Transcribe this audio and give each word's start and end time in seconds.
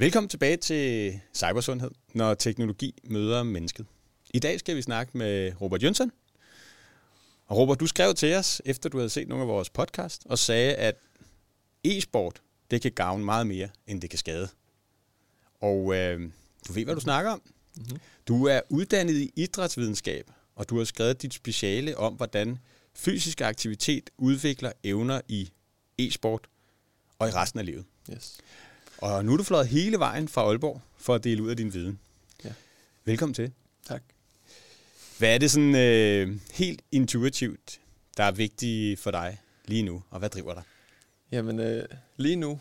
Velkommen 0.00 0.28
tilbage 0.28 0.56
til 0.56 1.20
Cybersundhed, 1.34 1.90
når 2.14 2.34
teknologi 2.34 2.94
møder 3.04 3.42
mennesket. 3.42 3.86
I 4.34 4.38
dag 4.38 4.58
skal 4.60 4.76
vi 4.76 4.82
snakke 4.82 5.18
med 5.18 5.52
Robert 5.60 5.82
Jønsson. 5.82 6.12
Og 7.46 7.56
Robert, 7.56 7.80
du 7.80 7.86
skrev 7.86 8.14
til 8.14 8.34
os, 8.34 8.62
efter 8.64 8.88
du 8.88 8.96
havde 8.96 9.10
set 9.10 9.28
nogle 9.28 9.42
af 9.42 9.48
vores 9.48 9.70
podcast, 9.70 10.22
og 10.26 10.38
sagde, 10.38 10.74
at 10.74 10.96
e-sport, 11.84 12.42
det 12.70 12.82
kan 12.82 12.92
gavne 12.92 13.24
meget 13.24 13.46
mere, 13.46 13.68
end 13.86 14.00
det 14.00 14.10
kan 14.10 14.18
skade. 14.18 14.48
Og 15.60 15.94
øh, 15.94 16.30
du 16.68 16.72
ved, 16.72 16.84
hvad 16.84 16.94
du 16.94 17.00
snakker 17.00 17.30
om. 17.30 17.42
Mm-hmm. 17.76 17.98
Du 18.28 18.46
er 18.46 18.60
uddannet 18.68 19.14
i 19.14 19.32
idrætsvidenskab, 19.36 20.30
og 20.54 20.68
du 20.68 20.78
har 20.78 20.84
skrevet 20.84 21.22
dit 21.22 21.34
speciale 21.34 21.96
om, 21.96 22.14
hvordan 22.14 22.58
fysisk 22.94 23.40
aktivitet 23.40 24.10
udvikler 24.18 24.72
evner 24.84 25.20
i 25.28 25.50
e-sport 25.98 26.48
og 27.18 27.28
i 27.28 27.30
resten 27.30 27.60
af 27.60 27.66
livet. 27.66 27.84
Yes. 28.12 28.38
Og 28.98 29.24
nu 29.24 29.32
er 29.32 29.36
du 29.36 29.42
flået 29.42 29.68
hele 29.68 29.98
vejen 29.98 30.28
fra 30.28 30.42
Aalborg 30.42 30.80
for 30.96 31.14
at 31.14 31.24
dele 31.24 31.42
ud 31.42 31.50
af 31.50 31.56
din 31.56 31.74
viden. 31.74 31.98
Ja. 32.44 32.52
Velkommen 33.04 33.34
til. 33.34 33.52
Tak. 33.86 34.02
Hvad 35.18 35.34
er 35.34 35.38
det 35.38 35.50
sådan 35.50 35.74
øh, 35.74 36.36
helt 36.52 36.82
intuitivt, 36.92 37.80
der 38.16 38.24
er 38.24 38.32
vigtigt 38.32 39.00
for 39.00 39.10
dig 39.10 39.40
lige 39.64 39.82
nu, 39.82 40.02
og 40.10 40.18
hvad 40.18 40.28
driver 40.28 40.54
dig? 40.54 40.62
Jamen, 41.32 41.60
øh, 41.60 41.84
lige 42.16 42.36
nu, 42.36 42.60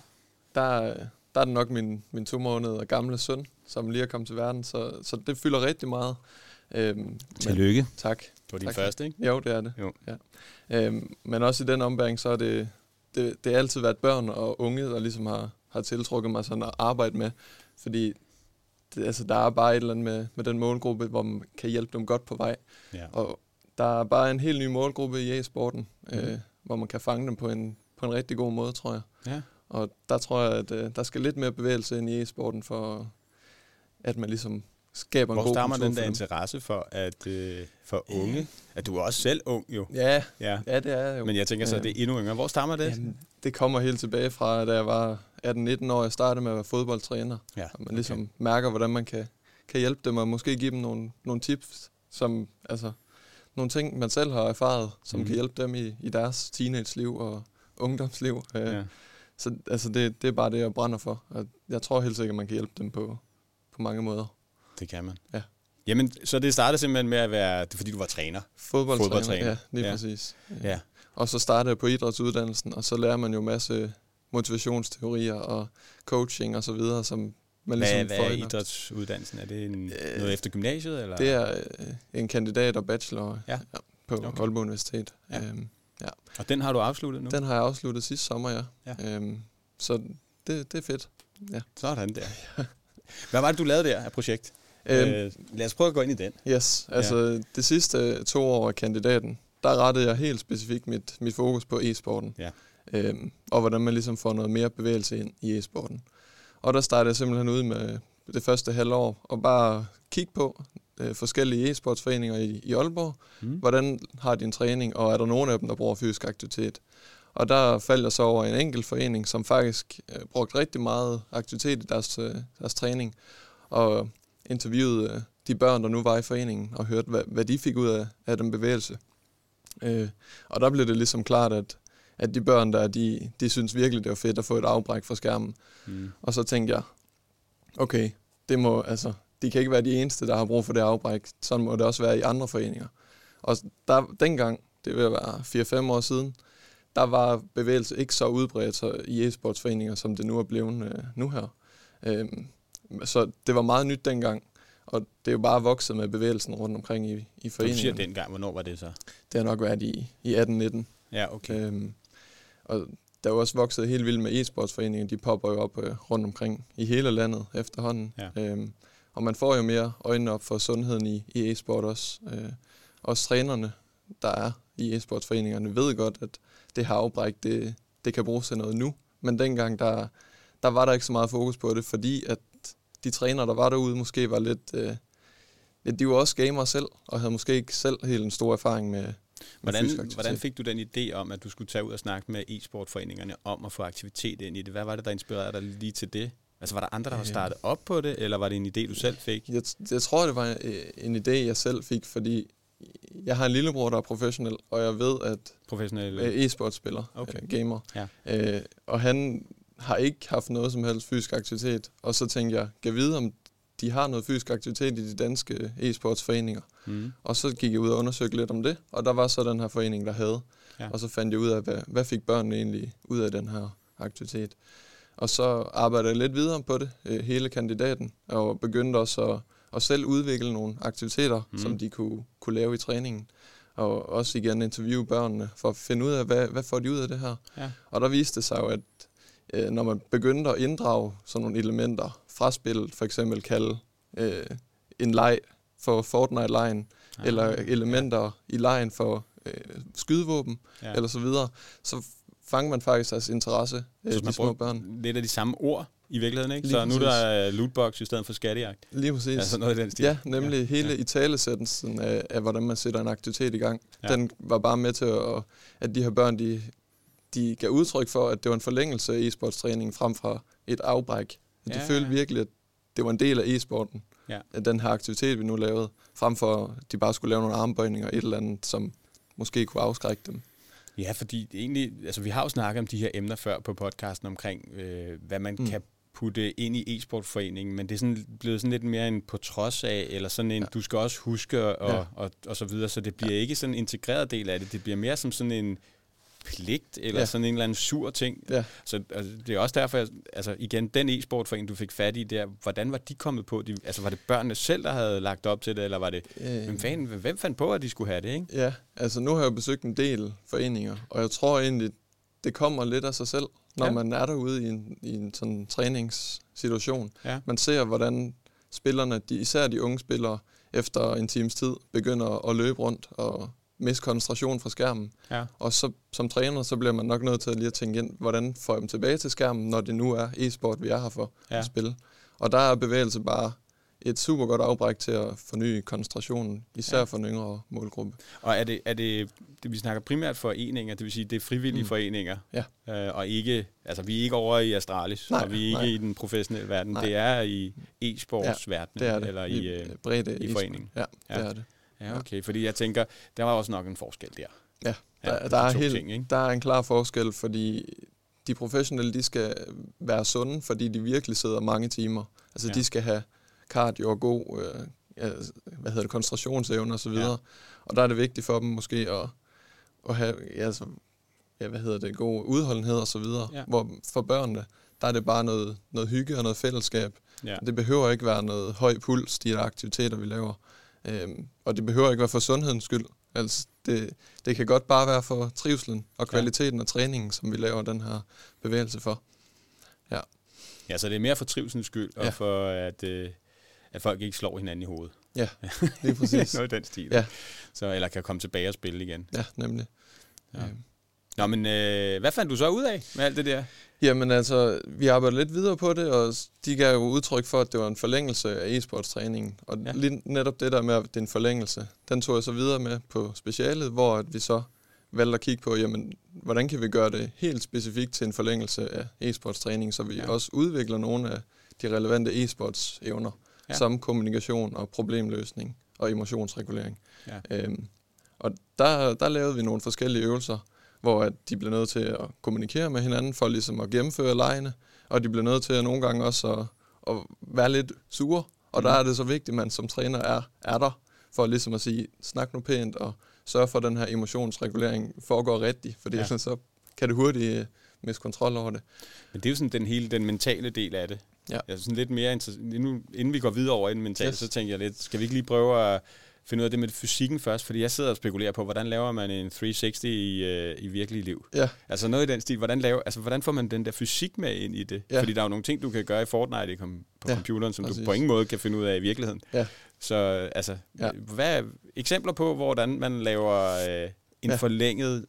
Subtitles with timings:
[0.55, 0.94] der,
[1.36, 4.36] der er det nok min, min to måneder gamle søn, som lige er kommet til
[4.36, 6.16] verden, så, så det fylder rigtig meget.
[6.72, 7.81] Øhm, Tillykke.
[7.81, 8.20] Men, tak.
[8.20, 8.76] Det var din tak.
[8.76, 9.26] første, ikke?
[9.26, 9.73] Jo, det er det.
[9.80, 9.94] Jo.
[10.08, 10.16] Ja.
[10.70, 12.70] Øhm, men også i den ombæring, så er det,
[13.16, 16.63] det, det har altid været børn og unge, der ligesom har, har tiltrukket mig sådan
[16.63, 17.31] at arbejde med,
[17.77, 18.13] fordi
[18.95, 21.70] det, altså, der er bare et eller andet med, med den målgruppe, hvor man kan
[21.70, 22.56] hjælpe dem godt på vej.
[22.94, 23.06] Ja.
[23.14, 23.39] Og
[23.78, 26.20] der er bare en helt ny målgruppe i e-sporten, Mhm.
[26.20, 29.02] øh, hvor man kan fange dem på en, på en rigtig god måde, tror jeg.
[29.28, 29.42] Ja.
[29.70, 33.11] Og der tror jeg, at øh, der skal lidt mere bevægelse ind i e-sporten, for
[34.03, 36.11] at man ligesom skaber Hvor en god stammer kultur den der dem.
[36.11, 38.48] interesse for, at øh, for unge?
[38.75, 39.88] At du er også selv ung, jo.
[39.94, 40.59] Ja, Ja.
[40.67, 41.25] ja, det er jeg jo.
[41.25, 42.33] Men jeg tænker så, at det er endnu yngre.
[42.33, 42.89] Hvor stammer det?
[42.89, 46.55] Jamen, det kommer helt tilbage fra, da jeg var 18-19 år, jeg startede med at
[46.55, 47.38] være fodboldtræner.
[47.57, 48.30] Ja, Og man ligesom okay.
[48.38, 49.27] mærker, hvordan man kan,
[49.67, 52.91] kan hjælpe dem, og måske give dem nogle, nogle tips, som, altså,
[53.55, 55.23] nogle ting, man selv har erfaret, som Mhm.
[55.23, 55.27] mm.
[55.27, 57.43] kan hjælpe dem i, i deres teenage-liv og
[57.77, 58.43] ungdomsliv.
[58.55, 58.83] Øh, Ja.
[59.39, 61.23] Så altså, det, det er bare det, jeg brænder for.
[61.30, 63.17] Og jeg tror helt sikkert, man kan hjælpe dem på,
[63.75, 64.35] på mange måder.
[64.80, 65.17] Det kan man.
[65.33, 65.41] Ja.
[65.88, 68.41] Jamen, så det startede simpelthen med at være, det fordi du var træner.
[68.55, 69.47] Fodboldtræner, Fodboldtræner.
[69.49, 69.88] ja, lige Ja.
[69.89, 69.93] ja.
[69.93, 70.35] præcis.
[70.63, 70.80] Ja.
[71.15, 73.93] Og så startede jeg på idrætsuddannelsen, og så lærer man jo masse
[74.31, 75.67] motivationsteorier og
[76.06, 77.33] coaching og så videre, som man
[77.66, 79.39] Hvad, ligesom hvad er idrætsuddannelsen?
[79.39, 81.02] Er det en, Øh, noget efter gymnasiet?
[81.03, 81.17] Eller?
[81.17, 83.59] Det er øh, en kandidat og bachelor Ja.
[84.08, 84.28] på Okay.
[84.28, 85.14] Aalborg Universitet.
[85.32, 85.38] Ja.
[85.45, 85.70] Øhm,
[86.39, 87.30] Og den har du afsluttet nu?
[87.30, 88.61] den har jeg afsluttet sidste sommer, ja.
[88.86, 89.15] Ja.
[89.15, 89.39] Øhm,
[89.80, 90.02] så
[90.48, 91.09] det, det er fedt.
[91.77, 92.21] Sådan der.
[93.32, 94.54] Hvad var det, du lavede der af projekt?
[94.86, 96.32] Øhm, Øh, lad os prøve at gå ind i den.
[96.48, 97.39] Yes, altså ja.
[97.55, 101.80] det sidste to år af kandidaten, der rettede jeg helt specifikt mit, mit fokus på
[101.83, 102.36] e-sporten.
[102.38, 102.49] Ja.
[102.93, 106.02] Øhm, og hvordan man ligesom får noget mere bevægelse ind i e-sporten.
[106.61, 107.99] Og der startede jeg simpelthen ud med
[108.33, 110.64] det første halvår og bare kigge på
[110.99, 113.15] øh, forskellige e-sportsforeninger i, i Aalborg.
[113.42, 113.49] Mm.
[113.49, 116.80] Hvordan har de en træning, og er der nogen af dem, der bruger fysisk aktivitet?
[117.33, 121.21] Og der faldt jeg så over en enkelt forening, som faktisk øh, brugte rigtig meget
[121.31, 123.15] aktivitet i deres, øh, deres træning.
[123.70, 124.09] Og
[124.49, 127.77] interviewede øh, de børn, der nu var i foreningen, og hørte, hvad, hvad de fik
[127.77, 128.97] ud af, af den bevægelse.
[129.83, 130.09] Øh,
[130.50, 131.77] og der blev det ligesom klart, at,
[132.19, 135.04] at de børn der, de, de synes virkelig, det var fedt at få et afbræk
[135.04, 135.56] fra skærmen.
[135.86, 136.12] Mm.
[136.22, 136.81] Og så tænkte jeg,
[137.78, 138.10] okay,
[138.50, 141.27] det må, altså, de kan ikke være de eneste, der har brug for det afbræk.
[141.42, 142.88] Sådan må det også være i andre foreninger.
[143.42, 143.57] Og
[143.88, 146.36] der, dengang, det vil være 4-5 år siden,
[146.95, 151.04] der var bevægelse ikke så udbredt så i e-sportsforeninger, som det nu er blevet øh,
[151.16, 151.56] nu her.
[152.04, 152.48] Øhm,
[153.04, 154.44] så det var meget nyt dengang,
[154.86, 158.30] og det er jo bare vokset med bevægelsen rundt omkring i, i Du siger dengang,
[158.30, 158.92] hvornår var det så?
[159.31, 160.83] Det har nok været i, i 18-19.
[161.12, 161.66] Ja, okay.
[161.66, 161.94] Øhm,
[162.69, 162.88] og
[163.24, 165.07] der er jo også vokset helt vildt med e-sportsforeninger.
[165.07, 168.13] De popper jo op øh, rundt omkring i hele landet efterhånden.
[168.18, 168.30] Ja.
[168.42, 168.74] Øhm,
[169.13, 172.19] og man får jo mere øjnene op for sundheden i, i e-sport også.
[172.31, 172.51] Øh,
[173.04, 173.72] også trænerne,
[174.22, 176.30] der er i e-sportsforeningerne, ved godt, at
[176.75, 177.75] det her afbræk, det,
[178.06, 178.94] det kan bruges til noget nu.
[179.22, 180.07] Men dengang, der,
[180.63, 182.39] der var der ikke så meget fokus på det, fordi at
[183.04, 184.74] de trænere, der var derude, måske var lidt...
[184.74, 184.95] Øh,
[186.00, 189.13] de var også gamere selv, og havde måske ikke selv helt en stor erfaring med,
[189.62, 192.44] Hvordan, hvordan fik du den idé om, at du skulle tage ud og snakke med
[192.48, 194.71] e-sportforeningerne om at få aktivitet ind i det?
[194.74, 196.31] Hvad var det, der inspirerede dig lige til det?
[196.62, 197.27] Altså var der andre, der var Øh.
[197.27, 199.50] startet op på det, eller var det en idé, du selv fik?
[199.50, 199.62] Jeg,
[199.92, 202.50] jeg tror, det var øh, en idé, jeg selv fik, fordi
[203.25, 206.21] jeg har en lillebror, der er professionel, og jeg ved, at Professionelle?
[206.24, 207.39] øh, e-sportspiller, Okay.
[207.50, 208.07] gamer, Ja.
[208.56, 209.45] øh, og han
[209.80, 211.92] har ikke haft noget som helst fysisk aktivitet.
[212.01, 213.33] Og så tænkte jeg, kan vide, om
[213.81, 216.62] de har noget fysisk aktivitet i de danske e-sportsforeninger.
[216.85, 217.12] Mm.
[217.24, 219.59] Og så gik jeg ud og undersøgte lidt om det, og der var så den
[219.59, 220.39] her forening, der havde.
[220.79, 220.89] Ja.
[220.89, 223.77] Og så fandt jeg ud af, hvad, hvad fik børnene egentlig ud af den her
[223.97, 224.56] aktivitet.
[225.18, 225.44] Og så
[225.74, 229.39] arbejdede jeg lidt videre på det, øh, hele kandidaten, og begyndte også at,
[229.74, 231.57] at selv udvikle nogle aktiviteter, mm.
[231.57, 233.29] som de kunne, kunne lave i træningen.
[233.75, 236.97] Og også igen interviewe børnene for at finde ud af, hvad, hvad får de ud
[236.97, 237.35] af det her.
[237.57, 237.71] Ja.
[237.91, 238.79] Og der viste det sig jo, at
[239.53, 243.77] øh, når man begyndte at inddrage sådan nogle elementer fra spillet, for eksempel kalde
[244.17, 244.45] øh,
[244.99, 245.39] en leg
[245.79, 246.88] for Fortnite-lejen,
[247.19, 249.53] Ah, eller elementer i lejen for øh,
[249.95, 250.88] skydevåben, ja.
[250.89, 250.94] ja.
[250.95, 251.47] eller så videre,
[251.83, 252.03] så
[252.47, 255.01] fanger man faktisk deres interesse, øh, Så de små børn.
[255.03, 256.67] lidt af de samme ord i virkeligheden, ikke?
[256.67, 257.09] Lige så nu er præcis.
[257.11, 258.85] der lootbox i stedet for skattejagt.
[258.91, 259.38] Lige præcis.
[259.38, 260.03] Altså noget i den stil.
[260.05, 260.95] Ja, nemlig Ja, ja, hele ja.
[260.95, 261.01] ja.
[261.01, 263.81] italesættelsen af, af, hvordan man sætter en aktivitet i gang.
[264.03, 264.07] Ja.
[264.09, 264.15] Ja.
[264.15, 265.43] Den var bare med til, at,
[265.79, 266.61] at de her børn, de,
[267.38, 271.38] de gav udtryk for, at det var en forlængelse af e-sportstræningen frem for et afbræk.
[271.68, 272.48] De Ja, følte virkelig, at
[272.98, 274.39] det var en del af e-sporten, Ja.
[274.54, 277.56] af den her aktivitet, vi nu lavede, frem for at de bare skulle lave nogle
[277.56, 278.94] armbøjninger, et eller andet, som
[279.36, 280.42] måske kunne afskrække dem.
[280.98, 284.28] Ja, fordi egentlig, altså vi har jo snakket om de her emner før på podcasten
[284.28, 285.68] omkring, øh, hvad man mm.
[285.68, 285.81] Kan
[286.13, 289.84] putte ind i e-sportforeningen, men det er sådan blevet sådan lidt mere en på trods
[289.84, 290.68] af, eller sådan en, ja.
[290.74, 291.95] Du skal også huske, og, ja.
[291.95, 292.04] Ja.
[292.16, 293.39] og, og så videre, så det bliver ja.
[293.39, 295.78] ikke sådan en integreret del af det, det bliver mere som sådan en
[296.47, 297.25] pligt, eller ja.
[297.25, 298.44] Sådan en eller anden sur ting.
[298.49, 298.63] Ja.
[298.85, 302.23] Så altså, det er også derfor, jeg, altså igen, den e-sportforening, du fik fat i
[302.23, 303.61] der, hvordan var de kommet på?
[303.61, 306.25] De, altså var det børnene selv, der havde lagt op til det, eller var det,
[306.38, 308.45] Øh, hvem, fanden, hvem fandt på, at de skulle have det, ikke?
[308.53, 311.91] Ja, altså nu har jeg jo besøgt en del foreninger, og jeg tror egentlig,
[312.44, 313.45] det kommer lidt af sig selv,
[313.75, 313.91] når ja.
[313.91, 317.11] man er derude i en, i en sådan træningssituation.
[317.25, 317.39] Ja.
[317.45, 318.35] Man ser, hvordan
[318.71, 320.39] spillerne, de, især de unge spillere,
[320.73, 325.12] efter en times tid begynder at løbe rundt og miste koncentration fra skærmen.
[325.31, 325.45] Ja.
[325.59, 328.18] Og så som træner, så bliver man nok nødt til at lige at tænke ind,
[328.19, 331.09] hvordan får jeg dem tilbage til skærmen, når det nu er e-sport, vi er her
[331.09, 331.56] for Ja.
[331.56, 331.59] ja.
[331.59, 331.95] at spille.
[332.39, 333.51] Og der er bevægelse bare
[334.01, 337.00] et super godt afbræk til at forny koncentrationen, især Ja.
[337.00, 337.03] ja.
[337.06, 338.18] for en yngre målgruppe.
[338.41, 339.29] Og er det, er det,
[339.63, 341.88] det, vi snakker primært foreninger, det vil sige, det er frivillige mm.
[341.88, 342.63] Foreninger, Ja.
[343.07, 345.74] øh, og ikke, altså vi er ikke over i Astralis, Nej, og vi er ikke
[345.77, 345.83] nej.
[345.85, 347.06] i den professionelle verden, Nej.
[347.06, 349.27] det er i e-sportsverdenen, Det er det.
[349.27, 350.89] eller i, øh, bredde i foreningen.
[350.95, 351.38] Ja, Ja.
[351.38, 351.63] det er det.
[352.01, 353.05] Ja, okay, fordi jeg tænker,
[353.38, 354.45] der var også nok en forskel der.
[354.85, 356.25] Ja, Ja, der, der, de er helt, ting, ikke?
[356.29, 357.85] der er en klar forskel, fordi
[358.47, 359.55] de professionelle, de skal
[359.99, 362.23] være sunde, fordi de virkelig sidder mange timer.
[362.55, 362.73] Altså, Ja.
[362.73, 363.23] de skal have
[363.69, 364.61] cardio og god
[365.17, 365.31] øh,
[365.77, 367.31] hvad hedder det, koncentrationsevne og så videre.
[367.31, 367.38] Ja.
[367.85, 369.29] Og der er det vigtigt for dem måske at,
[370.09, 370.85] at have ja, altså,
[371.61, 373.50] ja, hvad hedder det, god udholdenhed og så videre.
[373.53, 373.63] Ja.
[373.67, 374.65] Hvor for børnene,
[375.01, 377.13] der er det bare noget, noget hygge og noget fællesskab.
[377.43, 377.57] Ja.
[377.65, 380.53] Det behøver ikke være noget høj puls, de der aktiviteter, vi laver.
[381.05, 383.05] Øhm, og det behøver ikke være for sundhedens skyld.
[383.35, 384.13] Altså, det,
[384.45, 388.01] det kan godt bare være for trivselen og kvaliteten af træningen, som vi laver den
[388.01, 388.19] her
[388.61, 389.23] bevægelse for.
[390.89, 392.29] ja, så det er mere for trivselens skyld, og Ja.
[392.29, 393.29] for at, øh,
[393.91, 395.13] at folk ikke slår hinanden i hovedet.
[395.35, 395.49] Ja,
[396.03, 396.53] lige præcis.
[396.53, 397.07] Noget i den stil.
[397.11, 397.25] Ja.
[397.73, 399.29] Så, eller kan komme tilbage og spille igen.
[399.33, 399.85] ja, nemlig.
[400.53, 400.59] Ja.
[400.59, 400.77] Øhm,
[401.38, 403.63] Nå, men øh, hvad fandt du så ud af med alt det der?
[404.01, 406.34] Jamen altså, vi arbejder lidt videre på det, og
[406.66, 409.60] de gav jo udtryk for, at det var en forlængelse af e-sportstræningen.
[409.62, 409.92] Og Ja.
[409.95, 412.80] lige netop det der med, at det er en forlængelse, den tog jeg så videre
[412.80, 414.62] med på specialet, hvor at vi så
[415.12, 418.89] valgte at kigge på, jamen, hvordan kan vi gøre det helt specifikt til en forlængelse
[418.94, 420.30] af e-sportstræning, så vi Ja.
[420.30, 421.39] også udvikler nogle af
[421.81, 423.31] de relevante e-sportsevner,
[423.69, 423.74] Ja.
[423.74, 423.78] ja.
[423.78, 427.00] som kommunikation og problemløsning og emotionsregulering.
[427.28, 427.57] Ja.
[427.57, 427.88] Øhm,
[428.39, 430.57] og der, der lavede vi nogle forskellige øvelser,
[431.01, 434.73] hvor at de blev nødt til at kommunikere med hinanden for ligesom at gennemføre legene,
[435.09, 436.65] og de blev nødt til at nogle gange også at,
[437.07, 438.44] at være lidt sure.
[438.71, 438.99] Og der Mhm.
[438.99, 440.99] er det så vigtigt, at man som træner er, er der,
[441.35, 443.13] for ligesom at sige, snak nu pænt, og
[443.45, 446.23] sørge for, at den her emotionsregulering foregår rigtigt, fordi Ja.
[446.38, 446.55] så
[446.97, 447.65] kan det hurtigt øh,
[448.03, 448.81] miste kontrol over det.
[449.33, 451.19] Men det er jo sådan den hele den mentale del af det.
[451.50, 451.59] Ja.
[451.67, 452.81] Jeg er sådan lidt mere interessant.
[452.81, 454.29] Nu, inden vi går videre over i den mentale.
[454.29, 454.38] Yes.
[454.38, 456.01] så tænker jeg lidt, skal vi ikke lige prøve at
[456.49, 457.65] finde ud af det med fysikken først?
[457.65, 461.23] Fordi jeg sidder og spekulerer på, hvordan laver man en 360 i, øh, i virkelige
[461.23, 461.45] liv?
[461.55, 462.57] Ja, Altså noget i den stil.
[462.57, 465.03] Hvordan, laver, altså, hvordan får man den der fysik med ind i det?
[465.11, 465.19] Ja.
[465.19, 467.35] Fordi der er jo nogle ting, du kan gøre i Fortnite i kom, på ja,
[467.35, 467.99] computeren, som præcis.
[467.99, 469.41] du på ingen måde kan finde ud af i virkeligheden.
[469.53, 469.65] Ja.
[470.00, 470.15] Så
[470.55, 471.12] altså, ja.
[471.12, 471.63] Hvad er
[471.95, 474.10] eksempler på, hvordan man laver øh,
[474.41, 474.55] en ja.
[474.55, 475.25] Forlænget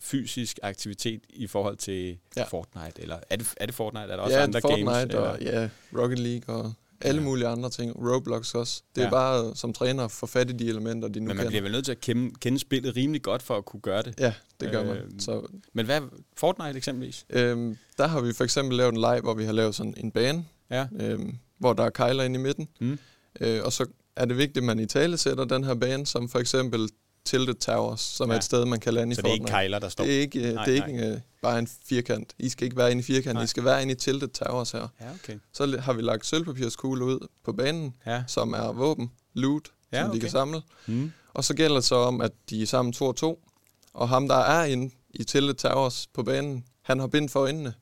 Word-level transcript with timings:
fysisk 0.00 0.58
aktivitet 0.62 1.20
i 1.28 1.46
forhold 1.46 1.76
til 1.76 2.18
ja. 2.36 2.44
Fortnite? 2.44 3.02
Eller 3.02 3.18
er 3.30 3.36
det, 3.36 3.54
er 3.56 3.66
det 3.66 3.74
Fortnite? 3.74 4.12
Er 4.12 4.16
der 4.16 4.22
også 4.22 4.36
ja 4.36 4.42
andre 4.42 4.60
Fortnite 4.60 4.92
games? 4.92 5.14
og 5.14 5.36
eller? 5.38 5.60
ja, 5.60 5.68
Rocket 5.98 6.18
League 6.18 6.54
og 6.54 6.72
alle 7.04 7.20
Ja. 7.20 7.24
mulige 7.28 7.46
andre 7.46 7.70
ting. 7.70 7.96
Roblox 7.96 8.54
også. 8.54 8.82
Det 8.94 9.00
er 9.00 9.04
Ja. 9.04 9.10
bare 9.10 9.56
som 9.56 9.72
træner 9.72 10.04
at 10.04 10.10
få 10.10 10.26
fat 10.26 10.50
i 10.50 10.52
de 10.52 10.68
elementer, 10.68 11.08
de 11.08 11.20
nu 11.20 11.24
Men 11.24 11.26
man 11.28 11.36
kender. 11.36 11.50
bliver 11.50 11.62
vel 11.62 11.72
nødt 11.72 11.84
til 11.84 11.92
at 11.92 12.00
kende, 12.00 12.34
kende 12.40 12.58
spillet 12.58 12.96
rimelig 12.96 13.22
godt 13.22 13.42
for 13.42 13.56
at 13.56 13.64
kunne 13.64 13.80
gøre 13.80 14.02
det. 14.02 14.14
Ja, 14.20 14.34
det 14.60 14.70
gør 14.70 14.84
man. 14.84 14.96
Øhm, 14.96 15.18
Så 15.20 15.46
Men 15.72 15.86
hvad 15.86 16.00
Fortnite 16.36 16.76
eksempelvis? 16.76 17.24
Øhm, 17.30 17.76
der 17.98 18.06
har 18.06 18.20
vi 18.20 18.32
for 18.32 18.44
eksempel 18.44 18.76
lavet 18.76 18.92
en 18.94 19.00
leg, 19.00 19.20
hvor 19.22 19.34
vi 19.34 19.44
har 19.44 19.52
lavet 19.52 19.74
sådan 19.74 19.94
en 19.96 20.10
bane, 20.10 20.44
Ja. 20.70 20.86
øhm, 21.00 21.36
hvor 21.58 21.72
der 21.72 21.84
er 21.84 21.90
kejler 21.90 22.24
inde 22.24 22.40
i 22.40 22.42
midten. 22.42 22.68
Mm. 22.80 22.98
Øh, 23.40 23.60
og 23.64 23.72
så 23.72 23.86
er 24.16 24.24
det 24.24 24.36
vigtigt, 24.38 24.56
at 24.58 24.64
man 24.64 24.78
i 24.78 24.86
tale 24.86 25.16
sætter 25.16 25.44
den 25.44 25.64
her 25.64 25.74
bane, 25.74 26.06
som 26.06 26.28
for 26.28 26.38
eksempel 26.38 26.88
Tilted 27.24 27.54
Towers, 27.54 28.00
som 28.00 28.28
Ja. 28.28 28.34
er 28.34 28.38
et 28.38 28.44
sted, 28.44 28.64
man 28.64 28.80
kan 28.80 28.94
lande 28.94 29.14
Så 29.14 29.20
i 29.20 29.22
det 29.22 29.28
er 29.28 29.32
ikke 29.32 29.42
Fortnite. 29.42 29.52
kejler, 29.52 29.78
der 29.78 29.88
står? 29.88 30.04
Det 30.04 30.16
er 30.16 30.20
ikke, 30.20 30.48
øh, 30.48 30.54
Nej, 30.54 30.64
det 30.64 30.78
er 30.78 30.86
ikke 30.86 31.06
øh, 31.08 31.18
bare 31.42 31.58
en 31.58 31.68
firkant. 31.86 32.34
I 32.38 32.48
skal 32.48 32.64
ikke 32.64 32.76
være 32.76 32.90
inde 32.90 33.00
i 33.00 33.02
firkanten, 33.02 33.34
Nej. 33.36 33.44
I 33.44 33.46
skal 33.46 33.64
være 33.64 33.82
inde 33.82 33.92
i 33.92 33.96
Tilted 33.96 34.28
Towers 34.28 34.70
her. 34.70 34.88
Ja, 35.00 35.06
okay. 35.14 35.38
Så 35.52 35.78
har 35.80 35.92
vi 35.92 36.02
lagt 36.02 36.26
sølvpapirskugler 36.26 37.04
ud 37.06 37.28
på 37.44 37.52
banen, 37.52 37.94
Ja. 38.06 38.24
som 38.26 38.52
er 38.52 38.72
våben, 38.72 39.10
loot, 39.34 39.68
Ja, 39.92 40.00
som 40.00 40.06
okay. 40.10 40.14
de 40.16 40.20
kan 40.20 40.30
samle. 40.30 40.62
Mm. 40.86 41.12
Og 41.34 41.44
så 41.44 41.54
gælder 41.54 41.76
det 41.76 41.84
så 41.84 41.94
om, 41.96 42.20
at 42.20 42.32
de 42.50 42.62
er 42.62 42.66
sammen 42.66 42.92
to 42.92 43.06
og 43.06 43.16
to, 43.16 43.44
og 43.94 44.08
ham, 44.08 44.28
der 44.28 44.34
er 44.36 44.64
inde 44.64 44.94
i 45.10 45.24
Tilted 45.24 45.54
Towers 45.54 46.06
på 46.14 46.22
banen, 46.22 46.64
han 46.82 46.98
har 46.98 47.06
bind 47.06 47.28
for 47.28 47.40
øjnene, 47.40 47.74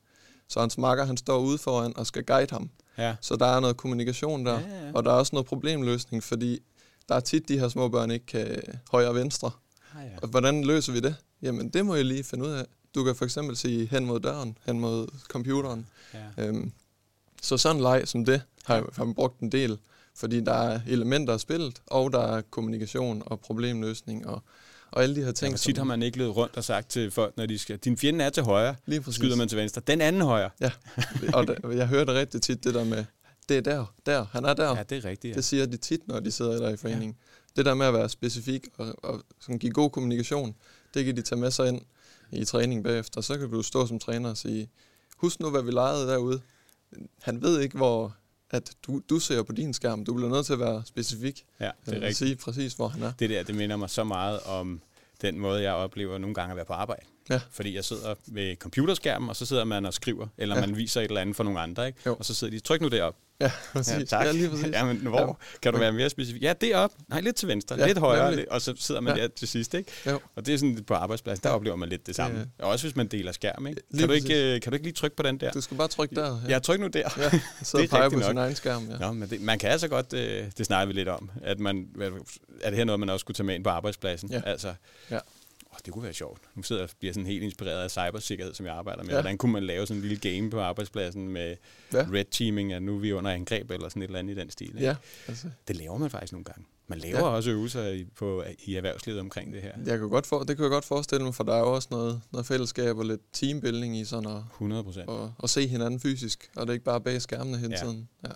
så 0.48 0.60
hans 0.60 0.78
makker, 0.78 1.04
han 1.04 1.16
står 1.16 1.38
ude 1.38 1.58
foran 1.58 1.96
og 1.96 2.06
skal 2.06 2.24
guide 2.24 2.50
ham. 2.50 2.70
Ja. 2.98 3.16
Så 3.20 3.36
der 3.36 3.46
er 3.46 3.60
noget 3.60 3.76
kommunikation 3.76 4.46
der, 4.46 4.52
Ja, 4.60 4.86
ja. 4.86 4.92
og 4.94 5.04
der 5.04 5.10
er 5.10 5.14
også 5.14 5.30
noget 5.32 5.46
problemløsning, 5.46 6.24
fordi 6.24 6.58
der 7.10 7.16
er 7.16 7.20
tit, 7.20 7.48
de 7.48 7.58
her 7.58 7.68
små 7.68 7.88
børn 7.88 8.10
ikke 8.10 8.26
kan 8.26 8.62
højre 8.90 9.08
og 9.08 9.14
venstre. 9.14 9.50
Ah, 9.98 10.04
ja. 10.06 10.10
Og 10.22 10.28
hvordan 10.28 10.64
løser 10.64 10.92
vi 10.92 11.00
det? 11.00 11.16
Jamen, 11.42 11.68
det 11.68 11.86
må 11.86 11.94
jeg 11.94 12.04
lige 12.04 12.24
finde 12.24 12.44
ud 12.44 12.50
af. 12.50 12.64
Du 12.94 13.04
kan 13.04 13.14
for 13.16 13.24
eksempel 13.24 13.56
sige 13.56 13.86
hen 13.86 14.06
mod 14.06 14.20
døren, 14.20 14.58
hen 14.66 14.80
mod 14.80 15.06
computeren. 15.28 15.86
ja. 16.14 16.46
Øhm, 16.46 16.72
så 17.42 17.56
sådan 17.56 17.76
en 17.76 17.82
leg 17.82 18.02
som 18.08 18.24
det 18.24 18.42
har, 18.64 18.74
Ja. 18.74 18.80
ja. 18.80 19.04
har 19.04 19.12
brugt 19.12 19.40
en 19.40 19.52
del, 19.52 19.78
fordi 20.16 20.40
der 20.40 20.52
er 20.52 20.80
elementer 20.88 21.32
af 21.34 21.40
spillet, 21.40 21.82
og 21.86 22.12
der 22.12 22.20
er 22.36 22.40
kommunikation 22.50 23.22
og 23.26 23.40
problemløsning 23.40 24.26
og, 24.26 24.42
og 24.90 25.02
alle 25.02 25.14
de 25.14 25.20
her 25.20 25.26
Ja, 25.26 25.32
ting. 25.32 25.50
hvor 25.52 25.58
tit 25.58 25.76
har 25.78 25.84
man 25.84 26.02
ikke 26.02 26.18
løbet 26.18 26.36
rundt 26.36 26.56
og 26.56 26.64
sagt 26.64 26.90
til 26.90 27.10
folk, 27.10 27.36
når 27.36 27.46
de 27.46 27.58
skal, 27.58 27.76
din 27.78 27.96
fjende 27.96 28.24
er 28.24 28.30
til 28.30 28.42
højre, 28.42 28.74
lige 28.86 29.00
præcis. 29.00 29.14
skyder 29.16 29.36
man 29.36 29.48
til 29.48 29.58
venstre. 29.58 29.82
Den 29.86 30.00
anden 30.00 30.22
højre. 30.22 30.50
Ja, 30.60 30.70
og 31.34 31.46
der, 31.46 31.70
jeg 31.70 31.86
hører 31.88 32.04
det 32.04 32.14
rigtig 32.14 32.42
tit, 32.42 32.64
det 32.64 32.74
der 32.74 32.84
med, 32.84 33.04
det 33.50 33.58
er 33.58 33.60
der, 33.60 33.94
der, 34.06 34.24
han 34.32 34.44
er 34.44 34.54
der. 34.54 34.76
Ja, 34.76 34.82
det 34.82 35.04
er 35.04 35.04
rigtigt. 35.04 35.30
Ja. 35.30 35.36
Det 35.36 35.44
siger 35.44 35.66
de 35.66 35.76
tit, 35.76 36.08
når 36.08 36.20
de 36.20 36.30
sidder 36.30 36.58
der 36.58 36.68
i 36.68 36.76
foreningen. 36.76 37.16
Ja. 37.18 37.50
Det 37.56 37.64
der 37.66 37.74
med 37.74 37.86
at 37.86 37.94
være 37.94 38.08
specifik 38.08 38.68
og, 38.78 38.94
og 39.02 39.22
sådan 39.40 39.58
give 39.58 39.72
god 39.72 39.90
kommunikation, 39.90 40.54
det 40.94 41.04
kan 41.04 41.16
de 41.16 41.22
tage 41.22 41.40
med 41.40 41.50
sig 41.50 41.68
ind 41.68 41.80
i 42.32 42.44
træning 42.44 42.84
bagefter. 42.84 43.20
Så 43.20 43.38
kan 43.38 43.50
du 43.50 43.62
stå 43.62 43.86
som 43.86 43.98
træner 43.98 44.30
og 44.30 44.36
sige, 44.36 44.70
husk 45.16 45.40
nu, 45.40 45.50
hvad 45.50 45.62
vi 45.62 45.70
legede 45.70 46.08
derude. 46.08 46.40
Han 47.22 47.42
ved 47.42 47.60
ikke, 47.60 47.76
hvor 47.76 48.16
at 48.50 48.72
du, 48.86 49.02
du 49.10 49.18
ser 49.18 49.42
på 49.42 49.52
din 49.52 49.74
skærm. 49.74 50.04
Du 50.04 50.14
bliver 50.14 50.30
nødt 50.30 50.46
til 50.46 50.52
at 50.52 50.60
være 50.60 50.82
specifik. 50.86 51.44
ja, 51.60 51.70
det 51.86 51.92
er 51.92 51.96
og 51.96 52.02
rigtigt. 52.02 52.16
sige 52.16 52.36
præcis, 52.36 52.72
hvor 52.72 52.88
han 52.88 53.02
er. 53.02 53.12
Det 53.18 53.30
der, 53.30 53.42
det 53.42 53.54
minder 53.54 53.76
mig 53.76 53.90
så 53.90 54.04
meget 54.04 54.40
om 54.40 54.80
den 55.22 55.38
måde, 55.38 55.62
jeg 55.62 55.72
oplever 55.72 56.18
nogle 56.18 56.34
gange 56.34 56.50
at 56.50 56.56
være 56.56 56.64
på 56.64 56.72
arbejde. 56.72 57.06
Ja. 57.30 57.40
Fordi 57.50 57.74
jeg 57.74 57.84
sidder 57.84 58.14
ved 58.26 58.56
computerskærmen, 58.56 59.28
og 59.28 59.36
så 59.36 59.46
sidder 59.46 59.64
man 59.64 59.86
og 59.86 59.94
skriver, 59.94 60.26
eller 60.38 60.54
Ja. 60.54 60.60
man 60.66 60.76
viser 60.76 61.00
et 61.00 61.04
eller 61.04 61.20
andet 61.20 61.36
for 61.36 61.44
nogle 61.44 61.60
andre, 61.60 61.86
ikke? 61.86 61.98
Jo. 62.06 62.14
Og 62.18 62.24
så 62.24 62.34
sidder 62.34 62.50
de, 62.54 62.60
tryk 62.60 62.80
nu 62.80 62.88
derop. 62.88 63.14
Ja, 63.40 63.50
præcis. 63.72 63.94
Ja, 63.98 64.04
tak. 64.04 64.26
Ja, 64.26 64.32
lige 64.32 64.48
præcis. 64.50 64.66
Ja, 64.66 64.84
men 64.84 64.96
hvor? 64.96 65.20
Ja. 65.20 65.58
Kan 65.62 65.72
du 65.72 65.78
være 65.78 65.92
mere 65.92 66.10
specifik? 66.10 66.42
Ja, 66.42 66.52
det 66.60 66.74
op. 66.74 66.90
Nej, 67.08 67.20
lidt 67.20 67.36
til 67.36 67.48
venstre. 67.48 67.76
Ja, 67.78 67.86
lidt 67.86 67.98
højere. 67.98 68.36
Lidt, 68.36 68.48
og 68.48 68.60
så 68.62 68.74
sidder 68.78 69.00
man 69.00 69.16
Ja. 69.16 69.22
der 69.22 69.28
til 69.28 69.48
sidst, 69.48 69.74
ikke? 69.74 69.90
Jo. 70.06 70.20
Og 70.36 70.46
det 70.46 70.54
er 70.54 70.58
sådan 70.58 70.84
på 70.86 70.94
arbejdspladsen, 70.94 71.42
der 71.44 71.50
oplever 71.50 71.76
man 71.76 71.88
lidt 71.88 72.06
det 72.06 72.16
samme. 72.16 72.38
Ja. 72.58 72.64
Og 72.64 72.70
også 72.70 72.84
hvis 72.86 72.96
man 72.96 73.06
deler 73.06 73.32
skærm, 73.32 73.66
ikke? 73.66 73.82
Lige 73.90 73.98
Kan 74.00 74.08
du 74.08 74.14
præcis. 74.14 74.24
ikke, 74.30 74.54
øh, 74.54 74.60
kan 74.60 74.72
du 74.72 74.74
ikke 74.74 74.86
lige 74.86 74.94
trykke 74.94 75.16
på 75.16 75.22
den 75.22 75.40
der? 75.40 75.50
Du 75.50 75.60
skal 75.60 75.76
bare 75.76 75.88
trykke 75.88 76.14
der. 76.14 76.40
Ja, 76.48 76.58
tryk 76.58 76.80
nu 76.80 76.86
der. 76.86 76.98
ja. 77.16 77.30
Så 77.62 77.78
Det 77.78 77.84
er 77.84 77.88
peger 77.88 78.08
på 78.08 78.14
rigtigt 78.14 78.24
sin 78.24 78.34
nok. 78.34 78.42
egen 78.44 78.56
skærm. 78.56 78.88
Ja. 78.90 78.98
Nå, 78.98 79.12
men 79.12 79.30
det, 79.30 79.40
man 79.40 79.58
kan 79.58 79.70
altså 79.70 79.88
godt, 79.88 80.12
øh, 80.12 80.44
det 80.58 80.66
snakker 80.66 80.86
vi 80.86 80.92
lidt 80.92 81.08
om, 81.08 81.30
at 81.42 81.60
man, 81.60 81.88
er 82.62 82.70
det 82.70 82.76
her 82.76 82.84
noget, 82.84 83.00
man 83.00 83.10
også 83.10 83.20
skulle 83.20 83.34
tage 83.34 83.44
med 83.46 83.54
ind 83.54 83.64
på 83.64 83.70
arbejdspladsen? 83.70 84.30
Ja. 84.30 84.40
Altså, 84.46 84.74
Ja. 85.10 85.18
Det 85.86 85.92
kunne 85.92 86.04
være 86.04 86.12
sjovt. 86.12 86.40
Nu 86.54 86.62
sidder 86.62 86.82
jeg 86.82 86.88
og 86.90 86.96
bliver 86.98 87.12
sådan 87.12 87.26
helt 87.26 87.42
inspireret 87.42 87.82
af 87.84 87.90
cybersikkerhed, 87.90 88.54
som 88.54 88.66
jeg 88.66 88.74
arbejder 88.74 89.02
med. 89.02 89.10
Ja. 89.10 89.16
Hvordan 89.20 89.38
kunne 89.38 89.52
man 89.52 89.62
lave 89.62 89.86
sådan 89.86 90.02
en 90.02 90.08
lille 90.08 90.30
game 90.38 90.50
på 90.50 90.60
arbejdspladsen 90.60 91.28
med 91.28 91.56
Ja. 91.92 92.06
red 92.12 92.24
teaming, 92.30 92.72
at 92.72 92.82
nu 92.82 92.94
er 92.96 92.98
vi 93.00 93.12
under 93.12 93.30
angreb 93.30 93.70
eller 93.70 93.88
sådan 93.88 94.02
et 94.02 94.06
eller 94.06 94.18
andet 94.18 94.36
i 94.36 94.40
den 94.40 94.50
stil? 94.50 94.66
ikke? 94.68 94.80
ja, 94.80 94.96
altså, 95.28 95.48
Det 95.68 95.76
laver 95.76 95.98
man 95.98 96.10
faktisk 96.10 96.32
nogle 96.32 96.44
gange. 96.44 96.64
Man 96.86 96.98
laver 96.98 97.18
Ja. 97.18 97.24
også 97.24 97.50
øvelser 97.50 97.88
i, 97.88 98.04
på, 98.16 98.44
i 98.64 98.74
erhvervslivet 98.74 99.20
omkring 99.20 99.52
det 99.52 99.62
her. 99.62 99.72
jeg 99.86 99.98
kan 99.98 100.08
godt 100.08 100.26
for, 100.26 100.38
det 100.42 100.56
kan 100.56 100.62
jeg 100.62 100.70
godt 100.70 100.84
forestille 100.84 101.24
mig, 101.24 101.34
for 101.34 101.44
der 101.44 101.54
er 101.54 101.58
jo 101.58 101.74
også 101.74 101.88
noget, 101.90 102.20
noget 102.32 102.46
fællesskab 102.46 102.96
og 102.96 103.04
lidt 103.04 103.20
teambuilding 103.32 103.96
i 103.98 104.04
sådan 104.04 104.30
at, 104.30 104.36
100 104.52 104.84
procent. 104.84 105.08
og, 105.08 105.32
og 105.38 105.50
se 105.50 105.66
hinanden 105.66 106.00
fysisk, 106.00 106.50
og 106.56 106.66
det 106.66 106.70
er 106.70 106.72
ikke 106.74 106.84
bare 106.84 107.00
bag 107.00 107.22
skærmene 107.22 107.58
hele 107.58 107.72
Ja. 107.72 107.82
tiden. 107.84 108.08
Ja. 108.24 108.32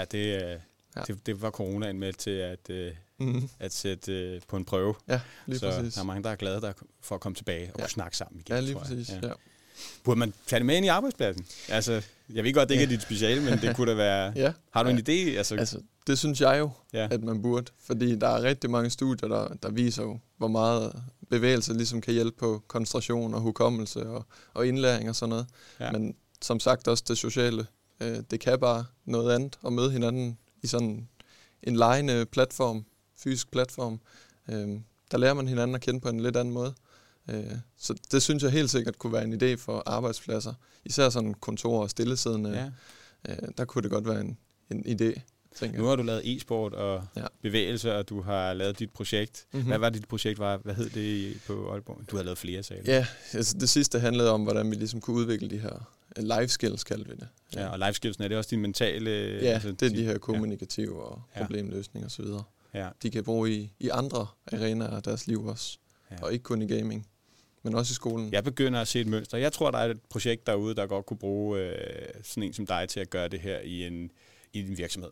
Ja, 0.00 0.04
det, 0.04 0.60
Ja. 0.96 1.00
det, 1.06 1.26
det 1.26 1.42
var 1.42 1.50
coronaen 1.50 1.98
med 1.98 2.12
til 2.12 2.30
at, 2.30 2.70
øh, 2.70 2.92
Mm-hmm. 3.18 3.48
at 3.60 3.72
sætte 3.72 4.12
øh, 4.12 4.40
på 4.48 4.56
en 4.56 4.64
prøve. 4.64 4.94
ja, 5.08 5.20
lige 5.46 5.58
så 5.58 5.70
præcis. 5.70 5.94
der 5.94 6.00
er 6.00 6.04
mange, 6.04 6.22
der 6.22 6.30
er 6.30 6.34
glade 6.36 6.60
der, 6.60 6.72
for 7.00 7.14
at 7.14 7.20
komme 7.20 7.36
tilbage 7.36 7.70
og 7.72 7.78
Ja. 7.78 7.82
ja. 7.84 7.88
snakke 7.88 8.16
sammen 8.16 8.40
igen, 8.40 8.54
Ja, 8.54 8.60
lige 8.60 8.74
præcis. 8.76 9.10
Ja. 9.22 9.28
Burde 10.04 10.18
man 10.18 10.34
tage 10.46 10.58
det 10.60 10.66
med 10.66 10.76
ind 10.76 10.84
i 10.84 10.88
arbejdspladsen? 10.88 11.46
Altså, 11.68 12.02
jeg 12.34 12.44
ved 12.44 12.54
godt, 12.54 12.68
det 12.68 12.74
ikke 12.74 12.82
Ja. 12.84 12.86
er 12.86 12.90
dit 12.96 13.02
speciale, 13.02 13.42
men 13.50 13.58
det 13.58 13.76
kunne 13.76 13.90
da 13.90 13.96
være... 13.96 14.32
ja. 14.44 14.52
Har 14.70 14.82
du 14.82 14.88
ja. 14.88 14.94
en 14.96 15.00
idé? 15.00 15.36
Altså, 15.38 15.54
Altså, 15.56 15.80
det 16.06 16.18
synes 16.18 16.40
jeg 16.40 16.58
jo, 16.58 16.70
ja. 16.92 17.08
at 17.10 17.22
man 17.22 17.42
burde, 17.42 17.72
fordi 17.80 18.16
der 18.16 18.28
er 18.28 18.42
rigtig 18.42 18.70
mange 18.70 18.90
studier, 18.90 19.28
der, 19.28 19.54
der 19.62 19.70
viser 19.70 20.02
jo, 20.02 20.18
hvor 20.38 20.48
meget 20.48 21.02
bevægelse 21.30 21.74
ligesom 21.74 22.00
kan 22.00 22.14
hjælpe 22.14 22.36
på 22.38 22.62
koncentration 22.68 23.34
og 23.34 23.40
hukommelse 23.40 24.06
og, 24.08 24.26
og 24.54 24.66
indlæring 24.66 25.08
og 25.08 25.16
sådan 25.16 25.30
noget. 25.30 25.46
Ja. 25.80 25.92
Men 25.92 26.14
som 26.42 26.60
sagt 26.60 26.88
også 26.88 27.04
det 27.08 27.18
sociale, 27.18 27.66
øh, 28.00 28.16
det 28.30 28.40
kan 28.40 28.60
bare 28.60 28.84
noget 29.04 29.34
andet 29.34 29.58
at 29.66 29.72
møde 29.72 29.90
hinanden 29.90 30.38
i 30.64 30.66
sådan 30.66 31.08
en 31.62 31.76
lejende 31.76 32.26
platform, 32.26 32.84
fysisk 33.16 33.50
platform. 33.50 34.00
Øh, 34.50 34.68
der 35.10 35.18
lærer 35.18 35.34
man 35.34 35.48
hinanden 35.48 35.74
at 35.74 35.80
kende 35.80 36.00
på 36.00 36.08
en 36.08 36.20
lidt 36.20 36.36
anden 36.36 36.54
måde. 36.54 36.74
Øh, 37.30 37.44
så 37.78 37.94
det 38.12 38.22
synes 38.22 38.42
jeg 38.42 38.50
helt 38.50 38.70
sikkert 38.70 38.98
kunne 38.98 39.12
være 39.12 39.24
en 39.24 39.42
idé 39.42 39.54
for 39.56 39.82
arbejdspladser. 39.86 40.54
Især 40.84 41.08
sådan 41.08 41.34
kontor 41.34 41.82
og 41.82 41.90
stillesiddende. 41.90 42.50
ja. 42.50 43.32
Øh, 43.32 43.48
der 43.58 43.64
kunne 43.64 43.82
det 43.82 43.90
godt 43.90 44.08
være 44.08 44.20
en, 44.20 44.38
en 44.70 44.84
idé, 45.00 45.20
tænker 45.56 45.78
Nu 45.78 45.84
har 45.86 45.96
du 45.96 46.02
lavet 46.02 46.22
e-sport 46.36 46.72
og 46.74 47.04
Ja. 47.16 47.26
bevægelse, 47.42 47.94
og 47.96 48.08
du 48.08 48.20
har 48.22 48.52
lavet 48.54 48.78
dit 48.78 48.90
projekt. 48.90 49.46
Mhm. 49.52 49.58
Mm-hmm. 49.58 49.68
Hvad 49.70 49.78
var 49.78 49.90
dit 49.90 50.08
projekt? 50.08 50.38
Var, 50.38 50.56
hvad 50.56 50.74
hed 50.74 50.90
det 50.90 51.40
på 51.46 51.72
Aalborg? 51.72 52.00
Du 52.10 52.16
har 52.16 52.22
lavet 52.22 52.38
flere, 52.38 52.62
sagde 52.62 52.82
du. 52.86 52.90
Ja, 52.90 53.06
altså 53.32 53.56
det 53.60 53.68
sidste 53.68 54.00
handlede 54.00 54.30
om, 54.30 54.42
hvordan 54.42 54.70
vi 54.70 54.76
ligesom 54.76 55.00
kunne 55.00 55.16
udvikle 55.16 55.50
de 55.50 55.58
her 55.58 55.90
life 56.18 56.48
skills, 56.48 56.84
kalder 56.84 57.04
vi 57.04 57.10
det. 57.14 57.28
ja 57.54 57.66
og 57.68 57.78
life 57.78 57.92
skillsen, 57.92 58.24
er 58.24 58.28
det 58.28 58.36
også 58.36 58.50
din 58.50 58.60
mentale... 58.60 59.10
ja 59.42 59.50
altså, 59.50 59.72
det 59.72 59.82
er 59.82 59.96
de 59.96 60.04
her 60.04 60.18
kommunikative 60.18 61.02
og 61.04 61.22
Ja. 61.36 61.40
problemløsning 61.40 62.04
og 62.04 62.10
så 62.10 62.22
videre. 62.22 62.42
Ja, 62.74 62.88
De 63.02 63.10
kan 63.10 63.24
bruge 63.24 63.50
i, 63.52 63.72
i 63.80 63.88
andre 63.88 64.26
arenaer 64.52 64.88
af 64.96 65.02
deres 65.02 65.26
liv 65.26 65.44
også. 65.46 65.78
Ja. 66.10 66.16
Og 66.22 66.32
ikke 66.32 66.42
kun 66.42 66.62
i 66.62 66.66
gaming, 66.66 67.06
men 67.62 67.74
også 67.74 67.92
i 67.92 67.94
skolen. 67.94 68.32
Jeg 68.32 68.44
begynder 68.44 68.80
at 68.80 68.88
se 68.88 69.00
et 69.00 69.06
mønster. 69.06 69.38
Jeg 69.38 69.52
tror, 69.52 69.70
der 69.70 69.78
er 69.78 69.90
et 69.90 70.00
projekt 70.10 70.46
derude, 70.46 70.74
der 70.74 70.86
godt 70.86 71.06
kunne 71.06 71.16
bruge 71.18 71.60
øh, 71.60 71.74
sådan 72.22 72.42
en 72.42 72.52
som 72.52 72.66
dig 72.66 72.88
til 72.88 73.00
at 73.00 73.10
gøre 73.10 73.28
det 73.28 73.40
her 73.40 73.58
i 73.60 73.86
en, 73.86 74.10
i 74.52 74.60
en 74.70 74.78
virksomhed. 74.78 75.10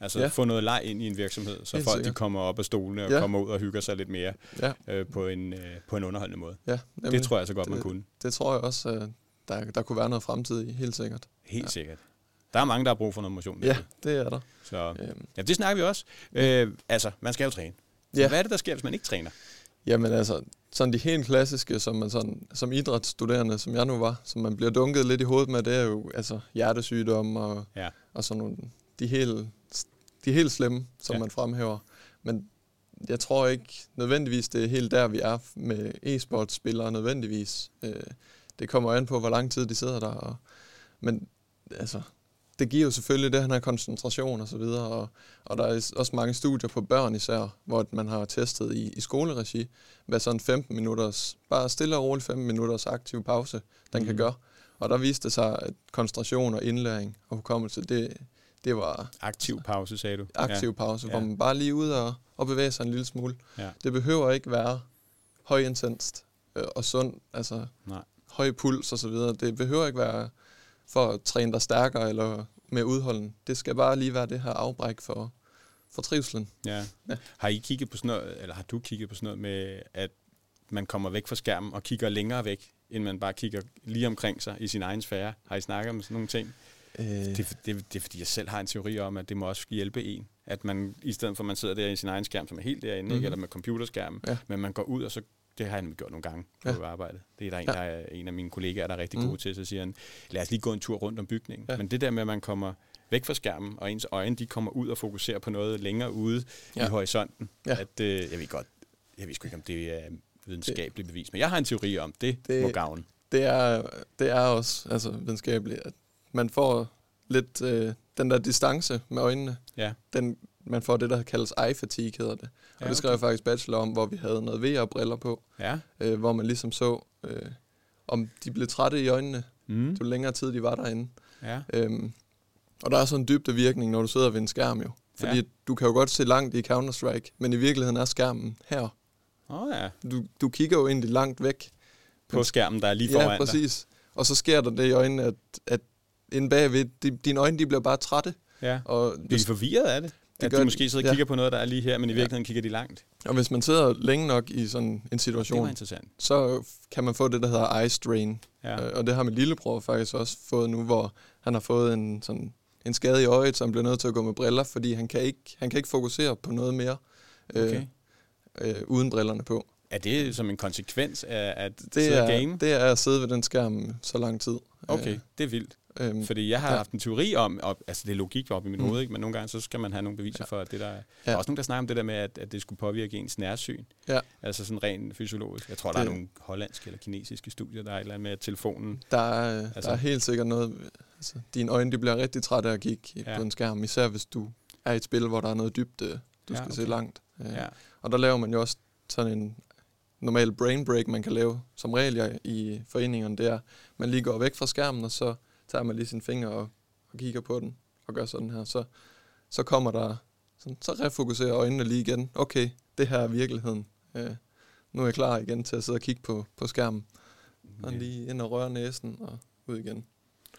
Altså 0.00 0.18
Ja. 0.18 0.24
ja. 0.24 0.28
få 0.28 0.44
noget 0.44 0.64
leg 0.64 0.80
ind 0.84 1.02
i 1.02 1.06
en 1.06 1.16
virksomhed, 1.16 1.64
så 1.64 1.76
Helt 1.76 1.88
folk 1.88 2.04
de 2.04 2.12
kommer 2.12 2.40
op 2.40 2.58
af 2.58 2.64
stolene 2.64 3.04
og 3.04 3.08
Ja. 3.10 3.14
ja. 3.14 3.20
kommer 3.20 3.40
ud 3.40 3.48
og 3.50 3.58
hygger 3.58 3.80
sig 3.80 3.96
lidt 3.96 4.08
mere 4.08 4.32
Ja, 4.62 4.72
øh, 4.88 5.06
på, 5.06 5.28
en, 5.28 5.52
øh, 5.52 5.60
på 5.88 5.96
en 5.96 6.04
underholdende 6.04 6.38
måde. 6.40 6.56
ja 6.66 6.78
Det 7.10 7.22
tror 7.22 7.38
jeg 7.38 7.46
så 7.46 7.54
godt, 7.54 7.68
man 7.68 7.76
det- 7.76 7.82
kunne. 7.82 8.02
det 8.22 8.34
tror 8.34 8.52
jeg 8.54 8.60
også, 8.62 8.90
øh, 8.90 9.08
der, 9.48 9.64
der 9.64 9.82
kunne 9.82 9.98
være 9.98 10.08
noget 10.08 10.22
fremtid 10.22 10.68
i, 10.68 10.72
helt 10.72 10.96
sikkert. 10.96 11.28
Helt 11.44 11.64
Ja. 11.64 11.70
sikkert. 11.70 11.98
Der 12.54 12.60
er 12.60 12.64
mange, 12.64 12.84
der 12.84 12.90
har 12.90 12.94
brug 12.94 13.14
for 13.14 13.20
noget 13.22 13.32
motion. 13.32 13.62
Ja, 13.62 13.76
det 14.02 14.16
er 14.16 14.28
der. 14.30 14.40
Så 14.64 14.94
Øhm, 14.98 15.26
ja, 15.36 15.42
det 15.42 15.56
snakker 15.56 15.82
vi 15.82 15.88
også. 15.88 16.04
Øh, 16.32 16.72
altså, 16.88 17.10
man 17.20 17.32
skal 17.32 17.44
jo 17.44 17.50
træne. 17.50 17.74
Ja. 18.16 18.28
Hvad 18.28 18.38
er 18.38 18.42
det, 18.42 18.50
der 18.50 18.56
sker, 18.56 18.74
hvis 18.74 18.84
man 18.84 18.92
ikke 18.92 19.04
træner? 19.04 19.30
Jamen 19.86 20.12
altså, 20.12 20.40
sådan 20.72 20.92
de 20.92 20.98
helt 20.98 21.26
klassiske, 21.26 21.80
som 21.80 21.96
man 21.96 22.10
sådan, 22.10 22.46
som 22.54 22.72
idrætsstuderende, 22.72 23.58
som 23.58 23.74
jeg 23.74 23.84
nu 23.84 23.98
var, 23.98 24.20
som 24.24 24.42
man 24.42 24.56
bliver 24.56 24.70
dunket 24.70 25.06
lidt 25.06 25.20
i 25.20 25.24
hovedet 25.24 25.48
med, 25.48 25.62
det 25.62 25.74
er 25.76 25.82
jo 25.82 26.10
altså 26.14 26.40
hjertesygdomme 26.54 27.40
og, 27.40 27.64
Ja. 27.76 27.88
og 28.14 28.24
sådan 28.24 28.38
nogle, 28.38 28.56
de 28.98 29.06
helt, 29.06 29.46
de 30.24 30.32
helt 30.32 30.52
slemme, 30.52 30.86
som. 31.02 31.14
Ja. 31.14 31.20
man 31.20 31.30
fremhæver. 31.30 31.78
Men 32.22 32.48
jeg 33.08 33.20
tror 33.20 33.46
ikke 33.46 33.84
nødvendigvis, 33.96 34.48
det 34.48 34.64
er 34.64 34.68
helt 34.68 34.90
der, 34.90 35.08
vi 35.08 35.20
er 35.20 35.38
med 35.54 35.92
e-sportspillere 36.02 36.90
nødvendigvis. 36.90 37.70
Øh, 37.82 37.94
det 38.58 38.68
kommer 38.68 38.92
an 38.92 39.06
på, 39.06 39.20
hvor 39.20 39.28
lang 39.30 39.52
tid 39.52 39.66
de 39.66 39.74
sidder 39.74 40.00
der. 40.00 40.06
Og, 40.06 40.36
men 41.00 41.28
altså, 41.70 42.00
det 42.58 42.68
giver 42.68 42.84
jo 42.84 42.90
selvfølgelig 42.90 43.32
det, 43.32 43.40
han 43.40 43.50
har 43.50 43.60
koncentration 43.60 44.40
og 44.40 44.48
så 44.48 44.56
videre, 44.58 44.86
og, 44.88 45.08
og 45.44 45.56
der 45.58 45.64
er 45.64 45.92
også 45.96 46.10
mange 46.16 46.34
studier 46.34 46.68
på 46.68 46.80
børn 46.80 47.14
især, 47.14 47.56
hvor 47.64 47.86
man 47.92 48.08
har 48.08 48.24
testet 48.24 48.74
i, 48.74 48.88
i 48.88 49.00
skoleregi, 49.00 49.66
hvad 50.06 50.20
sådan 50.20 50.40
15 50.40 50.76
minutters, 50.76 51.36
bare 51.50 51.68
stille 51.68 51.96
og 51.96 52.04
roligt 52.04 52.26
15 52.26 52.46
minutters 52.46 52.86
aktiv 52.86 53.24
pause, 53.24 53.60
den 53.92 54.02
mm. 54.02 54.06
kan 54.06 54.14
Mhm. 54.14 54.18
gøre. 54.18 54.34
Og 54.78 54.88
der 54.88 54.96
viste 54.96 55.22
det 55.28 55.32
sig, 55.32 55.58
at 55.62 55.74
koncentration 55.92 56.54
og 56.54 56.62
indlæring 56.64 57.16
og 57.28 57.36
hukommelse, 57.36 57.82
det, 57.82 58.16
det 58.64 58.76
var 58.76 59.10
Aktiv 59.20 59.60
pause, 59.62 59.98
sagde 59.98 60.16
du. 60.16 60.26
aktiv 60.34 60.74
pause, 60.74 61.06
Ja. 61.06 61.10
hvor 61.12 61.20
man 61.20 61.38
bare 61.38 61.54
lige 61.54 61.74
ud 61.74 61.90
og, 61.90 62.14
og 62.36 62.46
bevæger 62.46 62.70
sig 62.70 62.84
en 62.84 62.90
lille 62.90 63.04
smule. 63.04 63.36
Ja. 63.58 63.70
Det 63.84 63.92
behøver 63.92 64.30
ikke 64.30 64.50
være 64.50 64.80
højintenst 65.44 66.24
øh, 66.56 66.64
og 66.76 66.84
sund, 66.84 67.14
altså 67.32 67.66
Nej. 67.86 68.02
Høj 68.36 68.52
puls 68.52 68.92
og 68.92 68.98
så 68.98 69.08
videre. 69.08 69.32
Det 69.34 69.56
behøver 69.56 69.86
ikke 69.86 69.98
være 69.98 70.28
for 70.88 71.08
at 71.08 71.22
træne 71.22 71.52
dig 71.52 71.62
stærkere 71.62 72.08
eller 72.08 72.44
med 72.72 72.82
udholden. 72.82 73.34
Det 73.46 73.56
skal 73.56 73.74
bare 73.74 73.96
lige 73.96 74.14
være 74.14 74.26
det 74.26 74.40
her 74.40 74.50
afbræk 74.50 75.00
for, 75.00 75.32
for 75.90 76.02
trivselen. 76.02 76.48
Ja. 76.66 76.84
Ja. 77.08 77.16
Har 77.38 77.48
I 77.48 77.56
kigget 77.56 77.90
på 77.90 77.96
sådan 77.96 78.08
noget, 78.08 78.42
eller 78.42 78.54
har 78.54 78.62
du 78.62 78.78
kigget 78.78 79.08
på 79.08 79.14
sådan 79.14 79.26
noget 79.26 79.38
med, 79.38 79.80
at 79.94 80.10
man 80.70 80.86
kommer 80.86 81.10
væk 81.10 81.26
fra 81.26 81.36
skærmen 81.36 81.72
og 81.74 81.82
kigger 81.82 82.08
længere 82.08 82.44
væk, 82.44 82.70
end 82.90 83.04
man 83.04 83.20
bare 83.20 83.32
kigger 83.32 83.60
lige 83.84 84.06
omkring 84.06 84.42
sig 84.42 84.56
i 84.60 84.68
sin 84.68 84.82
egen 84.82 85.02
sfære? 85.02 85.32
Har 85.46 85.56
I 85.56 85.60
snakket 85.60 85.90
om 85.90 86.02
sådan 86.02 86.14
nogle 86.14 86.28
ting? 86.28 86.54
Øh, 86.98 87.04
Det, 87.06 87.36
det, 87.66 87.92
det 87.92 87.96
er 87.96 88.00
fordi, 88.00 88.18
jeg 88.18 88.26
selv 88.26 88.48
har 88.48 88.60
en 88.60 88.66
teori 88.66 88.98
om, 88.98 89.16
at 89.16 89.28
det 89.28 89.36
må 89.36 89.48
også 89.48 89.66
hjælpe 89.70 90.04
en. 90.04 90.28
At 90.46 90.64
man, 90.64 90.94
i 91.02 91.12
stedet 91.12 91.36
for 91.36 91.42
at 91.44 91.46
man 91.46 91.56
sidder 91.56 91.74
der 91.74 91.86
i 91.88 91.96
sin 91.96 92.08
egen 92.08 92.24
skærm, 92.24 92.48
som 92.48 92.58
er 92.58 92.62
helt 92.62 92.82
derinde, 92.82 93.02
mm-hmm. 93.02 93.08
Mhm. 93.08 93.16
ikke, 93.16 93.26
eller 93.26 93.36
med 93.36 93.48
computerskærmen, 93.48 94.20
Ja. 94.26 94.36
men 94.48 94.60
man 94.60 94.72
går 94.72 94.82
ud, 94.82 95.02
og 95.02 95.10
så 95.12 95.20
det 95.58 95.66
har 95.66 95.76
han 95.76 95.94
gjort 95.98 96.10
nogle 96.10 96.22
gange 96.22 96.44
på 96.62 96.68
Ja. 96.68 96.84
arbejdet. 96.86 97.20
Det 97.38 97.46
er 97.46 97.50
der 97.50 97.58
en, 97.58 97.66
Ja. 97.66 97.72
der 97.72 97.78
er 97.78 98.06
en 98.12 98.26
af 98.28 98.32
mine 98.34 98.50
kollegaer, 98.50 98.86
der 98.86 98.94
er 98.94 98.98
rigtig 98.98 99.20
Mhm. 99.20 99.28
god 99.28 99.36
til, 99.38 99.54
så 99.54 99.64
siger 99.64 99.82
han, 99.82 99.94
lad 100.30 100.42
os 100.42 100.50
lige 100.50 100.60
gå 100.60 100.72
en 100.72 100.80
tur 100.80 100.96
rundt 100.96 101.18
om 101.18 101.26
bygningen. 101.26 101.66
Ja. 101.68 101.76
Men 101.76 101.88
det 101.88 102.00
der 102.00 102.10
med, 102.10 102.20
at 102.20 102.26
man 102.26 102.40
kommer 102.40 102.74
væk 103.10 103.24
fra 103.24 103.34
skærmen, 103.34 103.74
og 103.78 103.92
ens 103.92 104.06
øjne 104.12 104.36
de 104.36 104.46
kommer 104.46 104.70
ud 104.70 104.88
og 104.88 104.98
fokuserer 104.98 105.38
på 105.38 105.50
noget 105.50 105.80
længere 105.80 106.12
ude 106.12 106.44
ja. 106.76 106.86
I 106.86 106.88
horisonten. 106.88 107.48
Ja. 107.66 107.76
At, 107.80 108.00
øh, 108.00 108.30
jeg 108.30 108.38
ved 108.38 108.46
godt, 108.48 108.66
jeg 109.18 109.26
ved 109.26 109.34
sgu 109.34 109.46
ikke, 109.46 109.56
om 109.56 109.62
det 109.62 109.94
er 110.04 110.08
videnskabeligt 110.46 111.08
bevis, 111.08 111.32
men 111.32 111.38
jeg 111.40 111.50
har 111.50 111.58
en 111.58 111.64
teori 111.64 111.98
om, 111.98 112.12
det, 112.20 112.36
det 112.38 112.48
Det- 112.48 112.62
må 112.62 112.68
gavne. 112.68 113.04
det, 113.32 113.42
er, 113.44 113.82
det 114.18 114.30
er 114.30 114.40
også 114.40 114.88
altså, 114.90 115.10
videnskabeligt, 115.10 115.80
at 115.84 115.92
man 116.32 116.50
får 116.50 116.92
lidt 117.28 117.62
øh, 117.62 117.94
den 118.18 118.30
der 118.30 118.38
distance 118.38 119.00
med 119.08 119.22
øjnene. 119.22 119.56
Ja. 119.76 119.92
Den, 120.12 120.36
man 120.66 120.82
får 120.82 120.96
det, 120.96 121.10
der 121.10 121.22
kaldes 121.22 121.52
eye 121.66 121.74
fatigue, 121.74 122.12
hedder 122.18 122.34
det. 122.34 122.48
Og 122.76 122.82
Ja, 122.84 122.88
det 122.88 122.96
skrev 122.96 123.10
jeg 123.10 123.20
faktisk 123.20 123.44
bachelor 123.44 123.78
om, 123.78 123.88
hvor 123.88 124.06
vi 124.06 124.16
havde 124.16 124.42
noget 124.42 124.62
VR-briller 124.62 125.16
på, 125.16 125.42
Ja. 125.60 125.78
øh, 126.00 126.18
hvor 126.18 126.32
man 126.32 126.46
ligesom 126.46 126.72
så, 126.72 127.06
øh, 127.24 127.42
om 128.08 128.28
de 128.44 128.50
blev 128.50 128.66
trætte 128.66 129.02
i 129.04 129.08
øjnene, 129.08 129.44
Mm. 129.68 129.90
jo 130.00 130.04
længere 130.04 130.32
tid 130.32 130.52
de 130.52 130.62
var 130.62 130.74
derinde. 130.74 131.08
Ja. 131.42 131.60
Øhm, 131.72 132.12
og 132.82 132.90
der 132.90 132.98
er 132.98 133.04
sådan 133.04 133.20
en 133.22 133.28
dybde 133.28 133.54
virkning, 133.54 133.90
når 133.90 134.02
du 134.02 134.08
sidder 134.08 134.30
ved 134.30 134.40
en 134.40 134.48
skærm 134.48 134.82
jo. 134.82 134.90
Fordi 135.18 135.36
Ja. 135.36 135.42
du 135.68 135.74
kan 135.74 135.86
jo 135.86 135.92
godt 135.92 136.10
se 136.10 136.24
langt 136.24 136.54
i 136.54 136.62
Counter-Strike, 136.72 137.30
men 137.38 137.52
i 137.52 137.56
virkeligheden 137.56 137.96
er 137.96 138.04
skærmen 138.04 138.56
her. 138.66 138.80
Åh 139.50 139.62
oh, 139.62 139.68
ja. 139.74 139.88
Du, 140.10 140.24
du 140.40 140.48
kigger 140.48 140.78
jo 140.78 140.86
egentlig 140.88 141.10
langt 141.10 141.42
væk. 141.42 141.70
På 142.28 142.42
skærmen, 142.44 142.82
der 142.82 142.88
er 142.88 142.94
lige 142.94 143.12
foran 143.12 143.30
Ja, 143.30 143.36
præcis. 143.38 143.86
Og 144.14 144.26
så 144.26 144.34
sker 144.34 144.60
der 144.60 144.70
det 144.70 144.86
i 144.86 144.90
øjnene, 144.90 145.22
at, 145.22 145.34
at 145.66 145.80
inde 146.32 146.48
bagved, 146.50 146.84
de, 147.02 147.10
dine 147.10 147.40
øjne 147.40 147.58
de 147.58 147.66
bliver 147.66 147.80
bare 147.80 147.96
trætte. 147.96 148.30
dig. 148.30 148.36
Ja. 148.68 148.80
Og 148.84 149.14
Bliver 149.28 149.38
de 149.38 149.44
forvirret 149.44 149.84
af 149.84 150.00
det? 150.02 150.14
Det 150.40 150.46
at 150.52 150.58
de 150.58 150.64
måske 150.64 150.90
sidder 150.90 151.04
og 151.04 151.06
Ja. 151.06 151.10
kigger 151.10 151.24
på 151.24 151.34
noget, 151.34 151.52
der 151.52 151.58
er 151.58 151.64
lige 151.64 151.82
her, 151.82 151.98
men 151.98 152.10
i 152.10 152.12
Ja. 152.12 152.16
virkeligheden 152.16 152.44
kigger 152.44 152.62
de 152.62 152.68
langt. 152.68 153.04
og 153.26 153.34
hvis 153.34 153.50
man 153.50 153.62
sidder 153.62 153.94
længe 153.98 154.26
nok 154.26 154.50
i 154.50 154.66
sådan 154.66 154.88
en 154.88 155.02
Det 155.12 155.20
situation, 155.20 155.68
interessant. 155.68 156.08
så 156.18 156.62
kan 156.90 157.04
man 157.04 157.14
få 157.14 157.28
det, 157.28 157.42
der 157.42 157.48
hedder 157.48 157.80
eye 157.80 157.88
strain. 157.88 158.40
Ja. 158.64 158.86
Øh, 158.86 158.98
Og 158.98 159.06
det 159.06 159.14
har 159.14 159.22
min 159.22 159.34
lillebror 159.34 159.80
faktisk 159.80 160.14
også 160.14 160.36
fået 160.48 160.70
nu, 160.70 160.82
hvor 160.82 161.12
han 161.40 161.52
har 161.54 161.60
fået 161.60 161.94
en, 161.94 162.22
sådan, 162.22 162.54
en 162.86 162.94
skade 162.94 163.22
i 163.22 163.26
øjet, 163.26 163.56
så 163.56 163.64
han 163.64 163.72
bliver 163.72 163.84
nødt 163.84 164.00
til 164.00 164.08
at 164.08 164.14
gå 164.14 164.22
med 164.22 164.32
briller, 164.34 164.62
fordi 164.62 164.92
han 164.92 165.08
kan 165.08 165.20
ikke, 165.20 165.56
han 165.58 165.70
kan 165.70 165.76
ikke 165.76 165.88
fokusere 165.88 166.36
på 166.36 166.50
noget 166.52 166.74
mere 166.74 166.96
Okay. 167.50 167.80
øh, 168.60 168.68
øh, 168.68 168.74
uden 168.86 169.10
brillerne 169.10 169.42
på. 169.42 169.66
Er 169.90 169.98
det 169.98 170.36
som 170.36 170.50
en 170.50 170.56
konsekvens 170.56 171.24
af 171.24 171.54
at 171.56 171.72
Det 171.78 171.94
sidde 171.94 172.10
er, 172.16 172.38
game? 172.40 172.56
det 172.60 172.72
er 172.72 172.78
at 172.92 172.98
sidde 172.98 173.20
ved 173.20 173.28
den 173.28 173.42
skærm 173.42 173.94
så 174.02 174.18
lang 174.18 174.40
tid. 174.40 174.56
Okay, 174.88 175.18
det 175.38 175.44
er 175.44 175.48
vildt. 175.48 175.76
Øh, 176.00 176.08
øhm, 176.08 176.24
Fordi 176.26 176.50
jeg 176.50 176.60
har 176.60 176.70
Ja. 176.70 176.76
haft 176.76 176.90
en 176.90 176.98
teori 176.98 177.34
om, 177.34 177.60
og, 177.62 177.78
altså 177.86 178.02
det 178.06 178.12
er 178.12 178.16
logik 178.16 178.50
op 178.50 178.66
i 178.66 178.68
mit 178.68 178.80
Mm. 178.80 178.86
hoved, 178.86 179.00
ikke? 179.00 179.12
men 179.12 179.20
nogle 179.20 179.32
gange 179.34 179.48
så 179.48 179.60
skal 179.60 179.80
man 179.80 179.92
have 179.92 180.02
nogle 180.02 180.16
beviser 180.16 180.46
for, 180.46 180.60
at 180.60 180.70
det 180.70 180.80
der... 180.80 180.90
Der 180.92 181.02
Ja. 181.26 181.32
er 181.32 181.36
også 181.36 181.50
nogen, 181.50 181.56
der 181.56 181.62
snakker 181.62 181.78
om 181.78 181.86
det 181.86 181.96
der 181.96 182.02
med, 182.02 182.14
at, 182.14 182.38
at 182.38 182.52
det 182.52 182.60
skulle 182.62 182.78
påvirke 182.78 183.16
ens 183.16 183.38
nærsyn. 183.38 183.84
Ja. 184.08 184.20
Altså 184.42 184.64
sådan 184.64 184.82
rent 184.82 185.16
fysiologisk. 185.16 185.68
Jeg 185.68 185.78
tror, 185.78 185.92
der 185.92 185.98
er 185.98 186.04
Det- 186.04 186.12
nogle 186.12 186.28
hollandske 186.40 186.86
eller 186.86 186.98
kinesiske 186.98 187.50
studier, 187.50 187.82
der 187.82 187.92
er 187.92 187.96
et 187.96 188.00
eller 188.00 188.14
andet 188.14 188.30
med, 188.30 188.36
telefonen... 188.36 189.02
Der 189.10 189.18
er, 189.18 189.62
altså, 189.74 189.80
der 189.80 189.96
er 189.96 189.96
helt 190.00 190.22
sikkert 190.22 190.46
noget... 190.46 190.90
Altså, 191.16 191.34
dine 191.54 191.70
øjne 191.72 191.92
de 191.92 191.98
bliver 191.98 192.16
rigtig 192.16 192.42
trætte 192.42 192.68
af 192.68 192.72
at 192.74 192.80
kigge 192.80 193.08
Ja. 193.16 193.30
ja. 193.30 193.36
på 193.36 193.42
en 193.42 193.50
skærm, 193.50 193.84
især 193.84 194.08
hvis 194.08 194.26
du 194.26 194.50
er 194.84 194.92
i 194.92 194.96
et 194.96 195.04
spil, 195.04 195.28
hvor 195.28 195.40
der 195.40 195.48
er 195.48 195.54
noget 195.54 195.76
dybde, 195.76 196.08
du 196.48 196.52
Ja, 196.52 196.54
skal 196.56 196.64
okay. 196.66 196.74
se 196.74 196.84
langt. 196.88 197.22
Øh, 197.40 197.46
Ja. 197.52 197.66
Og 198.02 198.12
der 198.12 198.18
laver 198.18 198.36
man 198.36 198.52
jo 198.52 198.60
også 198.60 198.76
sådan 199.10 199.32
en 199.38 199.56
normal 200.20 200.52
brain 200.52 200.84
break, 200.84 201.08
man 201.08 201.22
kan 201.22 201.32
lave 201.32 201.60
som 201.76 201.92
regel 201.92 202.38
i- 202.44 202.50
i 202.50 202.82
foreningerne, 202.88 203.36
det 203.36 203.46
er, 203.46 203.58
man 203.96 204.10
lige 204.10 204.22
går 204.22 204.38
væk 204.38 204.54
fra 204.54 204.66
skærmen, 204.66 205.04
og 205.04 205.10
så 205.10 205.34
tager 205.68 205.82
man 205.82 205.96
lige 205.96 206.06
sine 206.06 206.22
fingre 206.22 206.48
og, 206.50 206.68
og 207.12 207.18
kigger 207.18 207.40
på 207.40 207.60
den, 207.60 207.76
og 208.06 208.14
gør 208.14 208.24
sådan 208.26 208.50
her. 208.50 208.64
Så, 208.64 208.84
så 209.50 209.62
kommer 209.62 209.90
der, 209.90 210.16
sådan, 210.58 210.76
så 210.82 210.92
refokuserer 210.92 211.54
øjnene 211.56 211.84
lige 211.84 212.00
igen. 212.00 212.30
Okay, 212.34 212.68
det 212.98 213.08
her 213.08 213.18
er 213.18 213.28
virkeligheden. 213.28 213.86
Øh, 214.16 214.30
nu 214.92 215.02
er 215.02 215.06
jeg 215.06 215.14
klar 215.14 215.38
igen 215.38 215.64
til 215.64 215.76
at 215.76 215.84
sidde 215.84 215.96
og 215.96 216.00
kigge 216.00 216.22
på, 216.22 216.46
på 216.56 216.66
skærmen. 216.66 217.06
Og 217.82 217.92
Ja. 217.92 217.98
lige 217.98 218.26
ind 218.30 218.42
og 218.42 218.50
røre 218.50 218.70
næsen 218.70 219.16
og 219.20 219.38
ud 219.66 219.76
igen. 219.78 220.06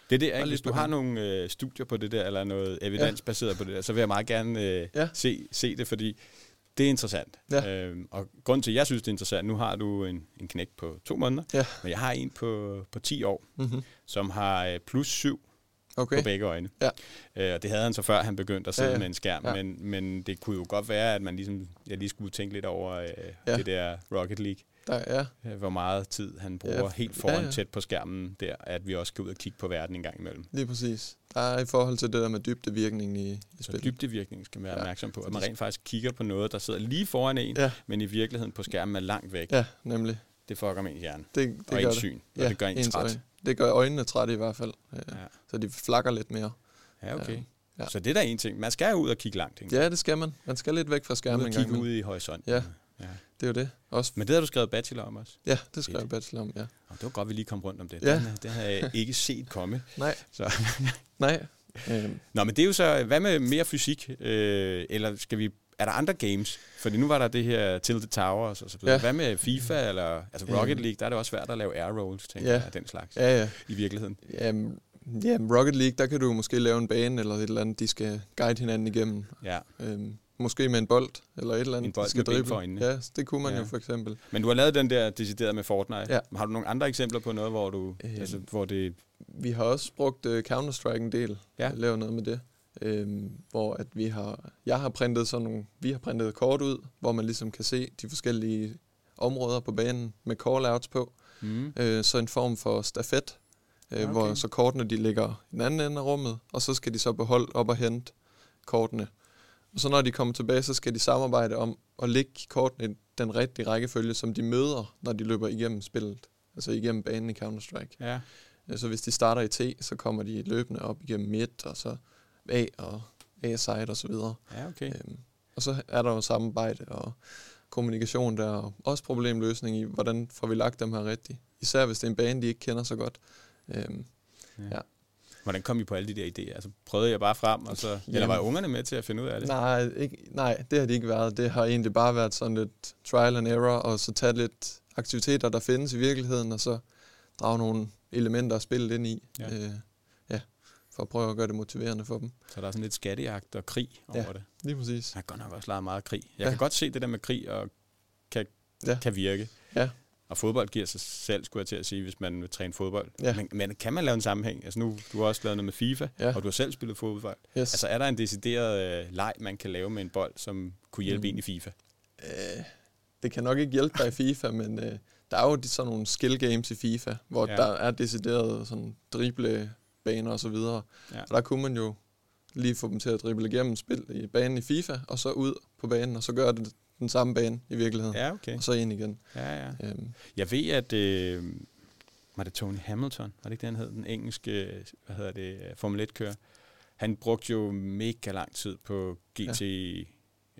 Det 0.09 0.15
er 0.15 0.19
det, 0.19 0.25
ikke? 0.25 0.45
Hvis 0.49 0.61
du 0.61 0.71
har 0.71 0.87
nogle 0.87 1.21
øh, 1.43 1.49
studier 1.49 1.85
på 1.85 1.97
det 1.97 2.11
der, 2.11 2.25
eller 2.25 2.43
noget 2.43 2.79
evidensbaseret 2.81 3.57
på 3.57 3.63
det 3.63 3.73
der, 3.75 3.81
så 3.81 3.93
vil 3.93 3.99
jeg 4.01 4.07
meget 4.07 4.27
gerne 4.27 4.61
øh, 4.63 4.87
Ja. 4.95 5.09
se, 5.13 5.47
se 5.51 5.75
det, 5.75 5.87
fordi 5.87 6.17
det 6.77 6.85
er 6.85 6.89
interessant. 6.89 7.39
Ja. 7.51 7.69
Øhm, 7.75 8.07
og 8.11 8.27
grunden 8.43 8.63
til, 8.63 8.71
at 8.71 8.75
jeg 8.75 8.85
synes, 8.85 9.01
det 9.01 9.07
er 9.07 9.11
interessant, 9.13 9.47
nu 9.47 9.55
har 9.55 9.75
du 9.75 10.05
en, 10.05 10.23
en 10.39 10.47
knæk 10.47 10.69
på 10.77 10.99
to 11.05 11.15
måneder, 11.15 11.43
Ja. 11.53 11.65
men 11.83 11.89
jeg 11.89 11.99
har 11.99 12.11
en 12.11 12.29
på, 12.29 12.77
på 12.91 12.99
10 12.99 13.23
år, 13.23 13.43
Mm-hmm. 13.55 13.81
som 14.05 14.29
har 14.29 14.65
øh, 14.67 14.79
plus 14.79 15.07
7 15.07 15.41
Okay. 15.99 16.17
på 16.17 16.23
begge 16.23 16.45
øjne. 16.45 16.69
Ja. 16.81 16.89
Øh, 17.35 17.53
og 17.55 17.63
det 17.63 17.69
havde 17.71 17.83
han 17.83 17.93
så 17.93 18.01
før, 18.01 18.21
han 18.23 18.35
begyndte 18.35 18.67
at 18.67 18.75
sidde 18.75 18.87
Ja, 18.89 18.93
ja. 18.93 18.99
med 18.99 19.05
en 19.05 19.13
skærm, 19.13 19.45
Ja. 19.45 19.53
men, 19.63 19.77
men 19.89 20.21
det 20.21 20.39
kunne 20.39 20.55
jo 20.55 20.65
godt 20.69 20.89
være, 20.89 21.15
at 21.15 21.21
man 21.21 21.35
ligesom, 21.35 21.67
jeg 21.87 21.97
lige 21.97 22.09
skulle 22.09 22.31
tænke 22.31 22.53
lidt 22.53 22.65
over 22.65 22.93
øh, 22.93 23.07
Ja. 23.47 23.57
det 23.57 23.65
der 23.65 23.97
Rocket 24.11 24.39
League, 24.39 24.61
Der, 24.87 25.03
ja, 25.43 25.51
øh, 25.51 25.57
hvor 25.57 25.69
meget 25.69 26.09
tid 26.09 26.37
han 26.39 26.59
bruger 26.59 26.75
Ja, 26.83 26.89
helt 26.95 27.15
foran 27.15 27.35
ja, 27.39 27.41
ja. 27.45 27.51
tæt 27.51 27.67
på 27.69 27.81
skærmen 27.81 28.35
der, 28.39 28.55
at 28.59 28.87
vi 28.87 28.95
også 28.95 29.09
skal 29.11 29.21
ud 29.23 29.29
og 29.29 29.35
kigge 29.35 29.57
på 29.59 29.67
verden 29.67 29.95
en 29.95 30.03
gang 30.03 30.19
imellem. 30.19 30.43
lige 30.51 30.65
præcis. 30.67 31.17
Der 31.33 31.39
er 31.41 31.59
i 31.59 31.65
forhold 31.65 31.97
til 31.97 32.13
det 32.13 32.21
der 32.21 32.27
med 32.27 32.39
dybdevirkningen 32.39 33.15
i, 33.17 33.31
i 33.31 33.39
Så 33.57 33.63
spillet. 33.63 33.83
dybdevirkning 33.83 34.45
skal 34.45 34.61
man 34.61 34.65
være 34.65 34.75
Ja, 34.75 34.79
opmærksom 34.81 35.11
på, 35.11 35.21
at 35.21 35.33
man 35.33 35.41
rent 35.43 35.57
faktisk 35.57 35.81
kigger 35.85 36.11
på 36.11 36.23
noget, 36.23 36.51
der 36.51 36.57
sidder 36.59 36.79
lige 36.79 37.05
foran 37.05 37.37
en, 37.37 37.57
Ja, 37.57 37.71
men 37.87 38.01
i 38.01 38.05
virkeligheden 38.05 38.51
på 38.51 38.63
skærmen 38.63 38.95
er 38.95 38.99
langt 38.99 39.33
væk. 39.33 39.51
ja, 39.51 39.65
nemlig. 39.83 40.19
Det 40.49 40.57
fucker 40.57 40.81
med 40.81 40.91
ens 40.91 41.01
hjerne 41.01 41.23
Det, 41.35 41.47
det 41.47 41.59
og 41.59 41.65
gør 41.69 41.77
ens 41.77 41.85
det. 41.87 41.95
syn, 41.95 42.15
og 42.15 42.41
Ja, 42.41 42.49
det 42.49 42.57
gør 42.57 42.67
en 42.67 42.91
træt. 42.91 43.03
øjne. 43.03 43.21
Det 43.45 43.57
gør 43.57 43.71
øjnene 43.73 44.03
trætte 44.03 44.33
i 44.33 44.37
hvert 44.37 44.55
fald. 44.55 44.73
Ja. 44.93 44.99
Så 45.51 45.57
de 45.57 45.69
flakker 45.69 46.11
lidt 46.11 46.31
mere. 46.31 46.51
ja, 47.03 47.15
okay. 47.15 47.39
Ja. 47.79 47.85
Så 47.89 47.99
det 47.99 48.09
er 48.09 48.13
da 48.13 48.23
en 48.25 48.37
ting. 48.37 48.59
Man 48.59 48.71
skal 48.71 48.91
jo 48.91 48.97
ud 48.97 49.09
og 49.09 49.17
kigge 49.17 49.37
langt, 49.37 49.61
ikke? 49.61 49.75
Ja, 49.75 49.89
det 49.89 49.99
skal 49.99 50.17
man. 50.17 50.33
Man 50.45 50.55
skal 50.57 50.75
lidt 50.75 50.91
væk 50.91 51.05
fra 51.05 51.11
Ud 51.11 51.15
skærmen 51.15 51.41
og 51.41 51.47
en 51.47 51.53
gang 51.53 51.65
kigge 51.67 51.81
ud 51.81 51.89
i 51.89 52.01
horisonten. 52.01 52.53
Ja. 52.53 52.63
ja. 52.99 53.05
Det 53.39 53.43
er 53.43 53.47
jo 53.47 53.53
det. 53.53 53.69
Også, 53.91 54.11
Men 54.15 54.27
det 54.27 54.33
har 54.33 54.41
du 54.41 54.47
skrevet 54.47 54.69
bachelor 54.69 55.03
om 55.03 55.15
også. 55.15 55.33
ja, 55.45 55.57
det 55.75 55.83
skrev 55.83 55.99
jeg 55.99 56.09
bachelor 56.09 56.41
om, 56.41 56.51
ja. 56.55 56.61
Og 56.61 56.95
det 56.95 57.03
var 57.03 57.09
godt, 57.09 57.27
vi 57.27 57.33
lige 57.33 57.45
kom 57.45 57.59
rundt 57.59 57.81
om 57.81 57.89
det. 57.89 58.01
Ja. 58.01 58.15
Den, 58.15 58.23
det 58.43 58.51
havde 58.51 58.71
jeg 58.71 58.91
ikke 58.93 59.13
set 59.13 59.49
komme. 59.49 59.81
Nej, 59.97 60.15
Så. 60.31 60.53
nej. 61.19 61.45
Øhm, 61.91 62.19
Nå, 62.33 62.43
men 62.43 62.55
det 62.55 62.61
er 62.61 62.65
jo 62.65 62.73
så, 62.73 63.03
hvad 63.03 63.19
med 63.19 63.39
mere 63.39 63.65
fysik? 63.65 64.09
Øh, 64.19 64.85
eller 64.89 65.15
skal 65.15 65.37
vi, 65.37 65.49
er 65.79 65.85
der 65.85 65.91
andre 65.91 66.13
games? 66.13 66.59
Fordi 66.79 66.97
nu 66.97 67.07
var 67.07 67.19
der 67.19 67.27
det 67.27 67.43
her 67.43 67.77
Tilted 67.77 68.07
Towers 68.09 68.61
og 68.61 68.69
så 68.69 68.77
videre. 68.81 68.93
Ja. 68.95 68.99
Hvad 69.01 69.13
med 69.13 69.37
FIFA 69.37 69.89
eller 69.89 70.23
altså 70.33 70.47
Rocket 70.59 70.71
Øhm. 70.71 70.81
League? 70.81 70.95
Der 70.99 71.05
er 71.05 71.09
det 71.09 71.17
også 71.19 71.29
svært 71.29 71.49
at 71.49 71.57
lave 71.57 71.75
air 71.77 71.99
rolls, 71.99 72.27
tænker 72.27 72.49
Ja. 72.49 72.55
jeg, 72.55 72.65
af 72.65 72.71
den 72.71 72.87
slags 72.87 73.15
ja, 73.15 73.37
ja. 73.39 73.49
i 73.67 73.73
virkeligheden. 73.73 74.17
Jamen, 74.33 74.79
jamen, 75.23 75.55
Rocket 75.57 75.75
League, 75.75 75.95
der 75.97 76.05
kan 76.05 76.19
du 76.19 76.33
måske 76.33 76.59
lave 76.59 76.77
en 76.77 76.87
bane 76.87 77.21
eller 77.21 77.35
et 77.35 77.43
eller 77.43 77.61
andet, 77.61 77.79
de 77.79 77.87
skal 77.87 78.21
guide 78.35 78.59
hinanden 78.59 78.87
igennem. 78.87 79.25
Ja. 79.43 79.59
Øhm, 79.79 80.17
måske 80.39 80.69
med 80.69 80.79
en 80.79 80.87
bold 80.87 81.09
eller 81.37 81.53
et 81.53 81.59
eller 81.59 81.77
andet, 81.77 81.87
En 81.87 81.93
bold 81.93 82.05
de 82.05 82.09
skal 82.09 82.25
med 82.33 82.43
for 82.45 82.55
øjnene. 82.55 82.85
Ja, 82.85 82.97
det 83.15 83.27
kunne 83.27 83.43
man 83.43 83.53
Ja. 83.53 83.59
jo 83.59 83.65
for 83.65 83.77
eksempel. 83.77 84.17
Men 84.31 84.41
du 84.41 84.47
har 84.47 84.55
lavet 84.55 84.75
den 84.75 84.89
der 84.89 85.09
decideret 85.09 85.55
med 85.55 85.63
Fortnite. 85.63 86.05
Ja. 86.13 86.19
Har 86.35 86.45
du 86.45 86.51
nogle 86.51 86.67
andre 86.67 86.87
eksempler 86.87 87.19
på 87.19 87.31
noget, 87.31 87.51
hvor 87.51 87.69
du, 87.69 87.95
Øhm. 88.03 88.15
altså, 88.19 88.37
hvor 88.51 88.65
det... 88.65 88.93
Vi 89.27 89.51
har 89.51 89.63
også 89.63 89.91
brugt 89.95 90.25
uh, 90.25 90.39
Counter-Strike 90.51 90.95
en 90.95 91.11
del. 91.11 91.37
Ja. 91.59 91.71
Lavet 91.75 91.99
noget 91.99 92.13
med 92.13 92.23
det. 92.23 92.39
Øhm, 92.81 93.31
hvor 93.51 93.73
at 93.73 93.87
vi 93.93 94.05
har, 94.07 94.51
jeg 94.65 94.79
har 94.79 94.89
printet 94.89 95.27
sådan 95.27 95.43
nogle, 95.43 95.65
vi 95.79 95.91
har 95.91 95.99
printet 95.99 96.33
kort 96.33 96.61
ud, 96.61 96.77
hvor 96.99 97.11
man 97.11 97.25
ligesom 97.25 97.51
kan 97.51 97.63
se 97.65 97.87
de 98.01 98.09
forskellige 98.09 98.77
områder 99.17 99.59
på 99.59 99.71
banen 99.71 100.13
med 100.23 100.35
call-outs 100.47 100.87
på. 100.91 101.13
Mm. 101.41 101.73
Øh, 101.79 102.03
så 102.03 102.17
en 102.17 102.27
form 102.27 102.57
for 102.57 102.81
stafet, 102.81 103.37
øh, 103.91 103.97
Okay. 103.97 104.03
okay. 104.03 104.11
hvor 104.13 104.33
så 104.33 104.47
kortene 104.47 104.83
de 104.83 104.95
ligger 104.95 105.43
i 105.51 105.55
den 105.55 105.61
anden 105.61 105.79
ende 105.91 105.97
af 106.01 106.05
rummet, 106.05 106.37
og 106.53 106.61
så 106.61 106.73
skal 106.73 106.93
de 106.93 106.99
så 106.99 107.13
beholde 107.13 107.47
op 107.53 107.69
og 107.69 107.75
hente 107.75 108.11
kortene. 108.65 109.07
Og 109.73 109.79
så 109.79 109.89
når 109.89 110.01
de 110.01 110.11
kommer 110.11 110.33
tilbage, 110.33 110.63
så 110.63 110.73
skal 110.73 110.93
de 110.93 110.99
samarbejde 110.99 111.55
om 111.55 111.77
at 112.03 112.09
lægge 112.09 112.31
kortene 112.49 112.93
i 112.93 112.95
den 113.17 113.35
rigtige 113.35 113.67
rækkefølge, 113.67 114.13
som 114.13 114.33
de 114.33 114.43
møder, 114.43 114.95
når 115.01 115.13
de 115.13 115.23
løber 115.23 115.47
igennem 115.47 115.81
spillet. 115.81 116.27
Altså 116.55 116.71
igennem 116.71 117.03
banen 117.03 117.29
i 117.29 117.33
Counter-Strike. 117.33 117.97
Ja. 117.99 118.19
Så 118.75 118.87
hvis 118.87 119.01
de 119.01 119.11
starter 119.11 119.41
i 119.41 119.47
T, 119.47 119.85
så 119.85 119.95
kommer 119.95 120.23
de 120.23 120.41
løbende 120.41 120.81
op 120.81 121.03
igennem 121.03 121.29
midt, 121.29 121.65
og 121.65 121.77
så 121.77 121.95
A 122.49 122.65
og 122.77 123.01
A-side 123.43 123.85
og 123.89 123.97
så 123.97 124.07
videre. 124.07 124.35
ja, 124.53 124.67
okay. 124.67 124.87
Øhm, 124.87 125.17
og 125.55 125.61
så 125.61 125.83
er 125.87 126.01
der 126.01 126.11
jo 126.11 126.21
samarbejde 126.21 126.85
og 126.87 127.11
kommunikation 127.69 128.37
der, 128.37 128.49
og 128.49 128.73
også 128.83 129.03
problemløsning 129.03 129.77
i, 129.77 129.83
hvordan 129.83 130.27
får 130.31 130.47
vi 130.47 130.55
lagt 130.55 130.79
dem 130.79 130.93
her 130.93 131.05
rigtigt. 131.05 131.39
Især 131.59 131.85
hvis 131.85 131.99
det 131.99 132.07
er 132.07 132.11
en 132.11 132.15
bane, 132.15 132.41
de 132.41 132.47
ikke 132.47 132.59
kender 132.59 132.83
så 132.83 132.95
godt. 132.95 133.19
Øhm, 133.67 134.05
ja. 134.71 134.79
Hvordan 135.47 135.61
kom 135.61 135.79
I 135.79 135.83
på 135.83 135.95
alle 135.95 136.15
de 136.15 136.21
der 136.21 136.25
idéer? 136.25 136.53
Altså, 136.55 136.69
prøvede 136.85 137.09
jeg 137.11 137.19
bare 137.19 137.35
frem, 137.35 137.65
og 137.65 137.77
så... 137.77 137.87
Eller 138.07 138.19
Jamen. 138.19 138.29
var 138.29 138.39
ungerne 138.39 138.67
med 138.67 138.83
til 138.83 138.95
at 138.95 139.05
finde 139.05 139.23
ud 139.23 139.27
af 139.27 139.39
det? 139.39 139.49
nej, 139.49 139.89
ikke, 139.95 140.17
nej, 140.31 140.63
det 140.71 140.79
har 140.79 140.85
det 140.85 140.93
ikke 140.93 141.07
været. 141.07 141.37
Det 141.37 141.49
har 141.51 141.65
egentlig 141.65 141.93
bare 141.93 142.15
været 142.15 142.33
sådan 142.33 142.57
lidt 142.57 142.95
trial 143.05 143.35
and 143.35 143.47
error, 143.47 143.75
og 143.77 143.99
så 143.99 144.13
tage 144.13 144.33
lidt 144.33 144.79
aktiviteter, 144.95 145.49
der 145.49 145.59
findes 145.59 145.93
i 145.93 145.97
virkeligheden, 145.97 146.51
og 146.51 146.59
så 146.59 146.79
drage 147.39 147.57
nogle 147.57 147.87
elementer 148.11 148.55
af 148.55 148.61
spillet 148.61 148.91
ind 148.95 149.07
i. 149.07 149.23
Ja. 149.39 149.55
Øh, 149.55 149.69
ja, 150.29 150.39
for 150.95 151.03
at 151.03 151.09
prøve 151.09 151.29
at 151.31 151.37
gøre 151.37 151.47
det 151.47 151.55
motiverende 151.55 152.05
for 152.05 152.17
dem. 152.17 152.31
Så 152.53 152.61
der 152.61 152.67
er 152.67 152.71
sådan 152.71 152.81
lidt 152.81 152.93
skattejagt 152.93 153.55
og 153.55 153.65
krig 153.65 153.89
over 154.07 154.23
Ja. 154.23 154.33
det. 154.33 154.43
Lige 154.63 154.75
præcis. 154.75 155.15
Jeg 155.15 155.17
har 155.17 155.23
godt 155.23 155.39
nok 155.39 155.51
også 155.53 155.71
leget 155.71 155.83
meget 155.83 156.03
krig. 156.03 156.21
Jeg 156.37 156.43
Ja. 156.45 156.49
kan 156.49 156.57
godt 156.57 156.73
se 156.73 156.89
det 156.89 157.01
der 157.01 157.07
med 157.07 157.19
krig 157.19 157.51
og 157.51 157.69
kan, 158.31 158.45
Ja. 158.87 158.97
kan 159.01 159.15
virke. 159.15 159.49
Ja. 159.75 159.89
Og 160.29 160.37
fodbold 160.37 160.67
giver 160.69 160.85
sig 160.85 161.01
selv, 161.01 161.43
skulle 161.45 161.61
jeg 161.61 161.67
til 161.67 161.75
at 161.75 161.85
sige, 161.85 162.03
hvis 162.03 162.19
man 162.19 162.41
vil 162.41 162.49
træne 162.49 162.73
fodbold. 162.73 163.11
Ja. 163.21 163.35
Men, 163.35 163.49
men 163.51 163.75
kan 163.75 163.93
man 163.93 164.03
lave 164.05 164.13
en 164.15 164.21
sammenhæng? 164.21 164.65
Altså 164.65 164.79
nu, 164.79 164.97
du 165.13 165.17
har 165.19 165.25
også 165.25 165.41
lavet 165.43 165.57
noget 165.57 165.65
med 165.65 165.73
FIFA, 165.73 166.07
Ja. 166.19 166.27
og 166.35 166.43
du 166.43 166.47
har 166.47 166.51
selv 166.51 166.71
spillet 166.71 166.97
fodbold. 166.97 167.37
Yes. 167.57 167.73
Altså 167.73 167.87
er 167.87 167.97
der 167.97 168.05
en 168.07 168.17
decideret 168.17 169.05
øh, 169.05 169.13
leg, 169.15 169.33
man 169.39 169.57
kan 169.57 169.71
lave 169.71 169.89
med 169.89 170.01
en 170.01 170.09
bold, 170.09 170.31
som 170.35 170.73
kunne 170.91 171.03
hjælpe 171.03 171.27
Mm. 171.27 171.33
en 171.33 171.37
i 171.37 171.41
FIFA? 171.41 171.69
Øh, 172.23 172.63
det 173.23 173.31
kan 173.31 173.43
nok 173.43 173.57
ikke 173.57 173.71
hjælpe 173.71 173.97
dig 173.97 174.07
i 174.07 174.11
FIFA, 174.11 174.51
men 174.51 174.79
øh, 174.79 174.97
der 175.31 175.37
er 175.37 175.43
jo 175.49 175.57
sådan 175.63 175.91
nogle 175.91 176.05
skill 176.05 176.39
games 176.39 176.71
i 176.71 176.75
FIFA, 176.75 177.13
hvor 177.27 177.45
Ja. 177.47 177.51
ja. 177.51 177.57
der 177.57 177.67
er 177.73 177.91
decideret 177.91 178.67
sådan 178.67 178.95
driblebaner 179.13 180.31
og 180.31 180.39
så 180.39 180.49
videre. 180.49 180.81
Ja. 181.13 181.21
Og 181.21 181.27
der 181.29 181.41
kunne 181.41 181.61
man 181.61 181.75
jo 181.77 181.93
lige 182.53 182.75
få 182.75 182.87
dem 182.87 182.99
til 182.99 183.09
at 183.09 183.21
drible 183.21 183.47
igennem 183.47 183.75
spil 183.75 184.05
i 184.09 184.27
banen 184.27 184.57
i 184.57 184.61
FIFA, 184.61 184.97
og 185.07 185.19
så 185.19 185.31
ud 185.31 185.53
på 185.79 185.87
banen, 185.87 186.15
og 186.15 186.23
så 186.23 186.33
gøre 186.33 186.51
det 186.53 186.73
den 186.99 187.09
samme 187.09 187.33
bane 187.33 187.59
i 187.69 187.75
virkeligheden. 187.75 188.15
Ja, 188.15 188.31
okay. 188.33 188.55
Og 188.57 188.63
så 188.63 188.71
ind 188.73 188.93
igen. 188.93 189.19
Ja, 189.35 189.65
ja. 189.65 189.71
Øhm, 189.83 190.07
Jeg 190.37 190.51
ved, 190.51 190.69
at... 190.69 190.93
Øh, 190.93 191.43
var 192.37 192.43
det 192.43 192.53
Tony 192.53 192.77
Hamilton? 192.79 193.33
Var 193.43 193.49
det 193.49 193.51
ikke 193.51 193.61
det, 193.61 193.75
han 193.77 193.85
hed? 193.85 193.89
Den 193.91 194.05
engelske, 194.05 194.83
hvad 195.05 195.15
hedder 195.15 195.31
det, 195.31 195.53
øh, 195.53 195.59
Formel 195.75 196.01
1-kører. 196.09 196.33
Han 196.95 197.15
brugte 197.15 197.51
jo 197.53 197.71
mega 197.71 198.31
lang 198.31 198.55
tid 198.55 198.77
på 198.85 199.17
GT... 199.41 199.61
Ja. 199.61 200.03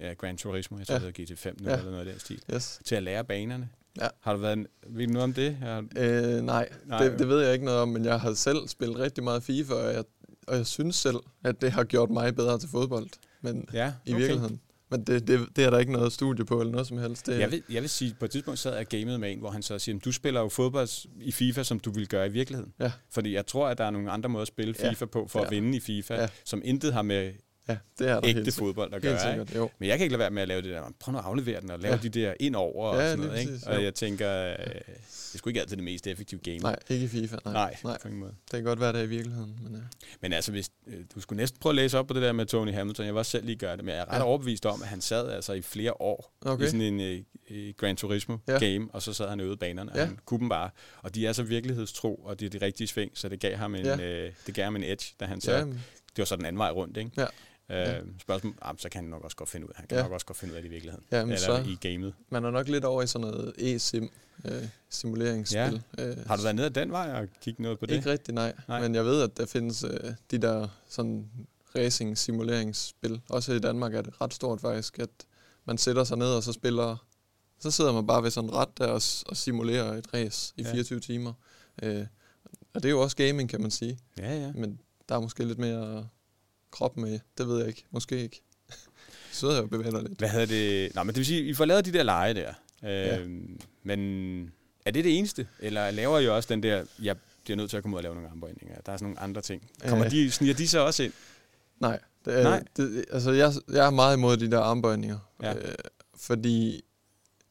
Ja, 0.08 0.14
Gran 0.14 0.38
Turismo, 0.38 0.78
jeg 0.78 0.88
tror, 0.88 0.94
Ja. 0.96 1.00
det 1.08 1.18
hedder 1.18 1.36
GT5 1.52 1.64
nu, 1.64 1.70
Ja. 1.70 1.78
eller 1.78 1.92
noget 1.92 2.08
af 2.08 2.12
den 2.14 2.20
stil, 2.20 2.42
yes. 2.54 2.80
til 2.86 2.96
at 2.96 3.04
lære 3.04 3.26
banerne. 3.26 3.70
Ja. 4.02 4.08
Har 4.22 4.34
du 4.34 4.40
været, 4.40 4.68
ved 4.88 5.08
du 5.08 5.14
noget 5.14 5.24
om 5.24 5.34
det? 5.34 5.56
Har, 5.56 5.86
Øh, 5.98 6.42
nej, 6.44 6.70
Nej, 6.86 7.04
det, 7.04 7.20
det 7.20 7.28
ved 7.28 7.44
jeg 7.44 7.54
ikke 7.54 7.66
noget 7.66 7.80
om, 7.82 7.90
men 7.90 8.06
jeg 8.06 8.20
har 8.20 8.34
selv 8.34 8.68
spillet 8.68 9.00
rigtig 9.00 9.24
meget 9.24 9.44
FIFA, 9.44 9.74
og 9.74 9.94
jeg, 9.94 10.04
og 10.48 10.56
jeg 10.58 10.68
synes 10.68 10.96
selv, 10.96 11.16
at 11.44 11.62
det 11.62 11.72
har 11.72 11.84
gjort 11.84 12.10
mig 12.10 12.36
bedre 12.36 12.60
til 12.60 12.70
fodbold. 12.70 13.08
Men 13.42 13.70
ja, 13.74 13.94
i 14.06 14.14
virkeligheden, 14.14 14.62
Men 14.92 15.04
det, 15.04 15.28
det, 15.28 15.48
det 15.56 15.64
er 15.66 15.70
der 15.70 15.78
ikke 15.80 15.92
noget 15.92 16.14
studie 16.14 16.46
på, 16.46 16.60
eller 16.60 16.72
noget 16.72 16.88
som 16.88 16.98
helst. 16.98 17.26
Det, 17.26 17.40
Jeg 17.40 17.52
vil, 17.52 17.64
jeg 17.70 17.82
vil 17.82 17.90
sige, 17.90 18.16
på 18.20 18.26
et 18.26 18.32
tidspunkt 18.32 18.60
sad 18.60 18.72
jeg 18.72 18.80
og 18.80 18.86
gamede 18.90 19.20
med 19.20 19.32
en, 19.32 19.40
hvor 19.40 19.50
han 19.52 19.62
så 19.62 19.80
siger, 19.80 20.00
du 20.00 20.12
spiller 20.12 20.42
jo 20.42 20.50
fodbold 20.50 21.08
i 21.22 21.32
FIFA, 21.32 21.64
som 21.64 21.80
du 21.80 21.92
vil 21.92 22.08
gøre 22.08 22.28
i 22.28 22.30
virkeligheden. 22.32 22.74
Ja. 22.80 22.92
Fordi 23.12 23.34
jeg 23.34 23.46
tror, 23.46 23.68
at 23.68 23.78
der 23.78 23.84
er 23.84 23.92
nogle 23.92 24.12
andre 24.12 24.30
måder 24.30 24.42
at 24.42 24.48
spille 24.48 24.76
Ja. 24.80 24.90
FIFA 24.90 25.06
på, 25.06 25.28
for 25.28 25.40
Ja. 25.40 25.46
at 25.46 25.52
vinde 25.52 25.78
i 25.78 25.80
FIFA, 25.80 26.14
Ja. 26.16 26.28
som 26.46 26.62
intet 26.66 26.94
har 26.94 27.02
med 27.02 27.32
ja, 27.70 27.78
det 28.00 28.08
er 28.10 28.14
der 28.20 28.26
ægte 28.30 28.42
helt, 28.44 28.54
fodbold 28.56 28.94
at 28.94 29.02
helt 29.04 29.14
gøre. 29.14 29.30
sikkert. 29.32 29.50
Ikke? 29.50 29.60
Jo. 29.60 29.70
Men 29.80 29.90
jeg 29.90 29.98
kan 29.98 30.04
ikke 30.06 30.14
lade 30.14 30.20
være 30.20 30.30
med 30.32 30.42
at 30.42 30.48
lave 30.48 30.62
det 30.62 30.70
der, 30.72 30.82
prøv 31.00 31.12
nu 31.12 31.18
at 31.18 31.26
aflevere 31.26 31.62
den 31.62 31.72
og 31.72 31.80
lave 31.80 31.94
Ja. 31.94 32.00
de 32.04 32.10
der 32.10 32.34
ind 32.40 32.56
over 32.56 32.88
og 32.90 32.96
Ja, 33.02 33.10
sådan 33.10 33.26
noget. 33.26 33.40
Ikke? 33.40 33.52
præcis, 33.52 33.68
Og 33.68 33.84
jeg 33.84 33.94
tænker, 33.96 34.32
øh, 34.52 34.58
det 34.58 35.34
er 35.34 35.38
sgu 35.38 35.50
ikke 35.50 35.60
altid 35.62 35.76
det 35.76 35.84
mest 35.84 36.08
effektive 36.08 36.40
game. 36.44 36.58
Nej, 36.58 36.76
ikke 36.90 37.06
i 37.06 37.08
FIFA. 37.08 37.36
Nej, 37.46 37.54
Nej, 37.54 37.76
nej. 37.84 37.98
på 38.02 38.08
ingen 38.08 38.20
måde. 38.20 38.32
Det 38.32 38.52
kan 38.52 38.64
godt 38.64 38.80
være, 38.80 38.94
det 38.94 39.04
i 39.04 39.08
virkeligheden. 39.08 39.60
Men, 39.64 39.74
ja. 39.76 39.80
Men 40.22 40.34
altså, 40.34 40.52
hvis, 40.52 40.70
øh, 40.88 40.94
du 41.16 41.22
skulle 41.22 41.38
næsten 41.38 41.60
prøve 41.60 41.72
at 41.72 41.76
læse 41.76 41.98
op 42.00 42.08
på 42.08 42.14
det 42.14 42.22
der 42.22 42.32
med 42.32 42.46
Tony 42.46 42.74
Hamilton. 42.74 43.06
Jeg 43.06 43.14
også 43.14 43.32
selv 43.32 43.46
lige 43.46 43.56
gøre 43.56 43.78
det, 43.78 43.86
men 43.86 43.94
jeg 43.96 44.02
er 44.02 44.12
ret 44.12 44.18
Ja. 44.18 44.24
overbevist 44.24 44.66
om, 44.66 44.82
at 44.82 44.88
han 44.88 45.02
sad 45.02 45.32
altså 45.32 45.54
i 45.54 45.62
flere 45.62 46.02
år 46.02 46.34
Okay. 46.42 46.64
i 46.66 46.68
sådan 46.68 46.82
en 46.82 47.00
øh, 47.02 47.20
øh, 47.50 47.74
Gran 47.78 47.96
Turismo-game, 47.96 48.88
og 48.94 49.02
så 49.02 49.14
sad 49.14 49.30
han 49.30 49.40
og 49.40 49.44
øvede 49.46 49.58
banerne, 49.58 49.92
og 49.92 49.98
Ja. 49.98 50.06
han 50.06 50.20
kunne 50.26 50.40
dem 50.40 50.50
bare. 50.50 50.70
Og 51.02 51.16
de 51.16 51.28
er 51.28 51.34
så 51.34 51.44
virkelighedstro, 51.44 52.16
og 52.16 52.40
det 52.40 52.46
er 52.46 52.50
det 52.50 52.62
rigtige 52.62 52.88
sving, 52.88 53.12
så 53.14 53.30
det 53.30 53.40
gav 53.40 53.56
ham 53.56 53.76
en, 53.76 53.86
Ja. 53.86 53.98
øh, 54.00 54.32
det 54.48 54.56
gav 54.56 54.64
ham 54.64 54.76
en 54.76 54.84
edge, 54.84 55.14
da 55.20 55.26
han 55.26 55.42
så... 55.42 55.52
Ja, 55.52 55.60
det 55.60 56.22
var 56.22 56.26
så 56.26 56.36
den 56.36 56.46
anden 56.46 56.60
vej 56.60 56.70
rundt, 56.72 56.98
ikke? 56.98 57.12
Ja. 57.18 57.26
Øh, 57.72 57.78
Ja. 57.78 58.00
spørgsmål, 58.22 58.54
ah, 58.62 58.76
så 58.78 58.90
kan 58.90 59.02
han 59.02 59.10
nok 59.10 59.24
også 59.24 59.38
godt 59.38 59.50
finde 59.50 59.66
ud 59.68 59.70
af 59.70 59.76
Han 59.78 59.88
kan 59.88 59.98
Ja. 59.98 60.04
nok 60.04 60.12
også 60.12 60.26
godt 60.26 60.38
finde 60.38 60.52
ud 60.54 60.56
af 60.56 60.62
det 60.62 60.70
i 60.70 60.72
virkeligheden. 60.72 61.06
Ja, 61.12 61.22
Eller 61.22 61.38
så- 61.38 61.64
i 61.68 61.76
gamet. 61.90 62.14
man 62.30 62.46
er 62.46 62.52
nok 62.52 62.68
lidt 62.68 62.86
over 62.86 63.02
i 63.04 63.08
sådan 63.08 63.28
noget 63.28 63.54
e-sim, 63.58 64.10
øh, 64.46 64.64
simuleringsspil. 64.90 65.82
Øh, 66.00 66.18
Har 66.28 66.36
du 66.36 66.42
været 66.44 66.56
nede 66.56 66.66
ad 66.66 66.72
den 66.72 66.92
vej 66.92 67.12
og 67.22 67.28
kigget 67.42 67.60
noget 67.60 67.80
på 67.80 67.86
det? 67.86 67.96
Ikke 67.96 68.12
rigtigt, 68.12 68.36
nej. 68.36 68.54
Nej. 68.68 68.82
Men 68.82 68.96
jeg 68.96 69.06
ved, 69.06 69.22
at 69.22 69.38
der 69.38 69.46
findes 69.46 69.84
øh, 69.84 70.14
de 70.32 70.38
der 70.38 70.68
sådan 70.90 71.30
racing-simuleringsspil. 71.76 73.22
Også 73.30 73.54
i 73.54 73.60
Danmark 73.60 73.94
er 73.94 74.02
det 74.02 74.22
ret 74.22 74.34
stort 74.34 74.62
faktisk, 74.62 75.00
at 75.00 75.10
man 75.66 75.78
sætter 75.78 76.04
sig 76.04 76.18
ned 76.18 76.28
og 76.34 76.44
så 76.44 76.54
spiller... 76.54 77.04
Så 77.60 77.72
sidder 77.72 77.94
man 77.94 78.08
bare 78.08 78.24
ved 78.24 78.32
sådan 78.32 78.54
ret 78.54 78.78
der 78.78 78.88
og, 78.88 79.02
og 79.26 79.38
simulerer 79.38 79.94
et 79.94 80.14
race 80.14 80.54
i 80.58 80.62
Ja. 80.64 80.72
24 80.72 81.00
timer. 81.00 81.34
Øh, 81.84 82.06
og 82.74 82.84
det 82.84 82.86
er 82.86 82.92
jo 82.92 83.02
også 83.02 83.16
gaming, 83.18 83.50
kan 83.50 83.62
man 83.62 83.72
sige. 83.72 84.00
Ja, 84.18 84.36
ja. 84.42 84.52
Men 84.52 84.80
der 85.10 85.16
er 85.16 85.20
måske 85.20 85.46
lidt 85.46 85.60
mere 85.60 86.08
krop 86.72 86.98
med. 86.98 87.20
Det 87.38 87.48
ved 87.48 87.58
jeg 87.60 87.68
ikke. 87.68 87.86
Måske 87.92 88.24
ikke. 88.24 88.42
Så 89.32 89.40
sidder 89.40 89.54
jeg 89.54 89.64
og 89.64 89.70
bevæger 89.70 90.02
lidt. 90.02 90.18
Hvad 90.20 90.30
hedder 90.30 90.46
det? 90.46 90.96
Nå, 90.96 91.04
men 91.04 91.08
det 91.08 91.18
vil 91.18 91.26
sige, 91.26 91.42
I 91.50 91.54
får 91.54 91.66
lavet 91.66 91.86
de 91.86 91.94
der 91.94 92.04
lege 92.04 92.34
der. 92.34 92.54
Øh, 92.84 92.90
Ja. 92.90 93.20
Men 93.84 94.52
er 94.86 94.92
det 94.92 95.04
det 95.04 95.18
eneste? 95.18 95.48
Eller 95.60 95.92
laver 95.92 96.20
I 96.20 96.28
også 96.28 96.48
den 96.50 96.64
der, 96.64 96.86
jeg 97.02 97.16
bliver 97.44 97.58
nødt 97.58 97.70
til 97.70 97.78
at 97.78 97.84
komme 97.84 97.96
ud 97.96 98.00
og 98.00 98.04
lave 98.04 98.16
nogle 98.16 98.30
armbøjninger? 98.30 98.82
Der 98.86 98.92
er 98.92 98.98
sådan 98.98 99.06
nogle 99.06 99.20
andre 99.20 99.42
ting. 99.42 99.70
Kommer 99.88 100.06
Øh. 100.06 100.12
de, 100.12 100.32
sniger 100.32 100.54
de 100.54 100.68
så 100.68 100.80
også 100.80 101.04
ind? 101.04 101.14
Nej. 101.80 102.00
Det 102.26 102.44
Nej. 102.44 102.64
Det, 102.78 103.06
altså, 103.12 103.32
jeg, 103.32 103.54
jeg 103.72 103.86
er 103.86 103.90
meget 103.90 104.18
imod 104.18 104.38
de 104.38 104.52
der 104.52 104.60
armbøjninger. 104.60 105.20
Ja. 105.44 105.54
Øh, 105.56 105.76
fordi 106.18 106.82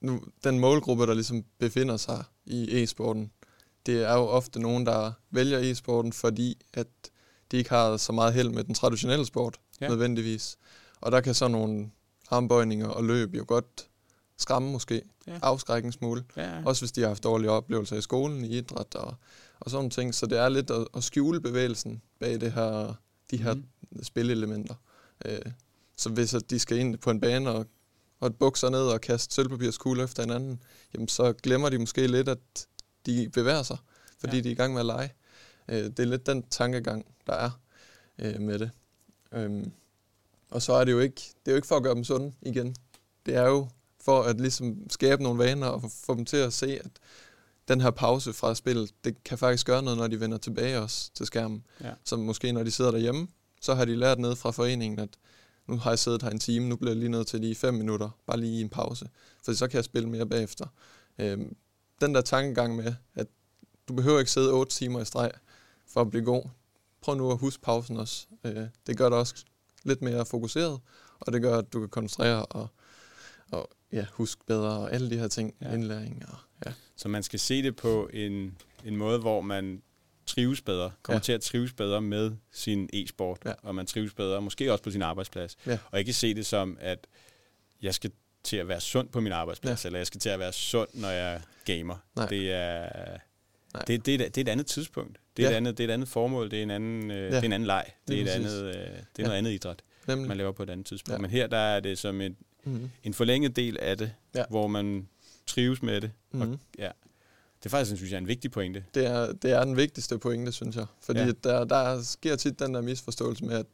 nu, 0.01 0.23
den 0.45 0.59
målgruppe, 0.59 1.07
der 1.07 1.15
ligesom 1.15 1.45
befinder 1.59 1.97
sig 1.97 2.25
i 2.47 2.83
e-sporten, 2.83 3.31
det 3.87 4.03
er 4.03 4.15
jo 4.15 4.27
ofte 4.27 4.61
nogen, 4.61 4.87
der 4.87 5.13
vælger 5.31 5.59
e-sporten, 5.73 6.13
fordi 6.13 6.59
at 6.75 6.87
de 7.51 7.57
ikke 7.57 7.71
har 7.71 7.97
så 7.97 8.13
meget 8.13 8.35
held 8.35 8.49
med 8.51 8.65
den 8.65 8.75
traditionelle 8.75 9.27
sport, 9.27 9.59
Ja. 9.81 9.89
nødvendigvis. 9.89 10.57
Og 11.01 11.13
der 11.13 11.21
kan 11.21 11.35
sådan 11.35 11.53
nogle 11.53 11.91
armbøjninger 12.31 12.89
og 12.89 13.05
løb 13.05 13.35
jo 13.35 13.45
godt 13.49 13.89
skræmme 14.39 14.73
måske, 14.73 15.03
Ja. 15.27 15.39
afskrække 15.43 15.87
en 15.87 15.93
smule. 15.93 16.25
Ja, 16.37 16.63
Også 16.65 16.83
hvis 16.83 16.93
de 16.93 17.01
har 17.01 17.09
haft 17.09 17.25
dårlige 17.25 17.51
oplevelser 17.51 17.97
i 17.97 18.01
skolen, 18.03 18.45
i 18.45 18.49
idræt 18.49 18.95
og, 18.95 19.15
og 19.61 19.71
sådan 19.71 19.79
nogle 19.79 19.91
ting. 19.91 20.15
Så 20.15 20.27
det 20.27 20.39
er 20.39 20.49
lidt 20.49 20.71
at, 20.71 20.89
at 20.97 21.05
skjule 21.05 21.41
bevægelsen 21.41 22.03
bag 22.21 22.41
det 22.41 22.53
her, 22.53 22.95
de 23.31 23.37
her 23.37 23.55
mm. 23.55 23.65
spillelementer. 24.03 24.75
Øh, 25.25 25.39
så 25.97 26.09
hvis 26.11 26.35
at 26.35 26.51
de 26.51 26.59
skal 26.59 26.79
ind 26.79 26.99
på 26.99 27.11
en 27.11 27.21
bane 27.21 27.51
og, 27.51 27.67
og 28.21 28.35
bukke 28.37 28.59
sig 28.59 28.71
ned 28.71 28.81
og 28.87 29.01
kaste 29.01 29.35
sølvpapirskugle 29.35 30.03
efter 30.03 30.23
hinanden, 30.23 30.63
jamen 30.95 31.09
så 31.09 31.33
glemmer 31.33 31.69
de 31.69 31.79
måske 31.79 32.07
lidt, 32.07 32.29
at 32.29 32.67
de 33.07 33.31
bevæger 33.33 33.63
sig, 33.63 33.79
fordi 34.21 34.37
ja. 34.37 34.43
de 34.43 34.49
er 34.49 34.53
i 34.53 34.55
gang 34.55 34.73
med 34.73 34.81
at 34.81 34.87
lege. 34.87 35.13
Øh, 35.69 35.85
det 35.85 35.99
er 35.99 36.05
lidt 36.05 36.27
den 36.27 36.43
tankegang, 36.43 37.07
der 37.27 37.33
er 37.33 37.51
øh, 38.19 38.41
med 38.41 38.59
det. 38.59 38.71
Øhm, 39.33 39.73
og 40.51 40.63
så 40.63 40.73
er 40.73 40.85
det 40.85 40.93
jo 40.93 41.01
ikke, 41.01 41.15
det 41.17 41.51
er 41.51 41.53
jo 41.53 41.57
ikke 41.57 41.69
for 41.69 41.77
at 41.77 41.83
gøre 41.83 41.95
dem 41.95 42.05
sunde 42.05 42.33
igen. 42.43 42.77
Det 43.27 43.35
er 43.35 43.47
jo 43.49 43.69
for 44.01 44.23
at 44.23 44.41
ligesom 44.41 44.91
skabe 44.91 45.23
nogle 45.23 45.39
vaner 45.45 45.67
og 45.67 45.83
få- 46.05 46.15
dem 46.15 46.25
til 46.25 46.37
at 46.37 46.53
se, 46.53 46.79
at 46.85 46.91
den 47.69 47.81
her 47.81 47.91
pause 47.91 48.33
fra 48.33 48.55
spillet, 48.55 48.91
det 49.05 49.25
kan 49.25 49.39
faktisk 49.39 49.67
gøre 49.67 49.83
noget, 49.83 49.99
når 49.99 50.07
de 50.07 50.21
vender 50.21 50.39
tilbage 50.39 50.79
også 50.81 51.11
til 51.15 51.27
skærmen. 51.27 51.65
Ja. 51.81 51.93
Så 52.05 52.17
måske 52.17 52.53
når 52.53 52.63
de 52.63 52.71
sidder 52.71 52.91
derhjemme, 52.91 53.29
så 53.61 53.75
har 53.75 53.85
de 53.85 53.97
lært 53.97 54.19
ned 54.19 54.37
fra 54.37 54.51
foreningen, 54.51 54.99
at 54.99 55.09
nu 55.69 55.77
har 55.77 55.91
jeg 55.91 55.99
siddet 55.99 56.23
her 56.23 56.31
en 56.31 56.39
time, 56.39 56.69
nu 56.69 56.77
bliver 56.77 56.91
jeg 56.91 56.97
lige 56.99 57.09
nødt 57.09 57.27
til 57.27 57.41
lige 57.41 57.55
fem 57.55 57.75
minutter, 57.75 58.11
bare 58.27 58.41
lige 58.41 58.59
i 58.59 58.61
en 58.61 58.69
pause, 58.69 59.09
for 59.45 59.53
så 59.53 59.69
kan 59.69 59.77
jeg 59.77 59.85
spille 59.85 60.09
mere 60.09 60.27
bagefter. 60.27 60.67
Øhm, 61.19 61.57
den 62.01 62.15
der 62.15 62.21
tankegang 62.21 62.77
med, 62.77 62.95
at 63.15 63.27
du 63.89 63.95
behøver 63.95 64.19
ikke 64.19 64.31
sidde 64.31 64.53
otte 64.53 64.73
timer 64.73 65.01
i 65.01 65.05
streg 65.05 65.31
for 65.97 66.01
at 66.01 66.11
blive 66.11 66.25
god. 66.25 66.43
Prøv 67.01 67.15
nu 67.17 67.31
at 67.31 67.39
huske 67.39 67.63
pausen 67.63 67.97
også. 67.97 68.27
Øh, 68.45 68.67
det 68.87 68.97
gør 68.97 69.09
dig 69.09 69.19
også 69.19 69.45
lidt 69.85 70.03
mere 70.03 70.27
fokuseret, 70.27 70.81
og 71.21 71.33
det 71.33 71.43
gør, 71.43 71.59
at 71.59 71.73
du 71.73 71.81
kan 71.81 71.89
koncentrere 71.89 72.47
og, 72.47 72.69
og 73.51 73.71
ja, 73.93 74.07
huske 74.13 74.45
bedre 74.47 74.71
og 74.79 74.93
alle 74.93 75.11
de 75.11 75.19
her 75.19 75.29
ting, 75.29 75.55
Ja. 75.63 75.73
indlæring 75.73 76.25
og 76.29 76.37
ja. 76.67 76.73
Så 76.97 77.09
man 77.09 77.23
skal 77.23 77.39
se 77.41 77.63
det 77.63 77.77
på 77.77 78.11
en, 78.13 78.57
en 78.85 78.97
måde, 78.97 79.19
hvor 79.19 79.41
man 79.41 79.83
trives 80.27 80.63
bedre, 80.63 80.93
kommer 81.03 81.17
ja. 81.17 81.23
Til 81.23 81.33
at 81.33 81.41
trives 81.41 81.73
bedre 81.73 82.01
med 82.01 82.33
sin 82.53 82.89
e-sport, 82.93 83.39
ja. 83.45 83.53
Og 83.63 83.75
man 83.75 83.87
trives 83.87 84.15
bedre, 84.15 84.43
måske 84.43 84.73
også 84.73 84.85
på 84.85 84.91
sin 84.91 85.03
arbejdsplads. 85.03 85.57
Ja. 85.67 85.79
Og 85.91 85.99
ikke 85.99 86.13
se 86.13 86.35
det 86.35 86.47
som, 86.47 86.77
at 86.81 87.07
jeg 87.83 87.95
skal 87.95 88.11
til 88.43 88.57
at 88.57 88.69
være 88.69 88.81
sund 88.81 89.09
på 89.09 89.21
min 89.21 89.33
arbejdsplads, 89.33 89.85
ja. 89.85 89.89
eller 89.89 89.99
jeg 89.99 90.07
skal 90.07 90.21
til 90.21 90.29
at 90.29 90.39
være 90.39 90.53
sund, 90.53 90.89
når 90.95 91.09
jeg 91.11 91.43
gamer. 91.65 91.97
Nej. 92.17 92.27
Det 92.29 92.53
er, 92.53 92.89
Nej. 93.75 93.85
det, 93.85 94.07
det, 94.07 94.15
er, 94.21 94.27
et- 94.27 94.35
det 94.35 94.41
er 94.41 94.45
et 94.45 94.53
andet 94.53 94.67
tidspunkt. 94.67 95.19
Det 95.37 95.45
er, 95.45 95.49
ja. 95.49 95.53
Et, 95.53 95.57
andet, 95.57 95.79
det 95.79 95.85
er 95.85 95.89
et 95.89 95.93
andet 95.93 96.09
formål, 96.09 96.51
det 96.51 96.59
er 96.59 96.63
en 96.63 96.71
anden, 96.71 97.11
øh, 97.11 97.17
ja. 97.17 97.27
det 97.27 97.35
er 97.35 97.43
en 97.43 97.53
anden 97.53 97.67
leg, 97.67 97.85
det 98.09 98.17
er, 98.17 98.21
et 98.21 98.27
præcis. 98.27 98.47
andet, 98.47 98.63
øh, 98.69 98.75
det 98.75 98.79
er 98.83 98.99
Ja. 99.19 99.23
noget 99.25 99.39
andet 99.39 99.51
idræt, 99.53 99.83
Nemlig. 100.09 100.29
man 100.29 100.37
laver 100.37 100.53
på 100.53 100.63
et 100.63 100.71
andet 100.71 100.87
tidspunkt. 100.87 101.13
Ja. 101.19 101.21
Men 101.23 101.31
her 101.31 101.47
der 101.47 101.57
er 101.57 101.81
det 101.81 101.99
som 101.99 102.21
en, 102.21 102.37
Mm-hmm. 102.65 102.91
en 103.03 103.15
forlænget 103.15 103.57
del 103.57 103.79
af 103.79 103.99
det, 103.99 104.13
ja. 104.35 104.45
Hvor 104.51 104.67
man 104.67 105.09
trives 105.47 105.83
med 105.83 106.01
det. 106.01 106.11
Og, 106.33 106.39
Mm-hmm. 106.39 106.59
ja. 106.79 106.91
Det 107.59 107.67
er 107.67 107.71
faktisk, 107.71 107.97
synes 107.97 108.13
jeg, 108.13 108.19
en 108.19 108.29
vigtig 108.29 108.51
pointe. 108.51 108.85
Det 108.95 109.07
er, 109.07 109.33
det 109.33 109.51
er 109.53 109.65
den 109.65 109.77
vigtigste 109.77 110.19
pointe, 110.19 110.53
synes 110.53 110.77
jeg. 110.77 110.87
Fordi 111.01 111.21
Ja. 111.21 111.31
der, 111.45 111.65
der 111.65 112.03
sker 112.03 112.37
tit 112.37 112.59
den 112.59 112.75
der 112.75 112.81
misforståelse 112.81 113.45
med, 113.45 113.55
at 113.55 113.67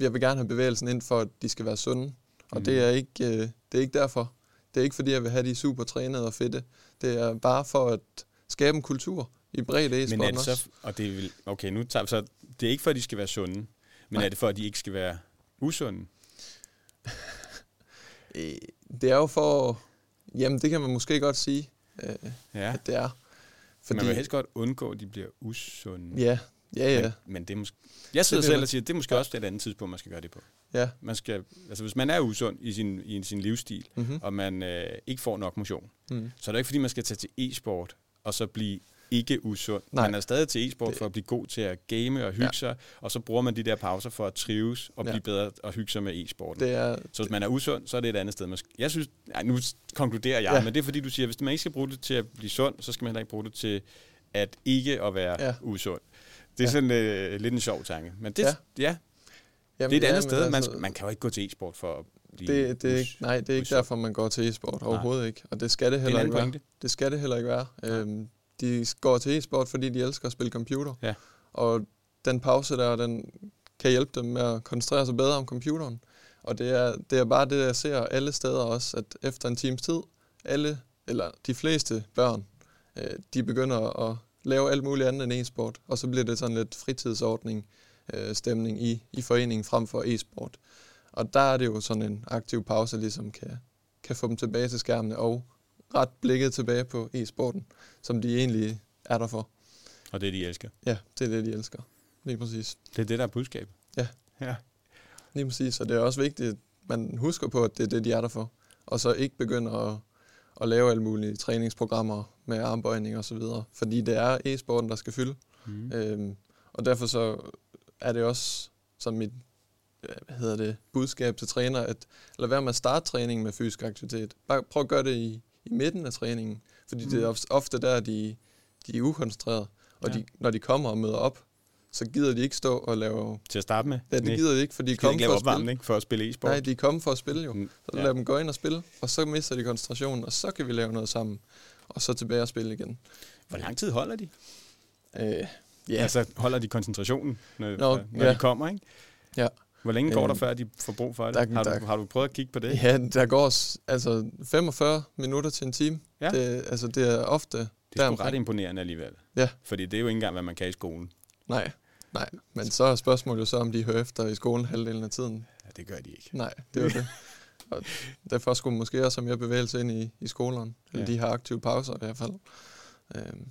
jeg 0.00 0.12
vil 0.12 0.20
gerne 0.20 0.36
have 0.36 0.48
bevægelsen 0.48 0.88
ind 0.88 1.02
for, 1.02 1.20
at 1.20 1.28
de 1.42 1.48
skal 1.48 1.64
være 1.66 1.76
sunde. 1.76 2.12
Og 2.50 2.56
Mhm. 2.58 2.64
det, 2.64 2.84
er 2.84 2.88
ikke, 2.90 3.10
øh, 3.20 3.48
det 3.72 3.78
er 3.78 3.80
ikke 3.80 3.98
derfor. 3.98 4.32
Det 4.74 4.80
er 4.80 4.84
ikke 4.84 4.96
fordi, 4.96 5.10
jeg 5.12 5.22
vil 5.22 5.30
have 5.30 5.42
de 5.44 5.54
super 5.54 5.84
trænede 5.84 6.26
og 6.26 6.34
fedte. 6.34 6.62
Det 7.00 7.20
er 7.20 7.34
bare 7.34 7.64
for 7.64 7.88
at 7.88 8.00
skabe 8.48 8.76
en 8.76 8.82
kultur 8.82 9.30
i 9.58 9.62
bredt 9.62 10.10
Men 10.10 10.20
er 10.20 10.30
det 10.30 10.40
så, 10.40 10.68
og 10.82 10.98
det 10.98 11.06
er 11.06 11.10
vel, 11.12 11.32
okay, 11.46 11.68
nu 11.70 11.84
tager 11.84 12.02
vi 12.02 12.08
så, 12.08 12.24
det 12.60 12.66
er 12.66 12.70
ikke 12.70 12.82
for, 12.82 12.90
at 12.90 12.96
de 12.96 13.02
skal 13.02 13.18
være 13.18 13.26
sunde, 13.26 13.54
men 13.54 13.66
Nej. 14.10 14.24
Er 14.24 14.28
det 14.28 14.38
for, 14.38 14.48
at 14.48 14.56
de 14.56 14.64
ikke 14.64 14.78
skal 14.78 14.92
være 14.92 15.18
usunde? 15.58 16.06
Øh, 18.34 18.54
Det 19.00 19.10
er 19.10 19.16
jo 19.16 19.26
for... 19.26 19.82
Jamen, 20.34 20.58
det 20.58 20.70
kan 20.70 20.80
man 20.80 20.90
måske 20.90 21.20
godt 21.20 21.36
sige, 21.36 21.70
øh, 22.02 22.14
Ja, 22.54 22.72
at 22.72 22.86
det 22.86 22.94
er. 22.94 23.18
Fordi, 23.82 23.96
man 23.96 24.06
vil 24.06 24.14
helst 24.14 24.30
godt 24.30 24.46
undgå, 24.54 24.90
at 24.90 25.00
de 25.00 25.06
bliver 25.06 25.26
usunde. 25.40 26.22
Ja, 26.22 26.38
ja, 26.76 26.94
ja. 26.94 27.02
Men, 27.02 27.12
men 27.32 27.44
det 27.44 27.54
er 27.54 27.58
måske... 27.58 27.76
Jeg 28.14 28.26
sidder 28.26 28.40
Det 28.40 28.46
selv 28.50 28.62
og 28.62 28.68
siger, 28.68 28.80
at 28.80 28.86
det 28.86 28.92
er 28.92 28.96
måske 28.96 29.18
også 29.18 29.36
et 29.36 29.44
andet 29.44 29.60
tidspunkt, 29.62 29.90
man 29.90 29.98
skal 29.98 30.12
gøre 30.12 30.20
det 30.20 30.30
på. 30.30 30.42
ja. 30.74 30.88
Man 31.00 31.14
skal, 31.16 31.44
altså 31.68 31.84
hvis 31.84 31.96
man 31.96 32.10
er 32.10 32.20
usund 32.20 32.56
i 32.60 32.72
sin, 32.72 33.00
i 33.04 33.22
sin 33.22 33.40
livsstil, 33.40 33.88
Mm-hmm. 33.94 34.18
og 34.22 34.32
man 34.34 34.62
øh, 34.62 34.98
ikke 35.06 35.22
får 35.22 35.36
nok 35.36 35.56
motion, 35.56 35.90
Mm. 36.10 36.30
så 36.36 36.50
er 36.50 36.52
det 36.52 36.58
ikke 36.58 36.66
fordi, 36.66 36.78
man 36.78 36.90
skal 36.90 37.04
tage 37.04 37.16
til 37.16 37.28
e-sport, 37.38 37.96
og 38.24 38.34
så 38.34 38.46
blive 38.46 38.80
ikke 39.10 39.44
usund. 39.44 39.82
Nej. 39.92 40.04
Man 40.06 40.14
er 40.14 40.20
stadig 40.20 40.48
til 40.48 40.68
e-sport 40.68 40.88
Det- 40.88 40.98
for 40.98 41.06
at 41.06 41.12
blive 41.12 41.24
god 41.24 41.46
til 41.46 41.60
at 41.60 41.86
game 41.86 42.26
og 42.26 42.32
hygge 42.32 42.42
ja. 42.44 42.46
Ja. 42.46 42.52
sig, 42.52 42.76
og 43.00 43.10
så 43.10 43.20
bruger 43.20 43.42
man 43.42 43.56
de 43.56 43.62
der 43.62 43.76
pauser 43.76 44.10
for 44.10 44.26
at 44.26 44.34
trives 44.34 44.90
og 44.96 45.04
Ja. 45.04 45.10
blive 45.10 45.22
bedre 45.22 45.50
og 45.62 45.72
hygge 45.72 45.92
sig 45.92 46.02
med 46.02 46.24
e-sporten. 46.24 46.60
Det 46.60 46.70
er, 46.74 46.96
Så 47.12 47.22
hvis 47.22 47.30
man 47.30 47.42
er 47.42 47.46
usund, 47.46 47.86
så 47.86 47.96
er 47.96 48.00
det 48.00 48.10
et 48.10 48.16
andet 48.16 48.32
sted. 48.32 48.46
Man 48.46 48.58
Jeg 48.78 48.90
synes, 48.90 49.08
nej, 49.26 49.42
nu 49.42 49.58
konkluderer 49.94 50.40
jeg, 50.40 50.50
ja. 50.50 50.54
Ja. 50.58 50.64
men 50.64 50.74
det 50.74 50.80
er 50.80 50.84
fordi, 50.84 51.00
du 51.00 51.10
siger, 51.10 51.26
at 51.26 51.28
hvis 51.28 51.40
man 51.40 51.52
ikke 51.52 51.60
skal 51.60 51.72
bruge 51.72 51.88
det 51.90 52.00
til 52.00 52.14
at 52.14 52.26
blive 52.28 52.50
sund, 52.50 52.74
så 52.80 52.92
skal 52.92 53.04
man 53.04 53.10
heller 53.10 53.20
ikke 53.20 53.30
bruge 53.30 53.44
det 53.44 53.54
til 53.54 53.80
at 54.34 54.56
ikke 54.64 55.02
at 55.02 55.14
være 55.14 55.36
ja. 55.38 55.46
Ja. 55.46 55.54
usund. 55.62 56.00
Det 56.58 56.60
er 56.60 56.62
ja. 56.62 56.64
Ja. 56.64 56.70
sådan 56.70 56.90
øh, 56.90 57.40
lidt 57.40 57.54
en 57.54 57.60
sjov 57.60 57.84
tanke. 57.84 58.12
Men 58.20 58.32
det, 58.32 58.42
ja. 58.42 58.48
Ja. 58.78 58.82
ja, 58.82 58.96
jamen, 59.80 59.90
det 60.00 60.04
er 60.04 60.08
et 60.08 60.12
andet 60.14 60.24
men 60.24 60.30
sted. 60.30 60.44
Man, 60.50 60.54
altså, 60.54 60.70
man 60.70 60.92
kan 60.92 61.04
jo 61.04 61.10
ikke 61.10 61.20
gå 61.20 61.30
til 61.30 61.46
e-sport 61.46 61.76
for 61.76 61.98
at 61.98 62.04
blive 62.36 62.68
det, 62.68 62.82
det 62.82 62.92
er 62.92 62.96
ikke, 62.98 63.16
nej, 63.20 63.40
det 63.40 63.48
er 63.48 63.54
ikke 63.54 63.62
usund. 63.62 63.76
derfor, 63.76 63.96
man 63.96 64.12
går 64.12 64.28
til 64.28 64.48
e-sport 64.48 64.82
overhovedet 64.82 65.26
ikke. 65.26 65.42
Og 65.50 65.60
det 65.60 65.70
skal 65.70 65.86
det 65.86 65.92
Det 65.92 65.98
er 65.98 66.02
heller 66.02 66.20
anden 66.20 66.46
ikke 66.48 66.52
være. 66.54 66.60
Det 66.82 66.90
skal 66.90 67.12
det 67.12 67.20
heller 67.20 67.36
ikke 67.36 67.48
være. 67.48 67.66
Øhm, 67.84 68.28
de 68.60 68.86
går 69.00 69.18
til 69.18 69.38
e-sport, 69.38 69.68
fordi 69.68 69.88
de 69.88 70.02
elsker 70.02 70.26
at 70.26 70.32
spille 70.32 70.50
computer. 70.50 70.94
Ja. 71.02 71.14
Og 71.52 71.80
den 72.24 72.40
pause 72.40 72.76
der, 72.76 72.96
den 72.96 73.24
kan 73.78 73.90
hjælpe 73.90 74.20
dem 74.20 74.24
med 74.24 74.42
at 74.42 74.64
koncentrere 74.64 75.06
sig 75.06 75.16
bedre 75.16 75.36
om 75.36 75.46
computeren. 75.46 76.00
Og 76.42 76.58
det 76.58 76.70
er, 76.70 76.96
det 77.10 77.18
er 77.18 77.24
bare 77.24 77.44
det, 77.44 77.58
jeg 77.58 77.76
ser 77.76 78.00
alle 78.00 78.32
steder 78.32 78.60
også, 78.60 78.96
at 78.96 79.04
efter 79.22 79.48
en 79.48 79.56
times 79.56 79.82
tid, 79.82 80.00
alle, 80.44 80.78
eller 81.06 81.30
de 81.46 81.54
fleste 81.54 82.04
børn, 82.14 82.46
øh, 82.96 83.18
de 83.34 83.42
begynder 83.42 84.10
at 84.10 84.16
lave 84.44 84.70
alt 84.70 84.84
muligt 84.84 85.08
andet 85.08 85.24
end 85.24 85.32
e-sport. 85.32 85.78
Og 85.88 85.98
så 85.98 86.08
bliver 86.08 86.24
det 86.24 86.38
sådan 86.38 86.56
lidt 86.56 86.74
fritidsordning, 86.74 87.66
øh, 88.14 88.34
stemning 88.34 88.82
i, 88.82 89.04
i 89.12 89.22
foreningen 89.22 89.64
frem 89.64 89.86
for 89.86 90.02
e-sport. 90.06 90.58
Og 91.12 91.34
der 91.34 91.40
er 91.40 91.56
det 91.56 91.66
jo 91.66 91.80
sådan 91.80 92.02
en 92.02 92.24
aktiv 92.26 92.64
pause, 92.64 92.96
ligesom 92.96 93.30
kan, 93.30 93.58
kan 94.02 94.16
få 94.16 94.28
dem 94.28 94.36
tilbage 94.36 94.68
til 94.68 94.78
skærmene 94.78 95.18
og 95.18 95.44
ret 95.94 96.08
blikket 96.20 96.54
tilbage 96.54 96.84
på 96.84 97.10
e-sporten, 97.14 97.66
som 98.02 98.22
de 98.22 98.38
egentlig 98.38 98.80
er 99.04 99.18
der 99.18 99.26
for. 99.26 99.48
Og 100.12 100.20
det, 100.20 100.32
de 100.32 100.46
elsker. 100.46 100.68
Ja, 100.86 100.96
det 101.18 101.24
er 101.24 101.28
det, 101.28 101.44
de 101.44 101.52
elsker. 101.52 101.82
Lige 102.24 102.38
præcis. 102.38 102.76
Det 102.90 102.98
er 102.98 103.06
det, 103.06 103.18
der 103.18 103.24
er 103.24 103.28
budskabet. 103.28 103.74
Ja. 103.96 104.06
Ja. 104.40 104.56
Lige 105.34 105.46
præcis, 105.46 105.80
og 105.80 105.88
det 105.88 105.96
er 105.96 106.00
også 106.00 106.20
vigtigt, 106.20 106.48
at 106.48 106.56
man 106.88 107.18
husker 107.18 107.48
på, 107.48 107.64
at 107.64 107.78
det 107.78 107.84
er 107.84 107.88
det, 107.88 108.04
de 108.04 108.12
er 108.12 108.20
der 108.20 108.28
for. 108.28 108.52
Og 108.86 109.00
så 109.00 109.12
ikke 109.12 109.36
begynder 109.36 109.72
at, 109.72 109.98
at 110.60 110.68
lave 110.68 110.90
alle 110.90 111.02
mulige 111.02 111.36
træningsprogrammer 111.36 112.34
med 112.46 112.58
armbøjning 112.58 113.16
og 113.16 113.24
så 113.24 113.34
videre. 113.34 113.64
Fordi 113.72 114.00
det 114.00 114.16
er 114.16 114.38
e-sporten, 114.44 114.88
der 114.88 114.96
skal 114.96 115.12
fylde. 115.12 115.34
Mm. 115.66 115.92
Øhm, 115.92 116.36
og 116.72 116.84
derfor 116.84 117.06
så 117.06 117.50
er 118.00 118.12
det 118.12 118.24
også 118.24 118.70
som 118.98 119.14
mit 119.14 119.32
hvad 120.00 120.36
hedder 120.38 120.56
det, 120.56 120.76
budskab 120.92 121.36
til 121.36 121.48
træner, 121.48 121.80
at 121.80 122.06
lad 122.38 122.48
være 122.48 122.62
med 122.62 122.68
at 122.68 122.74
starte 122.74 123.06
træningen 123.06 123.44
med 123.44 123.52
fysisk 123.52 123.82
aktivitet. 123.82 124.34
Bare 124.48 124.62
prøv 124.62 124.80
at 124.80 124.88
gøre 124.88 125.02
det 125.02 125.16
i, 125.16 125.42
i 125.66 125.74
midten 125.74 126.06
af 126.06 126.12
træningen, 126.12 126.60
fordi 126.88 127.04
mm. 127.04 127.10
det 127.10 127.22
er 127.22 127.46
ofte 127.50 127.78
der, 127.78 128.00
de, 128.00 128.36
de 128.86 128.96
er 128.98 129.02
ukoncentrerede. 129.02 129.66
Og 130.00 130.08
Ja. 130.08 130.14
de, 130.14 130.24
når 130.38 130.50
de 130.50 130.58
kommer 130.58 130.90
og 130.90 130.98
møder 130.98 131.14
op, 131.16 131.42
så 131.92 132.04
gider 132.04 132.34
de 132.34 132.40
ikke 132.42 132.56
stå 132.56 132.78
og 132.78 132.98
lave... 132.98 133.38
Til 133.50 133.58
at 133.58 133.62
starte 133.62 133.88
med. 133.88 133.98
Ja, 134.12 134.18
det 134.18 134.36
gider 134.36 134.54
de 134.54 134.60
ikke, 134.60 134.74
fordi 134.74 134.86
de 134.86 134.92
ikke 134.92 135.00
kommer 135.00 135.18
lave 135.20 135.28
for 135.28 135.34
at 135.34 135.40
spille. 135.40 135.50
opvarmning 135.52 135.84
for 135.84 135.96
at 135.96 136.02
spille 136.02 136.28
e-sport? 136.28 136.50
Nej, 136.50 136.60
de 136.60 136.70
er 136.70 136.74
kommet 136.74 137.02
for 137.02 137.10
at 137.12 137.18
spille 137.18 137.42
jo. 137.42 137.52
Mm, 137.52 137.70
Så 137.92 137.98
ja. 137.98 138.02
lad 138.04 138.14
dem 138.14 138.24
gå 138.24 138.38
ind 138.38 138.48
og 138.48 138.54
spille, 138.54 138.82
og 139.00 139.10
så 139.10 139.24
mister 139.24 139.56
de 139.56 139.64
koncentrationen, 139.64 140.24
og 140.24 140.32
så 140.32 140.50
kan 140.50 140.66
vi 140.66 140.72
lave 140.72 140.92
noget 140.92 141.08
sammen. 141.08 141.38
Og 141.88 142.02
så 142.02 142.12
tilbage 142.14 142.42
og 142.42 142.48
spille 142.48 142.74
igen. 142.74 142.98
Hvor 143.48 143.58
lang 143.58 143.78
tid 143.78 143.90
holder 143.90 144.16
de? 144.16 144.28
Øh, 145.20 145.22
Ja. 145.22 145.46
ja, 145.88 146.02
Altså 146.02 146.24
holder 146.36 146.58
de 146.58 146.68
koncentrationen, 146.68 147.38
når, 147.58 147.76
Nå, 147.76 147.98
når 148.12 148.24
ja. 148.24 148.30
de 148.32 148.38
kommer, 148.38 148.68
ikke? 148.68 148.80
Ja. 149.36 149.48
Hvor 149.86 149.92
længe 149.92 150.12
går 150.12 150.20
der, 150.20 150.30
Øhm, 150.30 150.38
før 150.38 150.54
de 150.54 150.66
får 150.80 150.92
brug 150.92 151.16
for 151.16 151.26
det? 151.26 151.34
der- 151.34 151.54
har, 151.54 151.62
du, 151.62 151.70
der- 151.70 151.86
har 151.86 151.96
du 151.96 152.04
prøvet 152.04 152.28
at 152.28 152.34
kigge 152.34 152.52
på 152.52 152.58
det? 152.58 152.82
ja, 152.82 152.98
der 152.98 153.26
går 153.26 153.44
altså 153.90 154.30
45 154.44 155.02
minutter 155.16 155.50
til 155.50 155.66
en 155.66 155.72
time. 155.72 156.00
Ja. 156.20 156.30
Det, 156.30 156.64
altså, 156.70 156.86
det 156.88 157.14
er 157.14 157.22
ofte 157.24 157.58
Det 157.58 157.68
er 157.96 158.06
sgu 158.06 158.14
ret 158.24 158.34
imponerende 158.34 158.80
alligevel. 158.80 159.12
Ja. 159.36 159.48
Fordi 159.64 159.86
det 159.86 159.94
er 159.96 160.00
jo 160.00 160.06
ikke 160.06 160.16
engang, 160.16 160.32
hvad 160.32 160.42
man 160.42 160.54
kan 160.54 160.68
i 160.68 160.72
skolen. 160.72 161.10
Nej, 161.48 161.70
nej. 162.14 162.30
Men 162.54 162.70
så 162.70 162.84
er 162.84 162.94
spørgsmålet 162.96 163.40
jo 163.40 163.44
så, 163.46 163.56
om 163.56 163.72
de 163.72 163.84
hører 163.84 164.00
efter 164.00 164.26
i 164.26 164.34
skolen 164.34 164.64
halvdelen 164.66 165.04
af 165.04 165.10
tiden. 165.10 165.46
Ja, 165.64 165.70
det 165.76 165.86
gør 165.86 165.96
de 165.98 166.10
ikke. 166.10 166.30
Nej, 166.32 166.54
det 166.74 166.80
er 166.80 166.84
jo 166.84 166.90
det. 166.90 167.06
Og 167.70 167.82
derfor 168.30 168.54
skulle 168.54 168.72
man 168.74 168.78
måske 168.78 169.06
også 169.06 169.20
have 169.20 169.26
mere 169.26 169.36
bevægelse 169.38 169.80
ind 169.80 169.90
i, 169.92 170.10
i 170.20 170.28
skolerne. 170.28 170.74
Eller 170.92 171.06
Ja. 171.06 171.12
de 171.12 171.18
har 171.18 171.28
aktive 171.28 171.60
pauser 171.60 171.94
i 171.94 171.98
hvert 172.00 172.16
fald. 172.16 172.32
Øhm, 173.14 173.46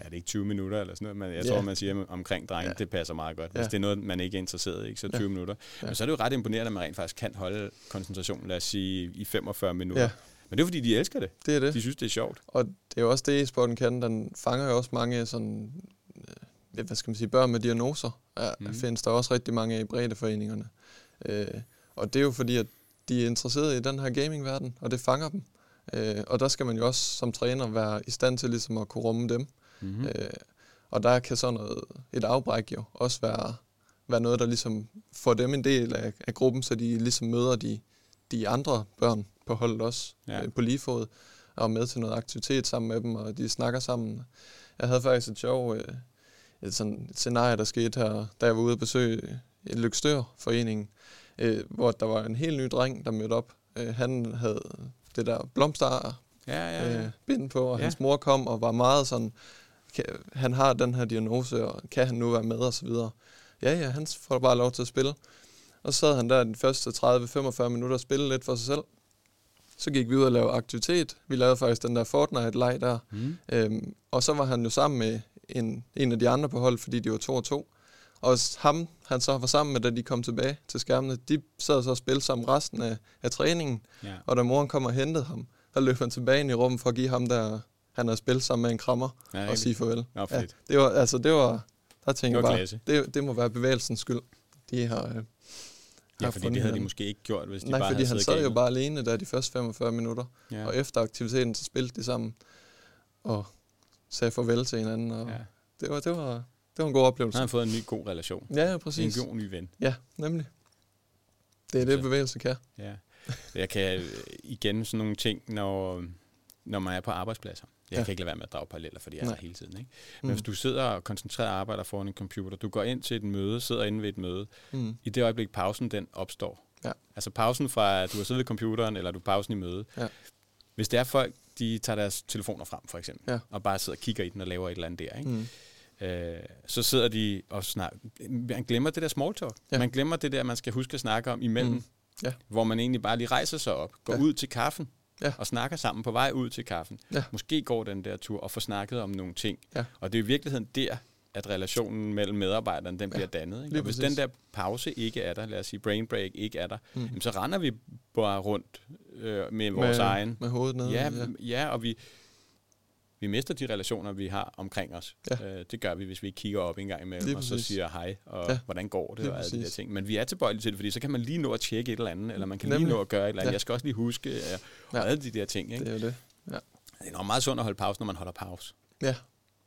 Ja, 0.00 0.04
det 0.04 0.12
er 0.12 0.16
ikke 0.16 0.26
20 0.26 0.44
minutter 0.44 0.80
eller 0.80 0.94
sådan 0.94 1.04
noget, 1.04 1.16
men 1.16 1.32
jeg 1.36 1.44
Ja. 1.44 1.50
tror, 1.50 1.60
man 1.60 1.76
siger 1.76 2.04
omkring 2.08 2.48
drenge, 2.48 2.68
ja. 2.68 2.74
det 2.78 2.90
passer 2.90 3.14
meget 3.14 3.36
godt. 3.36 3.52
Hvis 3.52 3.66
det 3.66 3.74
er 3.74 3.78
noget, 3.78 3.98
man 3.98 4.20
ikke 4.20 4.36
er 4.36 4.38
interesseret 4.38 4.88
i, 4.90 4.96
så 4.96 5.08
Ja. 5.12 5.18
20 5.18 5.28
minutter. 5.28 5.54
Ja. 5.82 5.86
Men 5.86 5.94
så 5.94 6.04
er 6.04 6.06
det 6.06 6.12
jo 6.12 6.16
ret 6.24 6.32
imponerende, 6.32 6.66
at 6.66 6.72
man 6.72 6.82
rent 6.82 6.96
faktisk 6.96 7.16
kan 7.16 7.34
holde 7.34 7.70
koncentrationen, 7.88 8.48
lad 8.48 8.56
os 8.56 8.64
sige, 8.64 9.10
i 9.14 9.24
45 9.24 9.74
minutter. 9.74 10.02
Ja. 10.02 10.10
Men 10.50 10.56
det 10.58 10.62
er 10.62 10.66
fordi, 10.66 10.80
de 10.80 10.96
elsker 10.96 11.20
det. 11.20 11.30
det 11.46 11.56
er 11.56 11.60
det. 11.60 11.74
De 11.74 11.80
synes, 11.80 11.96
det 11.96 12.06
er 12.06 12.10
sjovt. 12.10 12.38
Og 12.48 12.64
det 12.64 12.96
er 12.96 13.00
jo 13.02 13.10
også 13.10 13.24
det, 13.26 13.42
e-sporten 13.42 13.76
kan. 13.76 14.02
Den 14.02 14.32
fanger 14.36 14.68
jo 14.70 14.76
også 14.76 14.90
mange 14.92 15.26
sådan, 15.26 15.72
øh, 16.16 16.84
hvad 16.86 16.96
skal 16.96 17.10
man 17.10 17.16
sige, 17.16 17.28
børn 17.28 17.50
med 17.50 17.60
diagnoser. 17.60 18.20
Ja, 18.38 18.50
mm. 18.60 18.74
Findes 18.74 19.02
der 19.02 19.10
også 19.10 19.34
rigtig 19.34 19.54
mange 19.54 19.76
af 19.76 19.80
i 19.80 19.84
breddeforeningerne. 19.84 20.68
Øh, 21.26 21.46
og 21.96 22.12
det 22.14 22.20
er 22.20 22.24
jo 22.24 22.30
fordi, 22.32 22.56
at 22.56 22.66
de 23.08 23.22
er 23.22 23.26
interesserede 23.26 23.76
i 23.76 23.80
den 23.80 23.98
her 23.98 24.10
gamingverden, 24.10 24.78
og 24.80 24.90
det 24.90 25.00
fanger 25.00 25.28
dem. 25.28 25.42
Øh, 25.94 26.16
og 26.26 26.40
der 26.40 26.48
skal 26.48 26.66
man 26.66 26.76
jo 26.76 26.86
også 26.86 27.16
som 27.16 27.32
træner 27.32 27.66
være 27.66 28.00
i 28.06 28.10
stand 28.10 28.38
til 28.38 28.50
ligesom 28.50 28.78
at 28.78 28.88
kunne 28.88 29.04
rumme 29.04 29.28
dem. 29.28 29.46
Mm-hmm. 29.80 30.00
Mm. 30.02 30.06
Øh, 30.06 30.30
og 30.90 31.02
der 31.02 31.18
kan 31.18 31.36
sådan 31.36 31.54
noget, 31.54 31.78
et 32.12 32.24
afbræk 32.24 32.72
jo 32.72 32.84
også 32.94 33.20
være, 33.20 33.54
være 34.08 34.20
noget, 34.20 34.38
der 34.38 34.46
ligesom 34.46 34.88
får 35.12 35.34
dem 35.34 35.54
en 35.54 35.64
del 35.64 35.94
af, 35.94 36.12
af 36.26 36.34
gruppen, 36.34 36.62
så 36.62 36.74
de 36.74 36.98
ligesom 36.98 37.26
møder 37.28 37.56
de, 37.56 37.80
de 38.30 38.48
andre 38.48 38.84
børn 38.98 39.26
på 39.46 39.54
holdet 39.54 39.80
også 39.82 40.14
Ja. 40.28 40.42
øh, 40.42 40.52
på 40.52 40.60
lige 40.60 40.78
fod, 40.78 41.06
og 41.56 41.70
med 41.70 41.86
til 41.86 42.00
noget 42.00 42.14
aktivitet 42.14 42.66
sammen 42.66 42.88
med 42.88 43.00
dem, 43.00 43.14
og 43.14 43.36
de 43.38 43.48
snakker 43.48 43.80
sammen. 43.80 44.22
Jeg 44.78 44.88
havde 44.88 45.02
faktisk 45.02 45.28
et 45.28 45.38
sjov 45.38 45.74
øh, 45.76 45.84
et, 46.62 46.74
sådan 46.74 47.06
et 47.10 47.18
scenarie, 47.18 47.56
der 47.56 47.64
skete 47.64 48.00
her, 48.00 48.26
da 48.40 48.46
jeg 48.46 48.56
var 48.56 48.62
ude 48.62 48.72
at 48.72 48.78
besøge 48.78 49.40
en 49.66 49.78
Lykstør-forening, 49.78 50.90
øh, 51.38 51.64
hvor 51.70 51.90
der 51.90 52.06
var 52.06 52.24
en 52.24 52.36
helt 52.36 52.56
ny 52.56 52.68
dreng, 52.70 53.04
der 53.04 53.10
mødte 53.10 53.32
op. 53.32 53.52
Øh, 53.76 53.94
han 53.94 54.34
havde 54.34 54.60
det 55.16 55.26
der 55.26 55.48
blomster 55.54 56.20
Ja, 56.46 56.70
ja, 56.70 56.92
ja. 56.92 57.04
øh, 57.04 57.10
bind 57.26 57.50
på, 57.50 57.60
og 57.66 57.78
ja. 57.78 57.82
hans 57.84 58.00
mor 58.00 58.16
kom 58.16 58.46
og 58.46 58.60
var 58.60 58.72
meget 58.72 59.06
sådan, 59.06 59.32
kan, 59.94 60.04
han 60.32 60.52
har 60.52 60.72
den 60.72 60.94
her 60.94 61.04
diagnose, 61.04 61.64
og 61.64 61.82
kan 61.90 62.06
han 62.06 62.14
nu 62.14 62.30
være 62.30 62.42
med 62.42 62.56
og 62.56 62.74
så 62.74 62.86
videre. 62.86 63.10
Ja, 63.62 63.78
ja, 63.78 63.90
han 63.90 64.06
får 64.20 64.38
bare 64.38 64.56
lov 64.56 64.72
til 64.72 64.82
at 64.82 64.88
spille. 64.88 65.14
Og 65.82 65.94
så 65.94 66.00
sad 66.00 66.16
han 66.16 66.30
der 66.30 66.44
de 66.44 66.54
første 66.54 66.90
30-45 66.90 67.68
minutter 67.68 67.94
og 67.94 68.00
spille 68.00 68.28
lidt 68.28 68.44
for 68.44 68.54
sig 68.54 68.66
selv. 68.66 68.82
Så 69.78 69.90
gik 69.90 70.10
vi 70.10 70.16
ud 70.16 70.22
og 70.22 70.32
lavede 70.32 70.52
aktivitet. 70.52 71.16
Vi 71.28 71.36
lavede 71.36 71.56
faktisk 71.56 71.82
den 71.82 71.96
der 71.96 72.04
Fortnite-leg 72.04 72.80
der. 72.80 72.98
Mm. 73.10 73.36
Øhm, 73.52 73.94
og 74.10 74.22
så 74.22 74.34
var 74.34 74.44
han 74.44 74.62
jo 74.62 74.70
sammen 74.70 74.98
med 74.98 75.20
en, 75.48 75.84
en 75.96 76.12
af 76.12 76.18
de 76.18 76.28
andre 76.28 76.48
på 76.48 76.60
hold, 76.60 76.78
fordi 76.78 77.00
de 77.00 77.12
var 77.12 77.18
to 77.18 77.34
og 77.34 77.44
to. 77.44 77.72
Og 78.20 78.38
ham, 78.58 78.88
han 79.06 79.20
så 79.20 79.38
var 79.38 79.46
sammen 79.46 79.72
med, 79.72 79.80
da 79.80 79.90
de 79.90 80.02
kom 80.02 80.22
tilbage 80.22 80.58
til 80.68 80.80
skærmene, 80.80 81.16
de 81.16 81.42
sad 81.58 81.82
så 81.82 81.90
og 81.90 81.96
spillede 81.96 82.24
sammen 82.24 82.48
resten 82.48 82.82
af, 82.82 82.96
af 83.22 83.30
træningen. 83.30 83.82
Ja. 84.02 84.14
Og 84.26 84.36
da 84.36 84.42
moren 84.42 84.68
kom 84.68 84.84
og 84.84 84.92
hentede 84.92 85.24
ham, 85.24 85.46
så 85.74 85.80
løb 85.80 85.98
han 85.98 86.10
tilbage 86.10 86.40
ind 86.40 86.50
i 86.50 86.54
rummet 86.54 86.80
for 86.80 86.88
at 86.88 86.96
give 86.96 87.08
ham 87.08 87.26
der, 87.26 87.60
han 87.96 88.06
havde 88.08 88.16
spillet 88.16 88.42
sammen 88.42 88.62
med 88.62 88.70
en 88.70 88.78
krammer, 88.78 89.08
Ja, 89.34 89.38
og 89.38 89.42
rigtigt. 89.42 89.60
sige 89.60 89.74
farvel. 89.74 90.04
Nå, 90.14 90.26
fedt. 90.26 90.56
det 90.68 90.78
var, 90.78 90.88
altså 90.90 91.18
det 91.18 91.32
var, 91.32 91.66
der 92.06 92.12
tænkte 92.12 92.26
Det 92.42 92.48
jeg 92.48 92.58
var 92.60 92.66
bare, 92.86 93.02
det, 93.04 93.14
det 93.14 93.24
må 93.24 93.32
være 93.32 93.50
bevægelsens 93.50 94.00
skyld. 94.00 94.20
De 94.70 94.86
har, 94.86 95.06
øh, 95.08 95.14
Ja, 96.20 96.26
har 96.26 96.30
fordi 96.30 96.42
fundet 96.42 96.42
det 96.42 96.42
havde 96.42 96.54
de 96.54 96.58
hinanden. 96.62 96.82
måske 96.82 97.04
ikke 97.06 97.22
gjort, 97.22 97.48
hvis 97.48 97.62
de 97.62 97.70
Nej, 97.70 97.78
bare 97.80 97.90
fordi 97.90 98.04
havde 98.04 98.16
han 98.18 98.24
sad 98.24 98.34
jo 98.36 98.40
gamet. 98.42 98.54
bare 98.54 98.66
alene 98.66 99.04
der 99.04 99.16
de 99.16 99.26
første 99.26 99.52
45 99.52 99.92
minutter, 99.92 100.24
Ja. 100.50 100.56
ja. 100.60 100.66
og 100.66 100.76
efter 100.76 101.00
aktiviteten, 101.00 101.54
så 101.54 101.64
spillede 101.64 101.94
de 102.00 102.04
sammen, 102.04 102.34
og 103.24 103.46
sagde 104.10 104.30
farvel 104.30 104.64
til 104.64 104.78
hinanden, 104.78 105.10
og 105.10 105.26
Ja. 105.28 105.32
ja. 105.32 105.38
det, 105.80 105.90
var, 105.90 106.00
det, 106.00 106.12
var, 106.16 106.32
det 106.34 106.82
var 106.82 106.86
en 106.86 106.92
god 106.92 107.02
oplevelse. 107.02 107.36
har 107.36 107.42
han 107.42 107.48
fået 107.48 107.62
en 107.66 107.72
ny 107.72 107.86
god 107.86 108.06
relation. 108.06 108.46
Ja, 108.54 108.64
ja, 108.66 108.72
En 108.74 108.80
præcis. 108.80 109.16
god 109.18 109.34
ny 109.36 109.50
ven. 109.50 109.68
Ja, 109.80 109.94
nemlig. 110.16 110.46
Det 111.72 111.80
er 111.80 111.84
det, 111.84 111.98
Så- 111.98 112.02
bevægelse 112.02 112.38
kan. 112.38 112.56
Ja. 112.78 112.92
Jeg 113.54 113.68
kan 113.68 114.00
øh, 114.00 114.06
igen 114.44 114.84
sådan 114.84 114.98
nogle 114.98 115.16
ting, 115.16 115.40
når, 115.48 116.04
når 116.64 116.78
man 116.78 116.96
er 116.96 117.00
på 117.00 117.10
arbejdspladser. 117.10 117.66
Jeg 117.90 117.98
Ja. 117.98 118.04
kan 118.04 118.12
ikke 118.12 118.20
lade 118.20 118.26
være 118.26 118.36
med 118.36 118.42
at 118.42 118.52
drage 118.52 118.66
paralleller, 118.66 119.00
fordi 119.00 119.16
jeg 119.16 119.22
er 119.22 119.26
Nej. 119.26 119.34
der 119.34 119.40
hele 119.40 119.54
tiden. 119.54 119.78
Ikke? 119.78 119.90
Men 120.22 120.28
Mm. 120.28 120.34
hvis 120.34 120.42
du 120.42 120.52
sidder 120.52 120.82
og 120.82 121.04
koncentreret 121.04 121.48
arbejder 121.48 121.82
foran 121.82 122.08
en 122.08 122.14
computer, 122.14 122.56
du 122.56 122.68
går 122.68 122.82
ind 122.82 123.02
til 123.02 123.16
et 123.16 123.22
møde, 123.24 123.60
sidder 123.60 123.84
inde 123.84 124.02
ved 124.02 124.08
et 124.08 124.18
møde, 124.18 124.46
Mm. 124.72 124.96
i 125.04 125.10
det 125.10 125.22
øjeblik 125.22 125.52
pausen 125.52 125.88
den 125.88 126.08
opstår. 126.12 126.66
Ja. 126.84 126.92
Altså 127.16 127.30
pausen 127.30 127.68
fra, 127.68 128.02
at 128.02 128.12
du 128.12 128.16
har 128.16 128.24
siddet 128.24 128.38
ved 128.38 128.44
computeren, 128.44 128.96
eller 128.96 129.10
du 129.10 129.18
er 129.18 129.22
pausen 129.22 129.52
i 129.52 129.56
mødet. 129.56 129.86
Ja. 129.96 130.08
Hvis 130.74 130.88
det 130.88 130.98
er 131.00 131.04
folk, 131.04 131.34
de 131.58 131.78
tager 131.78 131.94
deres 131.96 132.22
telefoner 132.22 132.64
frem, 132.64 132.80
for 132.88 132.98
eksempel, 132.98 133.32
Ja. 133.32 133.38
og 133.50 133.62
bare 133.62 133.78
sidder 133.78 133.96
og 133.96 134.00
kigger 134.00 134.24
i 134.24 134.28
den 134.28 134.40
og 134.40 134.46
laver 134.46 134.68
et 134.68 134.72
eller 134.72 134.86
andet 134.86 134.98
der, 134.98 135.18
ikke? 135.18 135.30
Mm. 135.30 135.46
øh, 136.06 136.36
så 136.66 136.82
sidder 136.82 137.08
de 137.08 137.42
og 137.50 137.64
snakker. 137.64 137.98
Man 138.30 138.64
glemmer 138.64 138.90
det 138.90 139.02
der 139.02 139.08
small 139.08 139.34
talk. 139.34 139.52
Ja. 139.72 139.78
Man 139.78 139.90
glemmer 139.90 140.16
det 140.16 140.32
der, 140.32 140.42
man 140.42 140.56
skal 140.56 140.72
huske 140.72 140.94
at 140.94 141.00
snakke 141.00 141.30
om 141.32 141.42
imellem. 141.42 141.72
Mm. 141.72 141.82
Ja. 142.22 142.32
Hvor 142.48 142.64
man 142.64 142.80
egentlig 142.80 143.02
bare 143.02 143.16
lige 143.16 143.26
rejser 143.28 143.58
sig 143.58 143.74
op, 143.74 143.92
går 144.04 144.12
Ja. 144.14 144.20
ud 144.20 144.32
til 144.32 144.48
kaffen 144.48 144.88
Ja. 145.22 145.32
og 145.38 145.46
snakker 145.46 145.76
sammen 145.76 146.02
på 146.02 146.10
vej 146.10 146.30
ud 146.34 146.50
til 146.50 146.64
kaffen. 146.64 146.98
Ja. 147.12 147.24
Måske 147.32 147.62
går 147.62 147.84
den 147.84 148.04
der 148.04 148.16
tur 148.16 148.40
og 148.40 148.50
får 148.50 148.60
snakket 148.60 149.00
om 149.00 149.10
nogle 149.10 149.34
ting. 149.34 149.58
Ja. 149.74 149.84
Og 150.00 150.12
det 150.12 150.18
er 150.18 150.22
i 150.22 150.26
virkeligheden 150.26 150.68
der, 150.74 150.96
at 151.34 151.48
relationen 151.50 152.14
mellem 152.14 152.36
medarbejderne 152.38 152.98
den 152.98 153.10
bliver 153.10 153.26
dannet. 153.26 153.64
Ikke? 153.64 153.76
Og 153.78 153.82
hvis 153.84 153.96
præcis. 153.96 154.16
den 154.16 154.16
der 154.28 154.34
pause 154.52 154.92
ikke 154.92 155.22
er 155.22 155.34
der, 155.34 155.46
lad 155.46 155.58
os 155.60 155.66
sige 155.66 155.80
brain 155.80 156.06
break 156.06 156.30
ikke 156.34 156.58
er 156.58 156.66
der, 156.66 156.78
Mm. 156.94 157.04
jamen, 157.04 157.20
så 157.20 157.30
render 157.30 157.58
vi 157.58 157.70
bare 158.14 158.40
rundt 158.40 158.80
øh, 159.16 159.52
med 159.52 159.70
vores 159.70 159.98
med, 159.98 160.04
egen 160.06 160.36
Med 160.40 160.48
hovedet 160.48 160.76
nede. 160.76 160.90
Ja, 160.90 161.10
ja. 161.10 161.26
ja, 161.40 161.66
og 161.68 161.82
vi, 161.82 161.98
vi 163.20 163.26
mister 163.26 163.54
de 163.54 163.66
relationer, 163.66 164.12
vi 164.12 164.26
har 164.26 164.54
omkring 164.56 164.94
os. 164.94 165.16
Ja. 165.30 165.58
Øh, 165.58 165.64
det 165.70 165.80
gør 165.80 165.94
vi, 165.94 166.04
hvis 166.04 166.22
vi 166.22 166.26
ikke 166.28 166.36
kigger 166.36 166.60
op 166.60 166.78
en 166.78 166.88
gang 166.88 167.02
imellem, 167.02 167.26
Lige 167.26 167.36
og 167.36 167.42
så 167.44 167.50
præcis. 167.54 167.66
siger 167.66 167.88
hej, 167.88 168.16
og 168.26 168.50
Ja. 168.50 168.58
hvordan 168.64 168.88
går 168.88 169.14
det, 169.14 169.24
Lige 169.24 169.32
og 169.32 169.38
alle 169.38 169.50
de 169.58 169.62
der 169.64 169.70
ting. 169.70 169.92
Men 169.92 170.08
vi 170.08 170.16
er 170.16 170.24
tilbøjelige 170.24 170.62
til 170.62 170.72
det, 170.72 170.78
fordi 170.78 170.90
så 170.90 171.00
kan 171.00 171.10
man 171.10 171.20
lige 171.20 171.38
nå 171.38 171.52
at 171.52 171.60
tjekke 171.60 171.92
et 171.92 171.98
eller 171.98 172.10
andet, 172.10 172.32
eller 172.32 172.46
man 172.46 172.58
kan 172.58 172.68
lige 172.68 172.78
Nemlig. 172.78 172.94
nå 172.94 173.00
at 173.00 173.08
gøre 173.08 173.24
et 173.24 173.28
eller 173.28 173.42
andet. 173.42 173.50
Ja. 173.50 173.54
Jeg 173.54 173.60
skal 173.60 173.72
også 173.72 173.86
lige 173.86 173.94
huske, 173.94 174.30
øh, 174.30 174.36
og 174.88 174.98
Ja. 174.98 175.04
alle 175.04 175.22
de 175.22 175.30
der 175.30 175.44
ting. 175.44 175.72
Ikke? 175.72 175.84
Det 175.84 175.90
er 175.94 175.98
jo 175.98 176.06
det. 176.06 176.14
Det 176.98 177.08
er 177.08 177.12
nok 177.12 177.26
meget 177.26 177.42
sundt 177.42 177.60
at 177.60 177.64
holde 177.64 177.76
pause, 177.76 178.00
når 178.00 178.06
man 178.06 178.16
holder 178.16 178.32
pause. 178.32 178.74
Ja, 179.02 179.14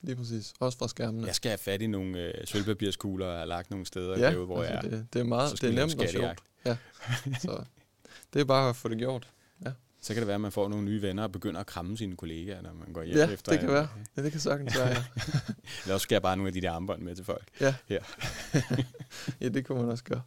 lige 0.02 0.16
præcis. 0.16 0.54
Også 0.60 0.78
fra 0.78 0.88
skærmene. 0.88 1.28
Jeg 1.28 1.36
skal 1.36 1.50
have 1.50 1.58
fat 1.58 1.82
i 1.82 1.88
nogle 1.88 2.20
øh, 2.20 2.48
sølvpapirskugler, 2.48 3.26
og 3.26 3.48
lagt 3.48 3.70
nogle 3.70 3.86
steder 3.86 4.20
ja, 4.20 4.32
derude, 4.32 4.46
hvor 4.46 4.64
jeg 4.64 4.74
er. 4.74 4.82
det, 4.82 4.92
det 5.14 5.20
er 5.20 5.24
Så 5.24 5.28
meget, 5.30 5.62
det 5.62 5.70
er 5.70 5.74
nemt 5.74 6.02
og 6.02 6.10
sjovt. 6.10 6.40
Ja. 6.66 6.78
Så 7.42 7.64
det 8.34 8.40
er 8.42 8.46
bare 8.46 8.70
at 8.70 8.76
få 8.76 8.88
det 8.88 8.98
gjort. 8.98 9.28
Så 10.02 10.14
kan 10.14 10.22
det 10.22 10.28
være, 10.28 10.36
at 10.36 10.42
man 10.42 10.52
får 10.52 10.70
nogle 10.70 10.86
nye 10.86 11.02
venner 11.02 11.24
og 11.24 11.32
begynder 11.32 11.60
at 11.60 11.66
kramme 11.66 11.98
sine 11.98 12.16
kollegaer, 12.16 12.62
når 12.62 12.74
man 12.74 12.94
går 12.94 13.04
hjem 13.04 13.18
Ja, 13.18 13.30
efter. 13.30 13.52
det 13.52 13.60
kan 13.60 13.70
en- 13.70 13.76
være. 13.76 13.88
Ja, 14.18 14.22
det 14.24 14.32
kan 14.32 14.42
sagtens 14.42 14.78
være, 14.78 14.88
ja. 14.88 15.04
Eller 15.84 15.94
også 15.94 16.04
skal 16.04 16.16
jeg 16.16 16.22
bare 16.22 16.38
nogle 16.38 16.48
af 16.48 16.54
de 16.54 16.62
der 16.62 16.72
armbånd 16.72 17.02
med 17.02 17.16
til 17.16 17.26
folk. 17.26 17.48
Ja. 17.62 17.76
Her. 17.88 18.04
ja, 19.42 19.50
det 19.50 19.66
kunne 19.66 19.82
man 19.82 19.90
også 19.92 20.04
gøre. 20.04 20.22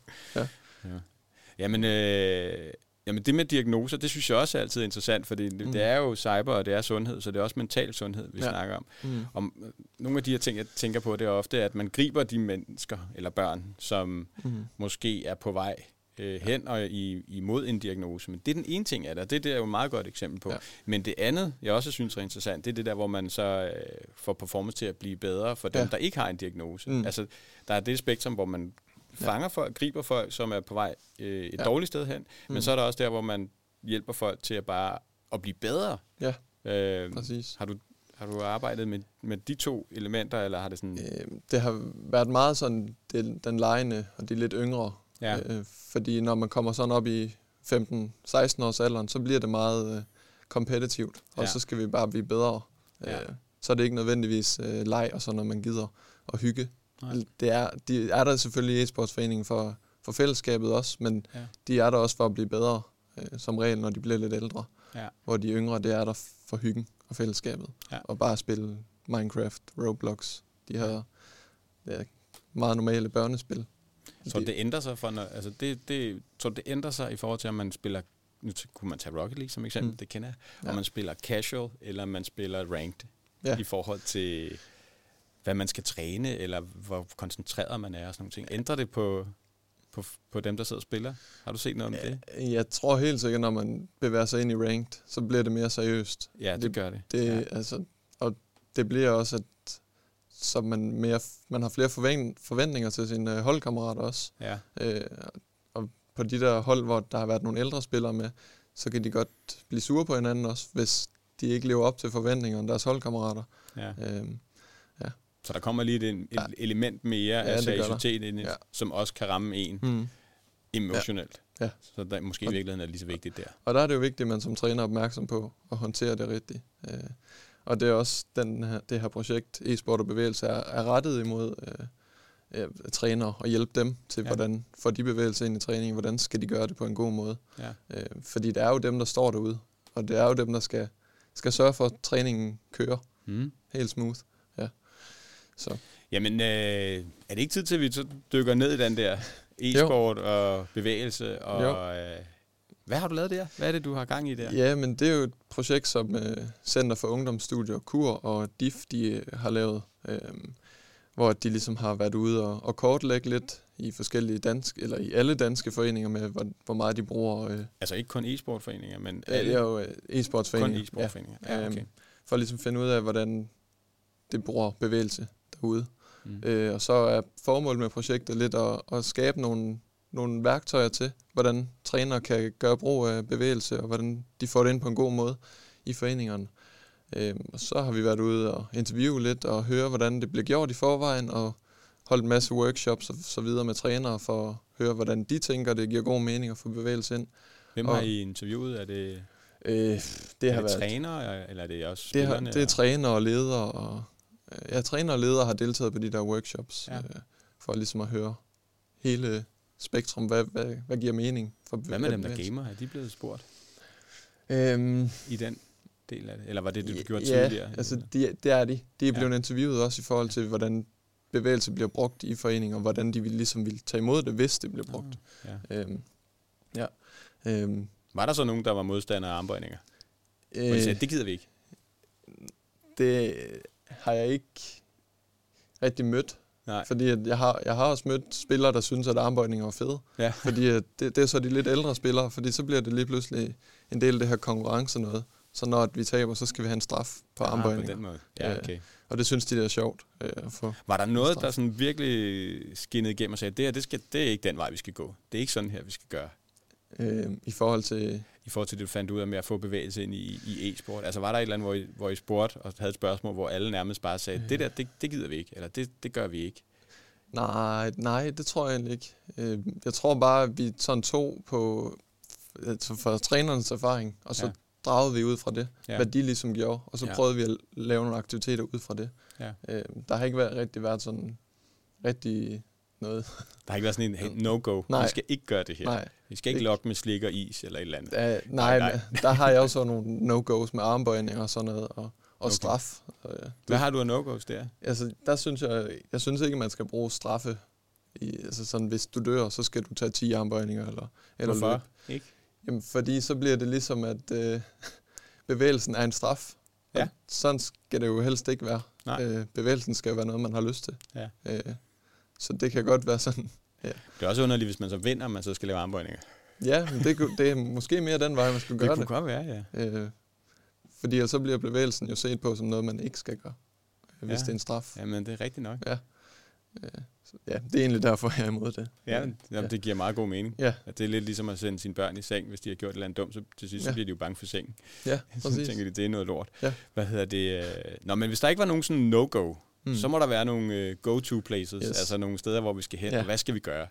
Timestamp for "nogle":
9.98-10.18, 88.22-88.30, 107.42-107.60, 179.40-179.78, 180.12-180.44, 278.04-278.16, 289.84-290.02, 340.44-340.74, 342.16-342.38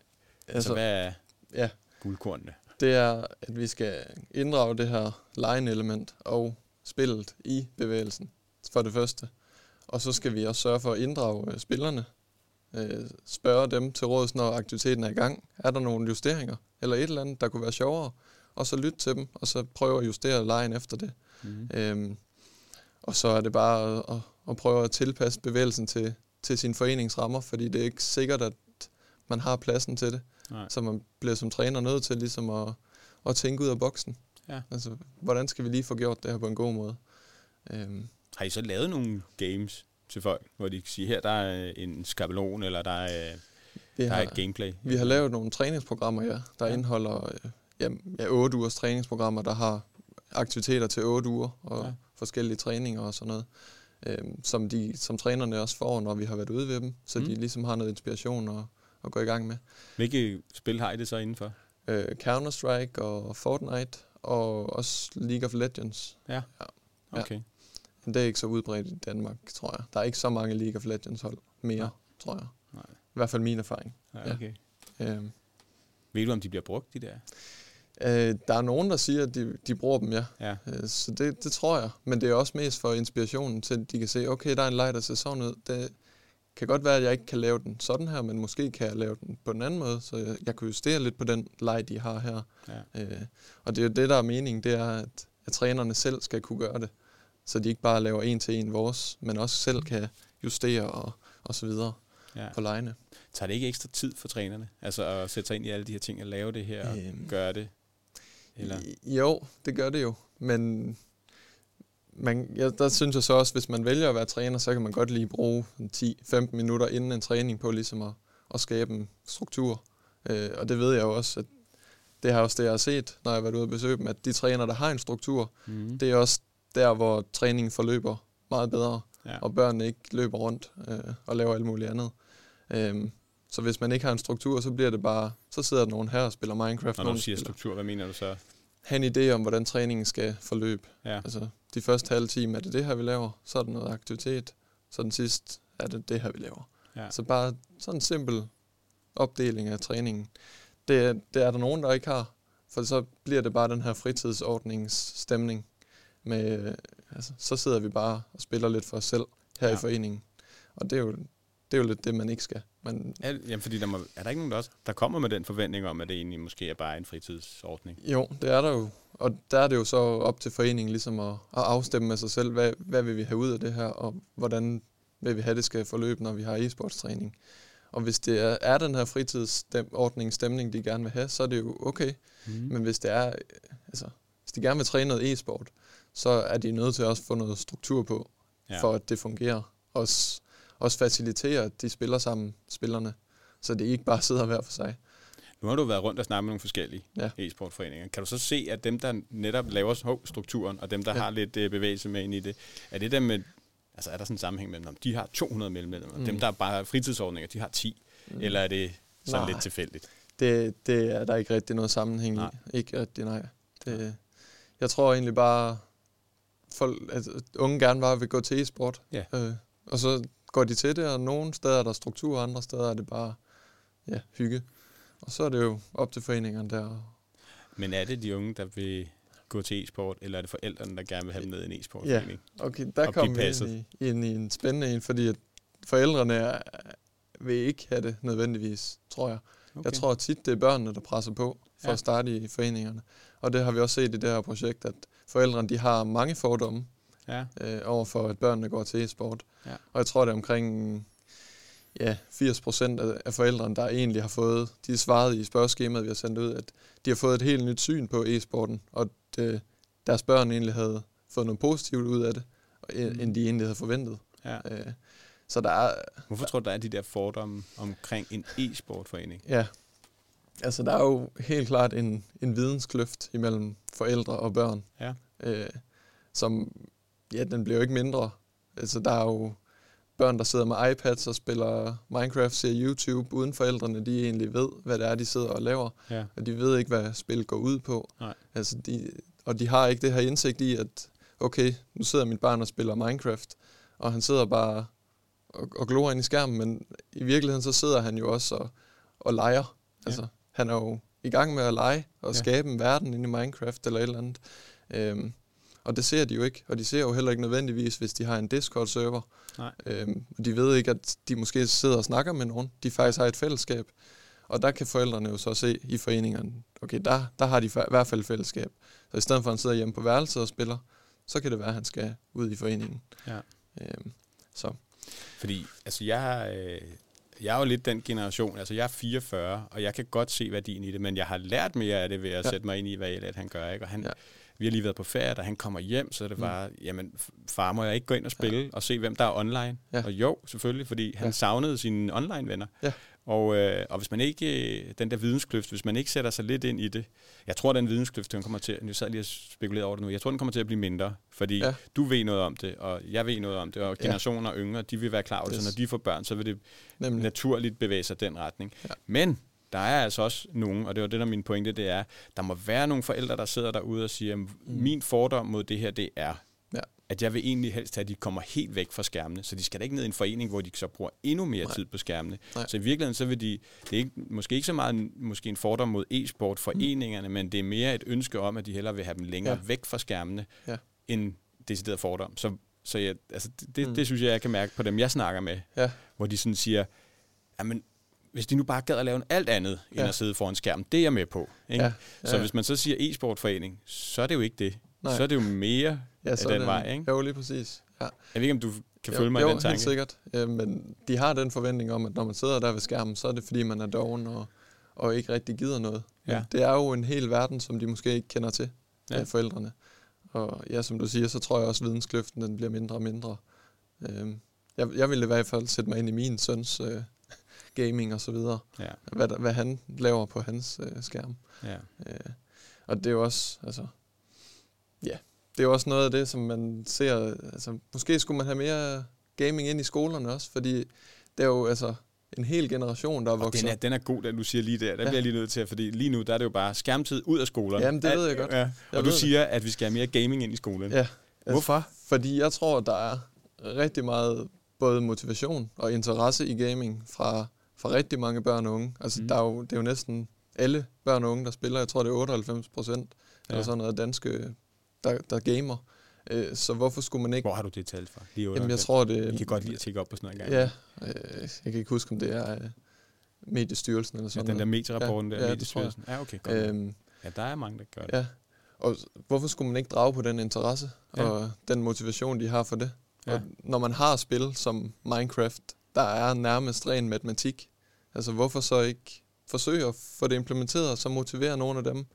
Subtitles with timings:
[0.47, 1.11] Altså, altså, hvad er
[1.53, 1.69] ja,
[1.99, 2.53] guldkornene?
[2.79, 8.31] det er, at vi skal inddrage det her line-element og spillet i bevægelsen,
[8.73, 9.29] for det første.
[9.87, 12.05] Og så skal vi også sørge for at inddrage øh, spillerne.
[12.75, 15.43] Øh, spørge dem til råds, når aktiviteten er i gang.
[15.57, 16.55] Er der nogle justeringer?
[16.81, 18.11] Eller et eller andet, der kunne være sjovere?
[18.55, 21.11] Og så lytte til dem, og så prøve at justere lejen efter det.
[21.43, 21.69] Mm.
[21.73, 22.17] Øhm,
[23.03, 26.73] og så er det bare at, at, at prøve at tilpasse bevægelsen til, til sin
[26.75, 28.53] foreningsrammer, fordi det er ikke sikkert, at
[29.27, 30.21] man har pladsen til det.
[30.49, 30.65] Nej.
[30.69, 32.73] Så man bliver som træner nødt til ligesom at,
[33.25, 34.17] at tænke ud af boksen.
[34.49, 34.61] Ja.
[34.71, 36.95] Altså, hvordan skal vi lige få gjort det her på en god måde?
[37.71, 41.29] Øhm, Har I så lavet nogle games til folk, hvor de kan sige, her der
[41.29, 43.35] er en skabelon, eller der er,
[43.97, 44.73] vi, der er har, et gameplay?
[44.83, 46.73] vi har lavet nogle træningsprogrammer, ja, der Ja.
[46.73, 47.29] indeholder
[47.79, 47.89] ja,
[48.19, 49.81] ja, 8 ugers træningsprogrammer, der har
[50.31, 51.91] aktiviteter til 8 uger og ja.
[52.15, 53.45] forskellige træninger og sådan noget.
[54.07, 57.19] Øhm, som, de, som trænerne også får, når vi har været ude ved dem, så
[57.19, 57.25] Mm.
[57.25, 58.63] de ligesom har noget inspiration at,
[59.03, 59.57] at gå i gang med.
[59.95, 61.53] Hvilke spil har I det så indenfor?
[61.87, 66.17] Øh, Counter-Strike og Fortnite og også League of Legends.
[66.29, 66.41] Ja.
[67.11, 67.39] Okay.
[68.05, 69.85] Men det er ikke så udbredt i Danmark, tror jeg.
[69.93, 71.87] Der er ikke så mange League of Legends hold mere, Nå.
[72.19, 72.45] tror jeg.
[72.73, 72.83] Nej.
[72.89, 73.95] I hvert fald min erfaring.
[74.13, 74.33] Ja, Ja.
[74.33, 74.53] okay.
[74.99, 75.31] Øhm,
[76.13, 77.13] Ved du, om de bliver brugt, de der?
[78.05, 80.25] Øh, der er nogen, der siger, at de, de bruger dem, ja.
[80.39, 80.55] Ja.
[80.67, 81.89] Øh, så det, det tror jeg.
[82.05, 84.67] Men det er også mest for inspirationen til, at de kan se, okay, der er
[84.67, 85.53] en leg, der ser sådan ud.
[85.67, 85.89] Det
[86.55, 88.95] kan godt være, at jeg ikke kan lave den sådan her, men måske kan jeg
[88.95, 91.89] lave den på en anden måde, så jeg, jeg kan justere lidt på den leg,
[91.89, 92.41] de har her.
[92.95, 93.01] ja.
[93.03, 93.21] Øh,
[93.63, 96.41] og det er jo det, der er meningen, det er, at, at trænerne selv skal
[96.41, 96.89] kunne gøre det.
[97.45, 100.07] Så de ikke bare laver en til en vores, men også selv kan
[100.43, 101.11] justere og,
[101.43, 101.93] og så videre
[102.35, 102.47] ja.
[102.53, 102.95] på lejene.
[103.33, 104.69] Tager det ikke ekstra tid for trænerne?
[104.81, 106.97] Altså at sætte sig ind i alle de her ting, og lave det her, og
[106.97, 107.67] Øhm, gøre det?
[108.61, 108.77] Eller?
[109.05, 110.97] Jo, det gør det jo, men
[112.13, 114.81] man, ja, der synes jeg så også, hvis man vælger at være træner, så kan
[114.81, 118.11] man godt lige bruge en 10-15 minutter inden en træning på ligesom at,
[118.53, 119.83] at skabe en struktur.
[120.29, 121.45] Øh, og det ved jeg jo også, at
[122.23, 124.07] det har også det, jeg har set, når jeg har været ude og besøge dem,
[124.07, 125.97] at de træner, der har en struktur, Mm.
[125.99, 126.39] det er også
[126.75, 129.37] der, hvor træningen forløber meget bedre, Ja.
[129.41, 132.09] og børnene ikke løber rundt øh, og laver alt muligt andet.
[132.73, 133.11] Øhm,
[133.51, 136.09] så hvis man ikke har en struktur, så bliver det bare, så sidder der nogen
[136.09, 136.97] her og spiller Minecraft.
[136.97, 138.35] Når du siger struktur, hvad mener du så?
[138.81, 140.87] Have en idé om, hvordan træningen skal forløbe.
[141.05, 141.15] Ja.
[141.15, 143.39] Altså, de første halve time er det det her, vi laver.
[143.43, 144.53] Så er der noget aktivitet.
[144.89, 146.69] Så den sidste er det det her, vi laver.
[146.95, 147.11] Ja.
[147.11, 148.47] Så bare sådan en simpel
[149.15, 150.27] opdeling af træningen.
[150.87, 152.33] Det, er- det er der nogen, der ikke har.
[152.69, 155.65] For så bliver det bare den her fritidsordningsstemning.
[156.23, 156.75] Med,
[157.11, 159.23] altså, så sidder vi bare og spiller lidt for os selv
[159.59, 159.73] her Ja.
[159.73, 160.21] i foreningen.
[160.75, 161.11] Og det er jo,
[161.71, 162.61] det er jo lidt det, man ikke skal.
[162.83, 165.29] Man, Ja, jamen, fordi der, må, er der ikke nogen, der, også, der kommer med
[165.29, 167.99] den forventning om, at det egentlig måske er bare en fritidsordning?
[168.03, 168.89] Jo, det er der jo.
[169.13, 172.31] Og der er det jo så op til foreningen ligesom at, at afstemme med sig
[172.31, 174.81] selv, hvad, hvad vil vi have ud af det her, og hvordan
[175.21, 177.35] vil vi have det skal forløbe, når vi har e-sportstræning.
[177.91, 181.47] Og hvis det er, er den her fritidsordning, stemning, de gerne vil have, så er
[181.47, 182.13] det jo okay.
[182.45, 182.53] Mm.
[182.53, 183.33] Men hvis det er,
[183.87, 184.05] altså,
[184.43, 185.67] hvis de gerne vil træne noget e-sport,
[186.13, 188.29] så er de nødt til også at få noget struktur på,
[188.69, 188.81] ja.
[188.81, 189.73] for at det fungerer.
[189.93, 190.41] Også,
[190.81, 193.13] også facilitere, at de spiller sammen, spillerne,
[193.61, 194.95] så det ikke bare sidder hver for sig.
[195.61, 197.29] Nu har du været rundt og snakket med nogle forskellige Ja.
[197.37, 198.07] e-sportforeninger.
[198.07, 201.19] Kan du så se, at dem, der netop laver strukturen, og dem, der ja.
[201.19, 202.55] Har lidt øh, bevægelse med ind i det,
[202.91, 203.39] er det dem med,
[203.93, 204.95] altså er der sådan en sammenhæng mellem dem?
[205.03, 206.25] De har 200 medlemmer, mm.
[206.25, 208.41] Dem, der er bare fritidsordninger, de har 10, mm.
[208.41, 208.91] eller er det
[209.25, 209.51] sådan Nej.
[209.51, 210.09] lidt tilfældigt?
[210.39, 212.51] Det, det er der ikke rigtig noget sammenhæng Nej.
[212.73, 212.77] i.
[212.77, 213.45] Ikke rigtig, nej.
[213.85, 214.15] Det,
[214.79, 215.77] jeg tror egentlig bare,
[216.75, 219.01] folk, at unge gerne bare vil gå til e-sport.
[219.11, 219.23] Ja.
[219.33, 219.51] Øh,
[219.85, 222.89] og så går de til det, og nogle steder er der struktur, og andre steder
[222.89, 223.33] er det bare
[224.07, 224.61] ja, hygge.
[225.21, 227.13] Og så er det jo op til foreningerne der.
[227.75, 229.09] Men er det de unge, der vil
[229.49, 231.71] gå til e-sport, eller er det forældrene, der gerne vil have dem med i en
[231.71, 232.39] e-sportforening?
[232.59, 235.35] Okay, Og der kommer vi ind i, ind i en spændende en, fordi at
[235.87, 236.61] forældrene er,
[237.39, 239.37] vil ikke have det nødvendigvis, tror jeg.
[239.75, 239.85] Okay.
[239.85, 241.89] Jeg tror tit, det er børnene, der presser på for Ja.
[241.89, 241.93] ja.
[241.93, 243.01] at starte i foreningerne.
[243.41, 244.93] Og det har vi også set i det her projekt, at
[245.27, 246.85] forældrene de har mange fordomme
[247.27, 249.43] Ja, øh, over for, at børnene går til e-sport.
[249.65, 249.71] Ja.
[249.71, 251.07] Og jeg tror, det er omkring
[251.99, 256.15] ja, 80 procent af, forældrene, der egentlig har fået, de svarede i spørgeskemaet, vi har
[256.15, 256.71] sendt ud, at
[257.05, 259.59] de har fået et helt nyt syn på e-sporten, og at øh,
[260.07, 262.43] deres børn egentlig havde fået noget positivt ud af det,
[262.81, 263.19] og- Mm.
[263.19, 264.17] end de egentlig havde forventet.
[264.45, 264.57] ja.
[264.71, 264.85] Øh,
[265.47, 265.93] så der er,
[266.27, 269.41] Hvorfor tror du, der er de der fordomme omkring en e-sportforening?
[269.47, 269.67] ja,
[270.63, 274.83] Altså, der er jo helt klart en, en videnskløft imellem forældre og børn.
[274.99, 275.13] Ja.
[275.39, 275.69] Øh,
[276.33, 276.71] som,
[277.33, 278.29] ja, den bliver jo ikke mindre.
[278.77, 279.53] Altså, der er jo
[280.17, 284.69] børn, der sidder med iPads og spiller Minecraft, ser YouTube, uden forældrene, de egentlig ved,
[284.83, 285.89] hvad det er, de sidder og laver.
[286.09, 286.25] Ja.
[286.37, 288.09] Og de ved ikke, hvad spil går ud på.
[288.19, 288.33] Nej.
[288.55, 289.11] Altså, de,
[289.45, 291.09] og de har ikke det her indsigt i, at
[291.39, 293.55] okay, nu sidder mit barn og spiller Minecraft,
[293.97, 294.85] og han sidder bare
[295.49, 298.69] og, og glor ind i skærmen, men i virkeligheden så sidder han jo også og,
[299.19, 299.75] og leger.
[300.05, 302.37] Altså, han er jo i gang med at lege og Ja.
[302.39, 304.37] skabe en verden inde i Minecraft eller et eller andet.
[304.93, 305.33] Øhm,
[305.83, 308.23] og det ser de jo ikke, og de ser jo heller ikke nødvendigvis, hvis de
[308.23, 309.21] har en Discord-server.
[309.57, 309.71] Nej.
[309.85, 312.71] Øhm, og de ved ikke, at de måske sidder og snakker med nogen.
[312.83, 313.85] De faktisk har et fællesskab.
[314.47, 316.51] Og der kan forældrene jo så se i foreningerne,
[316.81, 318.71] okay, der, der har de i hvert fald fællesskab.
[319.11, 320.77] Så i stedet for at han sidder hjemme på værelset og spiller,
[321.27, 323.01] så kan det være, at han skal ud i foreningen.
[323.27, 323.37] Ja.
[323.81, 324.11] Øhm,
[324.55, 324.71] så
[325.37, 326.81] Fordi, altså jeg, øh,
[327.41, 330.51] jeg er jo lidt den generation, altså jeg er 44, og jeg kan godt se
[330.51, 332.49] værdien i det, men jeg har lært mere af det ved at Ja.
[332.49, 333.85] sætte mig ind i, hvad Elliot han gør, ikke?
[333.85, 334.09] Og han, Ja.
[334.61, 334.63] Ja.
[334.63, 336.41] vi har lige været på ferie, da han kommer hjem, så det Mm.
[336.41, 338.69] bare, jamen f- far, må jeg ikke gå ind og spille ja.
[338.73, 339.77] og se, hvem der er online?
[339.93, 340.03] Ja.
[340.05, 341.27] Og jo, selvfølgelig, fordi han Ja.
[341.27, 341.31] ja.
[341.31, 342.65] savnede sine online-venner.
[342.83, 342.91] Ja.
[343.25, 346.45] Og, øh, og hvis man ikke, øh, den der videnskløft, hvis man ikke sætter sig
[346.45, 347.05] lidt ind i det,
[347.47, 350.09] jeg tror, den videnskløft, den kommer til, jeg sad lige og spekulerede over det nu,
[350.09, 351.65] jeg tror, den kommer til at blive mindre, fordi Ja.
[351.67, 351.73] ja.
[351.95, 354.03] du ved noget om det, og jeg ved noget om det, og Ja.
[354.05, 355.63] generationer yngre, de vil være klar over det, Yes.
[355.63, 356.57] så når de får børn, så vil det
[356.99, 358.73] nemlig, naturligt bevæge sig den retning.
[358.83, 358.89] Ja.
[359.07, 359.39] Men
[359.73, 362.03] der er altså også nogen, og det var det, der er min pointe, det er,
[362.37, 364.49] der må være nogle forældre, der sidder derude og siger, mm.
[364.67, 366.33] min fordom mod det her, det er,
[366.75, 366.79] Ja.
[367.09, 369.63] at jeg vil egentlig helst have, at de kommer helt væk fra skærmene, så de
[369.63, 371.73] skal da ikke ned i en forening, hvor de så bruger endnu mere Nej.
[371.73, 372.37] Tid på skærmene.
[372.55, 372.67] Nej.
[372.67, 375.49] Så i virkeligheden, så vil de, det er ikke, måske ikke så meget en- måske
[375.49, 377.33] en fordom mod e-sport foreningerne, mm.
[377.33, 379.59] men det er mere et ønske om, at de hellere vil have dem længere Ja.
[379.65, 380.77] væk fra skærmene, Ja.
[381.07, 381.33] end
[381.67, 382.37] decideret fordom.
[382.37, 383.89] Så, så jeg, altså, det, det, Mm.
[383.89, 383.95] mm.
[383.95, 386.55] det synes jeg, jeg kan mærke på dem, jeg snakker med, ja, hvor de sådan
[386.55, 386.85] siger,
[387.59, 387.83] jamen,
[388.31, 390.07] hvis de nu bare gad at lave en alt andet, end Ja.
[390.07, 391.49] at sidde foran skærmen, det er jeg med på.
[391.69, 391.83] Ikke?
[391.83, 394.77] ja, Så ja, hvis man så siger e-sportforening, så er det jo ikke det.
[395.01, 395.17] Nej.
[395.17, 397.05] Så er det jo mere ja, af så den er det- vej, ikke?
[397.07, 397.83] Jo, lige præcis.
[398.01, 398.05] Ja.
[398.05, 398.71] Jeg ved ikke, om du
[399.03, 399.69] kan jo, følge mig jo, i den tanke.
[399.73, 400.17] helt sikkert.
[400.33, 403.27] Ja, men de har den forventning om, at når man sidder der ved skærmen, så
[403.27, 404.45] er det fordi, man er doven og,
[404.95, 406.03] og ikke rigtig gider noget.
[406.25, 406.43] Men Ja.
[406.51, 408.69] Det er jo en hel verden, som de måske ikke kender til,
[409.11, 409.23] Ja.
[409.23, 409.71] forældrene.
[410.33, 413.01] Og ja, som du siger, så tror jeg også, at videnskløften den bliver mindre og
[413.01, 413.37] mindre.
[414.09, 414.39] Øhm,
[414.77, 417.01] jeg, jeg vil i hvert fald sætte mig ind i min søns øh,
[417.75, 418.59] gaming og så videre.
[418.79, 421.35] Ja, Hvad, der- hvad han laver på hans øh, skærm.
[421.63, 421.75] ja.
[422.07, 422.15] Øh,
[422.87, 423.87] og det er jo også, altså,
[425.03, 425.17] ja,
[425.51, 428.55] det er jo også noget af det, som man ser, altså, måske skulle man have
[428.57, 429.03] mere
[429.35, 430.73] gaming ind i skolerne også, fordi
[431.37, 431.93] det er jo, altså,
[432.37, 434.77] en hel generation, der er vokset den er, den er god, den du siger lige
[434.77, 434.89] der.
[434.91, 435.03] Den Ja.
[435.03, 437.39] bliver jeg lige nødt til, fordi lige nu, der er det jo bare skærmtid ud
[437.39, 437.85] af skolerne.
[437.85, 438.51] Jamen, det ved jeg godt.
[438.51, 438.57] Ja.
[438.57, 439.19] Jeg Og du ved det.
[439.19, 440.91] siger, at vi skal have mere gaming ind i skolen.
[440.91, 441.11] Ja, altså,
[441.51, 441.87] Hvorfor?
[442.07, 443.17] fordi jeg tror, der er
[443.63, 444.47] rigtig meget
[444.79, 447.45] både motivation og interesse i gaming fra,
[447.81, 448.93] fra rigtig mange børn og unge.
[448.99, 449.27] Altså, Mm.
[449.27, 451.79] der er jo, det er jo næsten alle børn og unge, der spiller.
[451.79, 453.13] Jeg tror, det er 98 procent,
[453.49, 453.53] ja.
[453.53, 453.63] eller Ja.
[453.63, 454.53] sådan noget danske,
[455.03, 455.77] der, der gamer.
[456.31, 457.47] Øh, Så hvorfor skulle man ikke...
[457.47, 458.21] Hvor har du det tal fra?
[458.35, 458.85] Lige Jamen, jeg 98.
[458.85, 459.31] tror, det...
[459.31, 460.71] Vi kan godt lide at tjekke op på sådan noget en gang.
[461.01, 461.07] Ja,
[461.41, 462.69] øh, jeg kan ikke huske, om det er øh,
[463.47, 465.55] Mediestyrelsen eller ja sådan den der medierapporten Ja, der, ja, jeg.
[465.55, 466.03] Mediestyrelsen.
[466.07, 466.57] Ja, okay, godt.
[466.57, 468.13] Øhm, Ja, der er mange, der gør det.
[468.13, 468.25] ja,
[468.79, 468.95] og
[469.27, 471.23] hvorfor skulle man ikke drage på den interesse Ja.
[471.23, 472.91] og den motivation, de har for det?
[473.27, 473.33] Ja.
[473.33, 475.61] Og når man har spil som Minecraft,
[475.95, 477.69] der er nærmest ren matematik,
[478.15, 482.05] altså hvorfor så ikke forsøge at få det implementeret, og så motivere nogle af dem,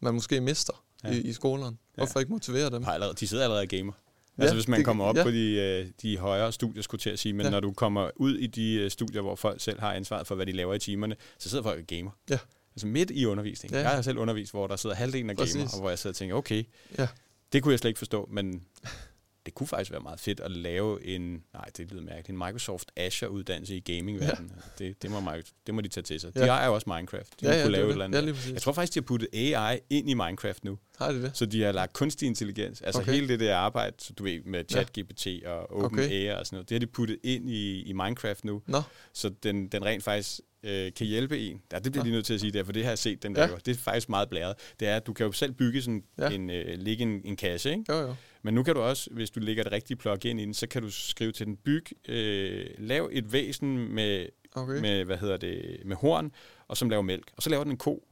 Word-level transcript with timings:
man 0.00 0.14
måske 0.14 0.40
mister 0.40 0.84
Ja. 1.04 1.08
ja. 1.08 1.14
i, 1.14 1.20
i 1.20 1.32
skolerne? 1.32 1.76
Ja. 1.96 2.00
Hvorfor 2.00 2.20
ikke 2.20 2.32
motivere 2.32 2.70
dem? 2.70 2.82
Har 2.82 2.92
allerede, 2.94 3.14
de 3.20 3.26
sidder 3.28 3.44
allerede 3.44 3.62
og 3.62 3.68
gamer. 3.68 3.92
Ja, 4.38 4.42
Altså 4.42 4.54
hvis 4.54 4.68
man 4.68 4.78
det- 4.78 4.84
kommer 4.86 5.04
op 5.04 5.16
ja. 5.16 5.22
på 5.22 5.30
de, 5.30 5.50
øh, 5.52 5.88
de 6.02 6.18
højere 6.18 6.52
studier, 6.52 6.82
skulle 6.82 7.00
til 7.00 7.10
at 7.10 7.18
sige, 7.18 7.32
men 7.32 7.46
Ja. 7.46 7.50
når 7.50 7.60
du 7.60 7.72
kommer 7.72 8.10
ud 8.16 8.36
i 8.38 8.46
de 8.46 8.72
øh, 8.74 8.90
studier, 8.90 9.22
hvor 9.22 9.36
folk 9.36 9.60
selv 9.60 9.80
har 9.80 9.92
ansvaret 9.92 10.26
for, 10.26 10.34
hvad 10.34 10.46
de 10.46 10.52
laver 10.52 10.74
i 10.74 10.78
timerne, 10.78 11.16
så 11.38 11.48
sidder 11.48 11.62
folk 11.64 11.80
og 11.80 11.86
gamer. 11.86 12.10
Ja. 12.30 12.38
Altså 12.74 12.86
midt 12.86 13.10
i 13.10 13.26
undervisningen. 13.26 13.74
Ja. 13.80 13.82
Jeg 13.88 13.90
har 13.96 14.02
selv 14.02 14.18
undervist, 14.18 14.52
hvor 14.52 14.66
der 14.66 14.76
sidder 14.76 14.96
halvdelen 14.96 15.30
af 15.30 15.36
gamer, 15.36 15.68
og 15.74 15.80
hvor 15.80 15.88
jeg 15.88 15.98
sidder 15.98 16.12
og 16.12 16.16
tænker, 16.16 16.34
okay, 16.36 16.64
Ja. 16.98 17.08
det 17.52 17.62
kunne 17.62 17.72
jeg 17.72 17.78
slet 17.78 17.90
ikke 17.90 17.98
forstå, 17.98 18.28
men 18.32 18.64
det 19.46 19.54
kunne 19.54 19.66
faktisk 19.66 19.90
være 19.90 20.00
meget 20.00 20.20
fedt 20.20 20.40
at 20.40 20.50
lave 20.50 21.06
en, 21.06 21.42
nej, 21.54 21.64
det 21.76 21.90
lyder 21.90 22.02
mærkeligt, 22.02 22.28
en 22.28 22.38
Microsoft 22.38 22.90
Azure-uddannelse 22.96 23.76
i 23.76 23.80
gamingverdenen. 23.80 24.52
Ja. 24.78 24.84
Det, 24.84 25.02
det, 25.02 25.10
må, 25.10 25.20
det 25.66 25.74
må 25.74 25.80
de 25.80 25.88
tage 25.88 26.04
til 26.04 26.20
sig. 26.20 26.34
De 26.34 26.44
Ja. 26.44 26.52
har 26.52 26.66
jo 26.66 26.74
også 26.74 26.92
Minecraft. 26.96 27.40
De 27.40 27.46
Ja, 27.46 27.52
ja, 27.56 27.56
kunne 27.56 27.62
det 27.64 27.72
lave 27.72 27.82
et 27.84 27.86
det. 27.96 28.04
eller 28.04 28.18
andet. 28.20 28.46
Ja. 28.48 28.52
Jeg 28.52 28.62
tror 28.62 28.72
faktisk, 28.72 28.94
de 28.94 29.00
har 29.00 29.04
puttet 29.06 29.28
AI 29.32 29.78
ind 29.90 30.10
i 30.10 30.14
Minecraft 30.14 30.64
nu. 30.64 30.78
Har 30.98 31.12
de 31.12 31.22
det? 31.22 31.30
Så 31.36 31.46
de 31.46 31.62
har 31.62 31.72
lagt 31.72 31.92
kunstig 31.92 32.26
intelligens, 32.26 32.80
altså 32.80 33.00
okay. 33.00 33.12
Hele 33.12 33.28
det 33.28 33.40
der 33.40 33.56
arbejde, 33.56 33.96
så 33.98 34.12
du 34.12 34.22
ved, 34.24 34.40
med 34.44 34.64
ChatGPT 34.70 35.26
og 35.46 35.72
OpenAI 35.84 36.04
okay. 36.06 36.34
og 36.34 36.46
sådan 36.46 36.56
noget, 36.56 36.68
det 36.68 36.74
har 36.74 36.78
de 36.80 36.86
puttet 36.86 37.18
ind 37.22 37.50
i, 37.50 37.82
i 37.82 37.92
Minecraft 37.92 38.44
nu, 38.44 38.62
Nå, 38.66 38.82
så 39.12 39.28
den, 39.42 39.68
den 39.68 39.84
rent 39.84 40.04
faktisk 40.04 40.40
øh, 40.62 40.92
kan 40.96 41.06
hjælpe 41.06 41.38
en. 41.40 41.62
Ja, 41.72 41.78
det 41.78 41.92
bliver 41.92 42.02
Nå. 42.04 42.06
lige 42.06 42.14
nødt 42.14 42.26
til 42.26 42.34
at 42.34 42.40
sige 42.40 42.52
der, 42.52 42.64
for 42.64 42.72
det 42.72 42.82
har 42.84 42.90
jeg 42.90 42.98
set, 42.98 43.22
den 43.22 43.34
der 43.34 43.42
Ja. 43.42 43.48
ja. 43.50 43.56
Det 43.66 43.76
er 43.76 43.78
faktisk 43.78 44.08
meget 44.08 44.28
blæret. 44.30 44.54
Det 44.80 44.88
er, 44.88 44.96
at 44.96 45.06
du 45.06 45.12
kan 45.12 45.26
jo 45.26 45.32
selv 45.32 45.52
bygge 45.52 45.82
sådan 45.82 46.02
Ja. 46.18 46.28
ja. 46.28 46.34
en, 46.34 46.50
øh, 46.50 46.78
ligge 46.78 47.02
en, 47.02 47.20
en 47.24 47.36
kasse, 47.36 47.70
ikke? 47.70 47.84
jo 47.88 47.98
jo. 48.00 48.14
Men 48.42 48.54
nu 48.54 48.62
kan 48.62 48.74
du 48.74 48.80
også, 48.80 49.10
hvis 49.10 49.30
du 49.30 49.40
lægger 49.40 49.62
det 49.62 49.72
rigtige 49.72 49.96
plugin 49.96 50.38
i 50.38 50.44
den, 50.44 50.54
så 50.54 50.66
kan 50.66 50.82
du 50.82 50.90
skrive 50.90 51.32
til 51.32 51.46
den, 51.46 51.56
byg, 51.56 51.84
øh, 52.08 52.66
lav 52.78 53.08
et 53.12 53.32
væsen 53.32 53.94
med, 53.94 54.26
Okay, 54.54 54.80
med, 54.80 55.04
hvad 55.04 55.18
hedder 55.18 55.36
det, 55.36 55.76
med 55.84 55.96
horn, 55.96 56.32
og 56.68 56.76
som 56.76 56.90
laver 56.90 57.02
mælk. 57.02 57.32
Og 57.36 57.42
så 57.42 57.50
laver 57.50 57.64
den 57.64 57.72
en 57.72 57.76
ko, 57.76 58.04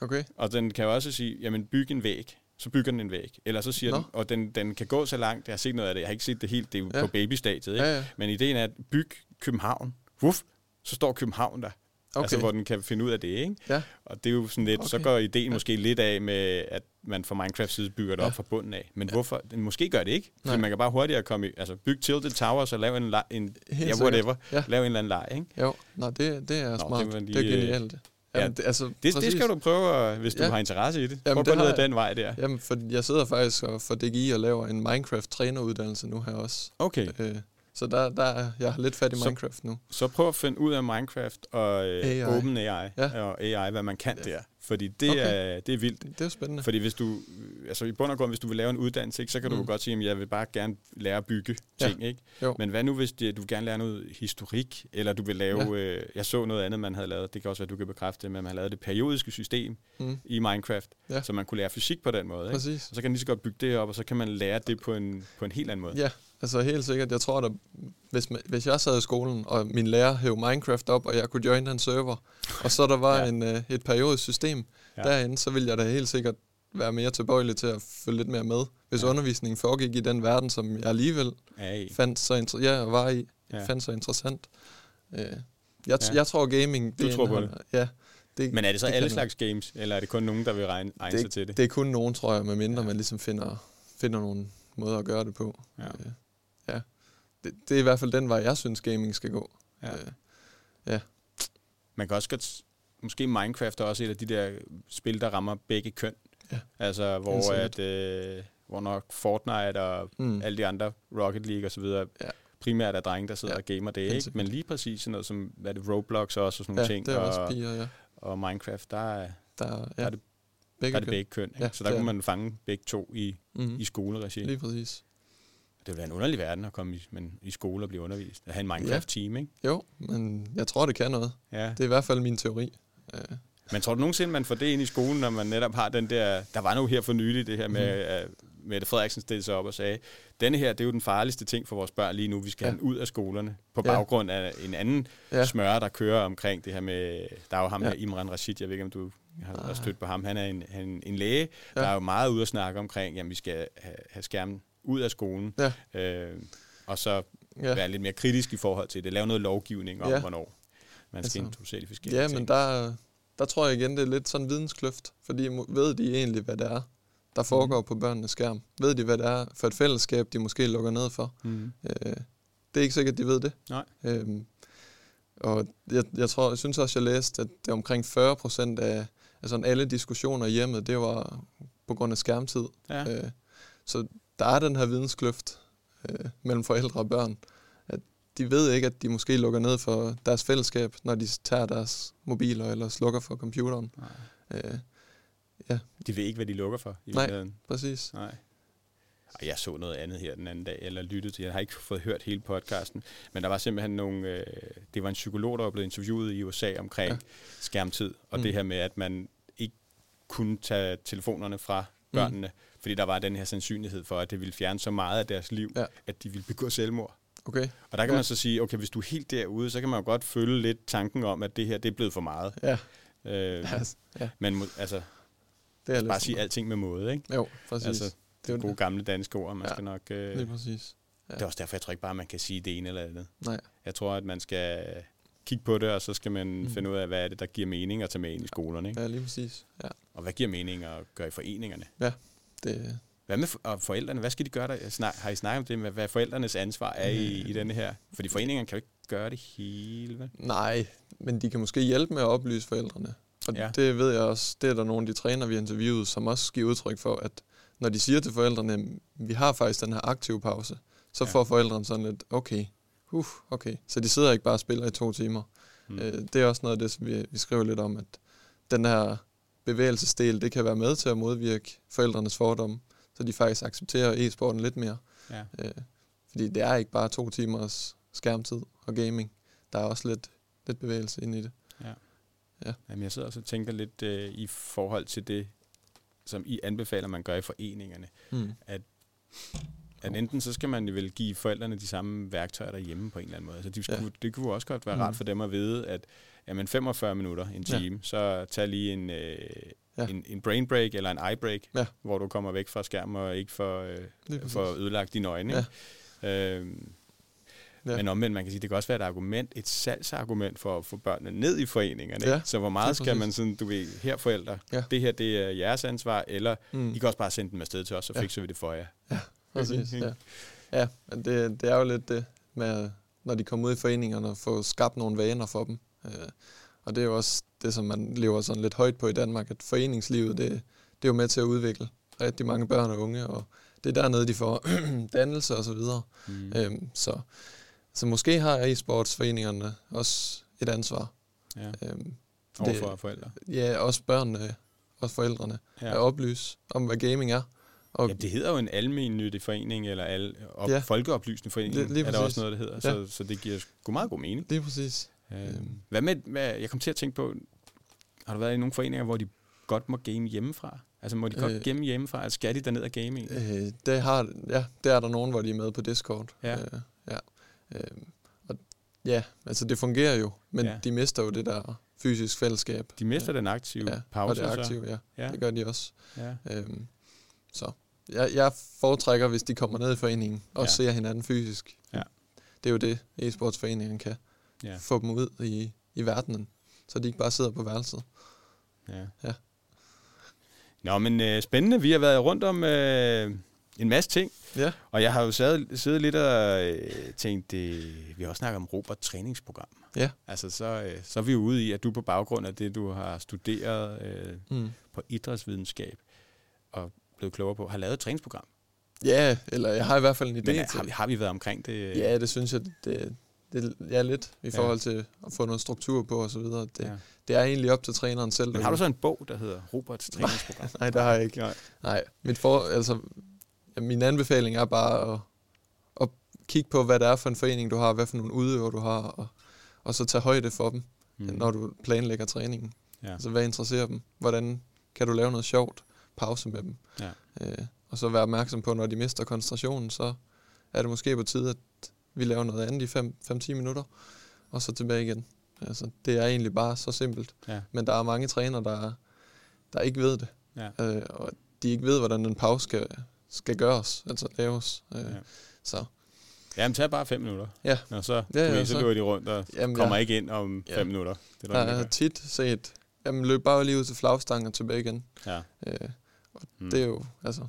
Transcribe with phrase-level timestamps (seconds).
[0.00, 0.24] okay.
[0.36, 2.36] og den kan jo også sige, jamen byg en væg.
[2.58, 3.38] Så bygger den en væg.
[3.44, 3.96] Eller så siger Nå.
[3.96, 6.08] den, og den, den kan gå så langt, jeg har set noget af det, jeg
[6.08, 7.00] har ikke set det helt, det er jo Ja.
[7.00, 7.84] på babystadiet, ikke?
[7.86, 8.04] Ja, ja.
[8.16, 9.08] Men ideen er, at byg
[9.40, 9.94] København.
[10.22, 10.42] Wuff,
[10.82, 11.70] så står København der.
[12.16, 12.24] Okay.
[12.24, 13.54] Altså, hvor den kan finde ud af det, ikke?
[13.68, 13.82] Ja.
[14.04, 14.88] Og det er jo sådan lidt, okay.
[14.88, 18.26] så går ideen måske lidt af med, at man fra Minecraft side bygger det Ja.
[18.26, 18.90] op fra bunden af.
[18.94, 19.42] Men hvorfor?
[19.50, 20.30] Den måske gør det ikke.
[20.40, 20.56] Fordi Nej.
[20.60, 23.56] man kan bare hurtigere komme i, altså bygge Tilted Towers og lave en, la- en
[23.72, 24.64] Helt ja, whatever, Ja.
[24.68, 25.46] lave en eller anden leg, ikke?
[25.60, 27.06] Jo, Nå, det, det er Nå, smart.
[27.12, 27.94] det lige, det er øh, genialt.
[28.34, 30.48] Jamen, det, altså, Det, det skal du prøve, hvis du Ja.
[30.50, 31.18] har interesse i det.
[31.26, 32.34] Jamen, Prøv at gå ned ad den vej der.
[32.38, 36.70] Jamen, for jeg sidder faktisk og for DGI og laver en Minecraft-træneruddannelse nu her også.
[36.78, 37.34] Okay, Øh,
[37.76, 39.78] så der, der er, jeg har lidt fat i Så- Minecraft nu.
[39.90, 42.24] så prøv at finde ud af Minecraft og øh, AI.
[42.24, 43.20] OpenAI Ja.
[43.22, 44.40] og AI, hvad man kan der.
[44.66, 45.56] Fordi det, Okay.
[45.56, 46.02] er, det er vildt.
[46.18, 46.62] Det er spændende.
[46.62, 47.18] Fordi hvis du,
[47.68, 49.56] altså i bund og grund, hvis du vil lave en uddannelse, ikke, så kan du
[49.56, 49.62] Mm.
[49.62, 51.88] jo godt sige, at jeg vil bare gerne lære at bygge Ja.
[51.88, 52.04] ting.
[52.04, 52.20] Ikke?
[52.42, 52.54] Jo.
[52.58, 55.80] Men hvad nu, hvis det, du gerne lære noget historik, eller du vil lave, ja.
[55.96, 58.22] øh, jeg så noget andet, man havde lavet, det kan også være, du kan bekræfte
[58.22, 61.22] det, men man havde lavet det periodiske system Mm, i Minecraft, Ja.
[61.22, 62.46] så man kunne lære fysik på den måde.
[62.46, 62.52] Ikke?
[62.54, 62.88] præcis.
[62.90, 64.60] Og så kan man lige så godt bygge det op, og så kan man lære
[64.66, 65.94] det på en, på en helt anden måde.
[65.96, 66.10] Ja,
[66.42, 67.10] altså helt sikkert.
[67.12, 67.52] Jeg tror, at
[68.16, 71.28] hvis, man- hvis jeg sad i skolen, og min lærer hævde Minecraft op, og jeg
[71.30, 72.16] kunne join den server,
[72.64, 73.22] og så der var Ja.
[73.22, 73.28] ja.
[73.28, 74.64] en, øh, et periodisk system
[74.96, 75.08] Ja.
[75.08, 75.14] ja.
[75.16, 76.34] derinde, så ville jeg da helt sikkert
[76.74, 79.06] være mere tilbøjelig til at følge lidt mere med, hvis Ja.
[79.06, 79.10] ja.
[79.10, 81.92] undervisningen foregik i den verden, som jeg alligevel AI.
[81.94, 83.58] fandt så, inter- ja, var i, Ja.
[83.58, 83.64] ja.
[83.64, 84.46] fandt så interessant.
[85.14, 85.30] Øh, jeg,
[85.86, 85.96] Ja.
[86.00, 86.14] ja.
[86.14, 86.98] jeg tror gaming...
[86.98, 87.88] Du tror på indeholder- Ja.
[88.36, 90.52] Det, Men er det så det alle slags games, eller er det kun nogen, der
[90.52, 91.48] vil regne, egne sig til det?
[91.48, 92.80] det, det er kun nogen, tror jeg, medmindre Ja.
[92.82, 92.86] ja.
[92.86, 93.56] man ligesom finder,
[94.00, 94.46] finder nogle
[94.76, 95.60] måder at gøre det på.
[95.78, 95.84] Ja.
[95.84, 96.10] Øh, ja.
[97.46, 99.50] Det, det er i hvert fald den vej, jeg synes, gaming skal gå.
[99.82, 99.90] Ja.
[100.94, 101.00] Øh,
[101.94, 102.62] Man kan også godt,
[103.02, 106.14] måske Minecraft er også et af de der spil, der rammer begge køn.
[106.52, 106.58] Ja.
[106.78, 110.42] Altså, hvor, at, øh, hvor nok Fortnite og mm.
[110.42, 112.28] alle de andre, Rocket League og så videre, Ja.
[112.60, 114.30] primært er drenge, der sidder Ja, og gamer det, ikke?
[114.34, 116.94] Men lige præcis sådan noget som, hvad er det, Roblox også og sådan nogle ja,
[116.94, 117.88] ting, det er og, også piger, ja.
[118.16, 120.20] og Minecraft, der er, Der, der ja, er det,
[120.80, 121.12] begge der er det køn.
[121.12, 121.48] begge køn.
[121.48, 121.62] Ikke?
[121.64, 123.76] Ja, så der kunne man fange begge to i, Mm.
[123.80, 124.40] i skoleregi.
[124.40, 125.04] Lige præcis.
[125.86, 128.42] Det ville være en underlig verden at komme i, men i skole og blive undervist.
[128.46, 129.50] At have en Minecraft-team, ikke?
[129.64, 131.32] Jo, men jeg tror, det kan noget.
[131.52, 131.68] Ja.
[131.70, 132.72] Det er i hvert fald min teori.
[133.14, 133.20] Øh,
[133.72, 136.10] Men tror du nogensinde, man får det ind i skolen, når man netop har den
[136.10, 136.42] der...
[136.54, 138.04] Der var nu her for nylig det her med, Mhm.
[138.08, 138.28] at
[138.68, 139.98] Mette Frederiksen stillede sig op og sagde,
[140.40, 142.40] denne her, det er jo den farligste ting for vores børn lige nu.
[142.40, 142.70] Vi skal Ja.
[142.70, 143.56] have den ud af skolerne.
[143.74, 143.90] På Ja.
[143.90, 145.38] baggrund af en anden ja.
[145.38, 147.26] ja, smør, der kører omkring det her med...
[147.50, 147.88] Der er jo ham ja.
[147.88, 147.94] Ja.
[147.94, 149.10] her, Imran Rashid, jeg ved ikke, om du
[149.42, 149.66] har Nej.
[149.66, 150.24] har stødt på ham.
[150.24, 151.46] Han er en, han, en læge, ja.
[151.76, 151.80] Ja.
[151.80, 155.00] der er jo meget ude at snakke omkring, jamen vi skal have, have skærmen ud
[155.00, 155.54] af skolen.
[155.58, 156.00] Ja.
[156.00, 156.42] Øh,
[156.86, 157.22] og så
[157.62, 157.74] ja.
[157.74, 159.12] være lidt mere kritisk i forhold til det.
[159.12, 160.20] Lave noget lovgivning om, Ja.
[160.20, 160.58] hvornår
[161.12, 162.38] man skal Altså, introducere de forskellige ja, ting.
[162.38, 162.94] men der,
[163.38, 165.12] der tror jeg igen, det er lidt sådan en videnskløft.
[165.22, 166.80] Fordi ved de egentlig, hvad det er,
[167.36, 168.62] der foregår på børnenes skærm?
[168.80, 171.34] Ved de, hvad det er for et fællesskab, de måske lukker ned for?
[171.44, 171.72] Mm.
[171.84, 172.12] Øh,
[172.74, 173.52] det er ikke sikkert, de ved det.
[173.70, 173.84] Nej.
[174.04, 174.46] Øhm,
[175.40, 178.78] og jeg, jeg tror, jeg synes også, jeg læste, at det er omkring 40 procent
[178.78, 179.06] af
[179.42, 181.44] altså alle diskussioner i hjemmet, det var
[181.86, 182.64] på grund af skærmtid.
[182.90, 183.16] Ja.
[183.16, 183.30] Øh,
[183.84, 184.06] så
[184.38, 185.60] der er den her videnskløft
[186.08, 187.38] øh, mellem forældre og børn.
[187.88, 188.00] At
[188.38, 192.14] de ved ikke, at de måske lukker ned for deres fællesskab, når de tager deres
[192.24, 193.90] mobiler eller slukker for computeren.
[193.96, 194.68] Nej.
[195.70, 197.22] Øh, De ved ikke, hvad de lukker for i Nej.
[197.22, 197.56] virkeligheden.
[197.68, 198.14] præcis.
[198.14, 198.34] Nej.
[199.34, 201.42] Og jeg så noget andet her den anden dag, eller lyttede til.
[201.42, 204.28] Jeg har ikke fået hørt hele podcasten, men der var simpelthen nogle...
[204.28, 204.44] Øh,
[204.94, 207.14] det var en psykolog, der var blevet interviewet i USA omkring ja.
[207.14, 207.18] Ja.
[207.60, 208.40] skærmtid, og mm.
[208.40, 208.42] Mm.
[208.42, 209.28] det her med, at man
[209.58, 209.74] ikke
[210.28, 212.75] kunne tage telefonerne fra børnene, mm.
[212.86, 215.52] Fordi der var den her sandsynlighed for, at det ville fjerne så meget af deres
[215.52, 215.80] liv, ja.
[215.80, 215.86] Ja.
[216.06, 217.16] at de ville begå selvmord.
[217.44, 217.68] Okay.
[217.90, 218.12] Og der kan ja.
[218.12, 218.16] Ja.
[218.16, 220.62] man så sige, okay, hvis du er helt derude, så kan man jo godt føle
[220.62, 222.54] lidt tanken om, at det her, det er blevet for meget.
[222.62, 222.78] Ja,
[223.24, 223.32] Øh,
[223.64, 223.80] ja,
[224.20, 224.28] ja.
[224.38, 225.02] Men må- altså,
[225.86, 227.34] det er lidt bare sige alting med måde, ikke?
[227.34, 227.86] Jo, præcis.
[227.86, 228.16] Altså, Altså,
[228.46, 228.78] det er Gode det.
[228.78, 229.72] gamle danske ord, man Ja.
[229.74, 230.00] skal nok...
[230.10, 230.96] Øh, Lige præcis.
[231.28, 231.34] Ja.
[231.34, 233.26] Det er også derfor, jeg tror ikke bare, man kan sige det ene eller andet.
[233.40, 233.60] Nej.
[233.84, 234.84] Jeg tror, at man skal
[235.46, 236.70] kigge på det, og så skal man mm.
[236.70, 238.88] Finde ud af, hvad er det, der giver mening at tage med ind i skolerne.
[238.88, 239.00] Ikke?
[239.00, 239.66] Ja, lige præcis.
[239.84, 241.84] Ja, Og hvad giver mening at gøre i foreningerne?
[242.66, 244.20] Det, Hvad med for- forældrene?
[244.20, 244.88] Hvad skal de gøre der?
[244.90, 247.94] Snak, har I snakket om det med, hvad forældrenes ansvar er i, i denne her?
[248.14, 250.30] Fordi foreningerne kan jo ikke gøre det hele, vel?
[250.34, 250.86] Nej,
[251.20, 253.14] men de kan måske hjælpe med at oplyse forældrene.
[253.48, 253.70] Og Ja.
[253.76, 256.26] det ved jeg også, det er der nogle af de træner, vi har interviewet, som
[256.26, 257.32] også giver udtryk for, at
[257.78, 260.78] når de siger til forældrene, vi har faktisk den her aktive pause,
[261.12, 261.30] så Ja.
[261.30, 262.64] får forældrene sådan lidt, okay,
[263.12, 263.76] uh, okay.
[263.88, 265.42] Så de sidder ikke bare og spiller i to timer.
[265.88, 265.94] Mm.
[265.94, 266.00] Mm.
[266.00, 268.04] Øh, det er også noget af det, som vi, vi skriver lidt om, at
[268.70, 269.16] den her
[269.66, 272.80] bevægelsesdel, det kan være med til at modvirke forældrenes fordomme,
[273.14, 274.96] så de faktisk accepterer e-sporten lidt mere.
[275.30, 275.44] Ja.
[275.58, 275.72] Øh,
[276.30, 279.32] fordi det er ikke bare to timers skærmtid og gaming.
[279.72, 280.30] Der er også lidt,
[280.66, 281.50] lidt bevægelse ind i det.
[282.88, 285.48] Jamen, jeg sidder også og tænker lidt øh, i forhold til det,
[286.26, 288.08] som I anbefaler, man gør i foreningerne.
[288.32, 288.52] Mm.
[288.60, 288.82] At
[290.04, 293.46] enten så skal man vel give forældrene de samme værktøjer derhjemme på en eller anden
[293.46, 293.56] måde.
[293.56, 294.04] Altså de skulle, ja.
[294.04, 294.10] Ja.
[294.22, 295.00] Det kunne også godt være Mm.
[295.02, 296.04] rart for dem at vide, at
[296.48, 297.78] jamen 45 minutter, en Ja.
[297.78, 299.38] time, så tag lige en, øh,
[299.98, 300.06] Ja.
[300.06, 301.86] en, en brain break eller en eye break, Ja.
[302.02, 305.64] hvor du kommer væk fra skærmen og ikke får, øh, får ødelagt dine øjne.
[306.22, 306.56] Ja.
[306.58, 306.92] Øhm,
[307.86, 307.96] Ja.
[307.96, 310.84] Men omvendt, man kan sige, det kan også være et argument, et salgsargument for at
[310.84, 312.28] få børnene ned i foreningerne.
[312.28, 314.82] Ja, Så hvor meget skal man sådan, du ved, her forældre, Ja.
[314.90, 316.94] det her det er jeres ansvar, eller Mm.
[316.94, 318.20] I kan også bare sende dem afsted til os, så Ja.
[318.22, 318.86] fikser vi det for jer.
[319.52, 320.12] Præcis, ja.
[320.72, 322.24] Ja, men det, det er jo lidt det
[322.54, 322.90] med,
[323.24, 325.78] når de kommer ud i foreningerne og får skabt nogle vaner for dem.
[326.04, 326.28] Øh,
[326.84, 329.50] og det er jo også det, som man lever sådan lidt højt på i Danmark,
[329.50, 331.88] at foreningslivet, det, det er jo med til at udvikle
[332.20, 333.44] rigtig mange børn og unge, og
[333.84, 334.66] det er dernede, de får
[335.18, 336.02] dannelse og så videre.
[336.26, 336.52] Mm.
[336.56, 337.20] Øhm, så,
[337.94, 341.12] så måske har e-sportsforeningerne også et ansvar.
[341.56, 341.72] Ja.
[341.82, 342.14] Øhm,
[342.58, 343.30] Overfor det, forældre?
[343.48, 344.54] Ja, også børnene,
[345.00, 345.90] også forældrene, ja.
[345.90, 347.42] at oplyse om, hvad gaming er.
[347.96, 350.78] Og ja, det hedder jo en almennyttig forening, eller al, op, ja.
[350.78, 352.80] folkeoplysende forening, lige, lige er der også noget, der hedder, ja.
[352.80, 354.50] så, så det giver sgu meget god mening.
[354.50, 355.10] Det er præcis.
[355.32, 357.34] Øhm, hvad med, hvad, jeg kom til at tænke på,
[358.26, 359.28] har du været i nogle foreninger, hvor de
[359.66, 360.78] godt må game hjemmefra?
[361.02, 364.02] Altså må de godt øh, game hjemmefra, eller skal de derned og game Øh, det
[364.02, 366.28] har, ja, det er der nogen, hvor de er med på Discord.
[366.42, 366.60] Ja.
[366.60, 366.80] Øh,
[367.10, 367.18] ja.
[367.74, 367.80] Øh,
[368.48, 368.56] og
[369.04, 370.78] ja, altså det fungerer jo, men ja.
[370.84, 372.92] de mister jo det der fysisk fællesskab.
[372.98, 373.38] De mister ja.
[373.38, 374.46] den aktive ja, pause.
[374.46, 375.24] og det aktive, ja.
[375.24, 375.32] ja.
[375.32, 375.92] Det gør de også.
[376.16, 376.34] Ja.
[376.50, 376.86] Øhm,
[377.52, 377.72] så
[378.08, 380.70] jeg, jeg foretrækker, hvis de kommer ned i foreningen og ja.
[380.70, 381.78] ser hinanden fysisk.
[381.92, 382.02] Ja.
[382.64, 384.16] Det er jo det, e-sportsforeningen kan.
[384.64, 384.76] Ja.
[384.80, 386.48] Få dem ud i, i verdenen,
[386.88, 388.02] så de ikke bare sidder på værelset.
[388.88, 389.06] Ja.
[389.24, 389.32] ja.
[390.82, 391.80] Nå, men øh, spændende.
[391.80, 393.30] Vi har været rundt om øh,
[393.78, 394.32] en masse ting.
[394.56, 394.72] Ja.
[394.90, 398.56] Og jeg har jo siddet, siddet lidt og øh, tænkt, det, vi har også snakket
[398.56, 399.68] om Robert træningsprogram.
[399.96, 400.10] Ja.
[400.26, 402.90] Altså, så, øh, så er vi ude i, at du på baggrund af det, du
[402.90, 404.70] har studeret øh, mm.
[404.92, 405.98] på idrætsvidenskab
[406.72, 408.44] og blevet klogere på, har lavet et træningsprogram.
[409.04, 411.30] Ja, eller jeg har i hvert fald en idé Men, til har, har vi været
[411.30, 411.96] omkring det?
[411.96, 413.16] Ja, det synes jeg, det,
[413.52, 416.60] det er lidt i forhold til at få noget struktur på og så videre.
[416.60, 416.92] Det, ja.
[417.28, 418.52] det er egentlig op til træneren selv.
[418.52, 420.68] Men har du så en bog, der hedder Roberts træningsprogram?
[420.80, 421.38] Nej, det har jeg ikke.
[421.38, 421.54] Nej.
[421.82, 422.04] Nej.
[422.22, 422.98] Mit for, altså,
[423.76, 425.20] ja, min anbefaling er bare at,
[426.00, 426.08] at
[426.46, 428.78] kigge på, hvad det er for en forening, du har, hvad for nogle udøver du
[428.78, 429.26] har, og,
[429.84, 430.82] og så tage højde for dem,
[431.18, 431.26] mm.
[431.26, 432.72] når du planlægger træningen.
[433.02, 433.12] Ja.
[433.12, 434.00] Altså, hvad interesserer dem?
[434.18, 434.62] Hvordan
[434.94, 435.84] kan du lave noget sjovt?
[436.16, 436.76] Pause med dem.
[437.00, 437.10] Ja.
[437.40, 437.58] Øh,
[437.88, 440.14] og så være opmærksom på, når de mister koncentrationen, så
[440.72, 442.98] er det måske på tide, at vi laver noget andet i
[443.52, 443.82] 5-10 minutter,
[444.50, 445.24] og så tilbage igen.
[445.60, 447.34] Altså, det er egentlig bare så simpelt.
[447.48, 447.60] Ja.
[447.72, 448.92] Men der er mange trænere, der,
[449.72, 450.28] der ikke ved det.
[450.56, 450.70] Ja.
[450.80, 451.30] Øh, og
[451.62, 452.86] de ikke ved, hvordan en pause skal,
[453.28, 454.84] skal gøres, altså laves.
[454.94, 455.06] Øh, ja.
[455.62, 455.84] Så.
[456.56, 457.46] Jamen, tag bare fem minutter.
[457.64, 457.78] Ja.
[457.90, 460.00] Og så, ja, ja, så, så løber de rundt og jamen, kommer ja.
[460.00, 460.80] ikke ind om ja.
[460.80, 461.14] fem minutter.
[461.40, 462.72] Det er der, jeg har tit set,
[463.06, 465.04] jamen løb bare lige ud til flagstangen og tilbage igen.
[465.26, 465.42] Ja.
[465.66, 465.88] Øh,
[466.36, 466.70] og mm.
[466.70, 467.46] det er jo, altså,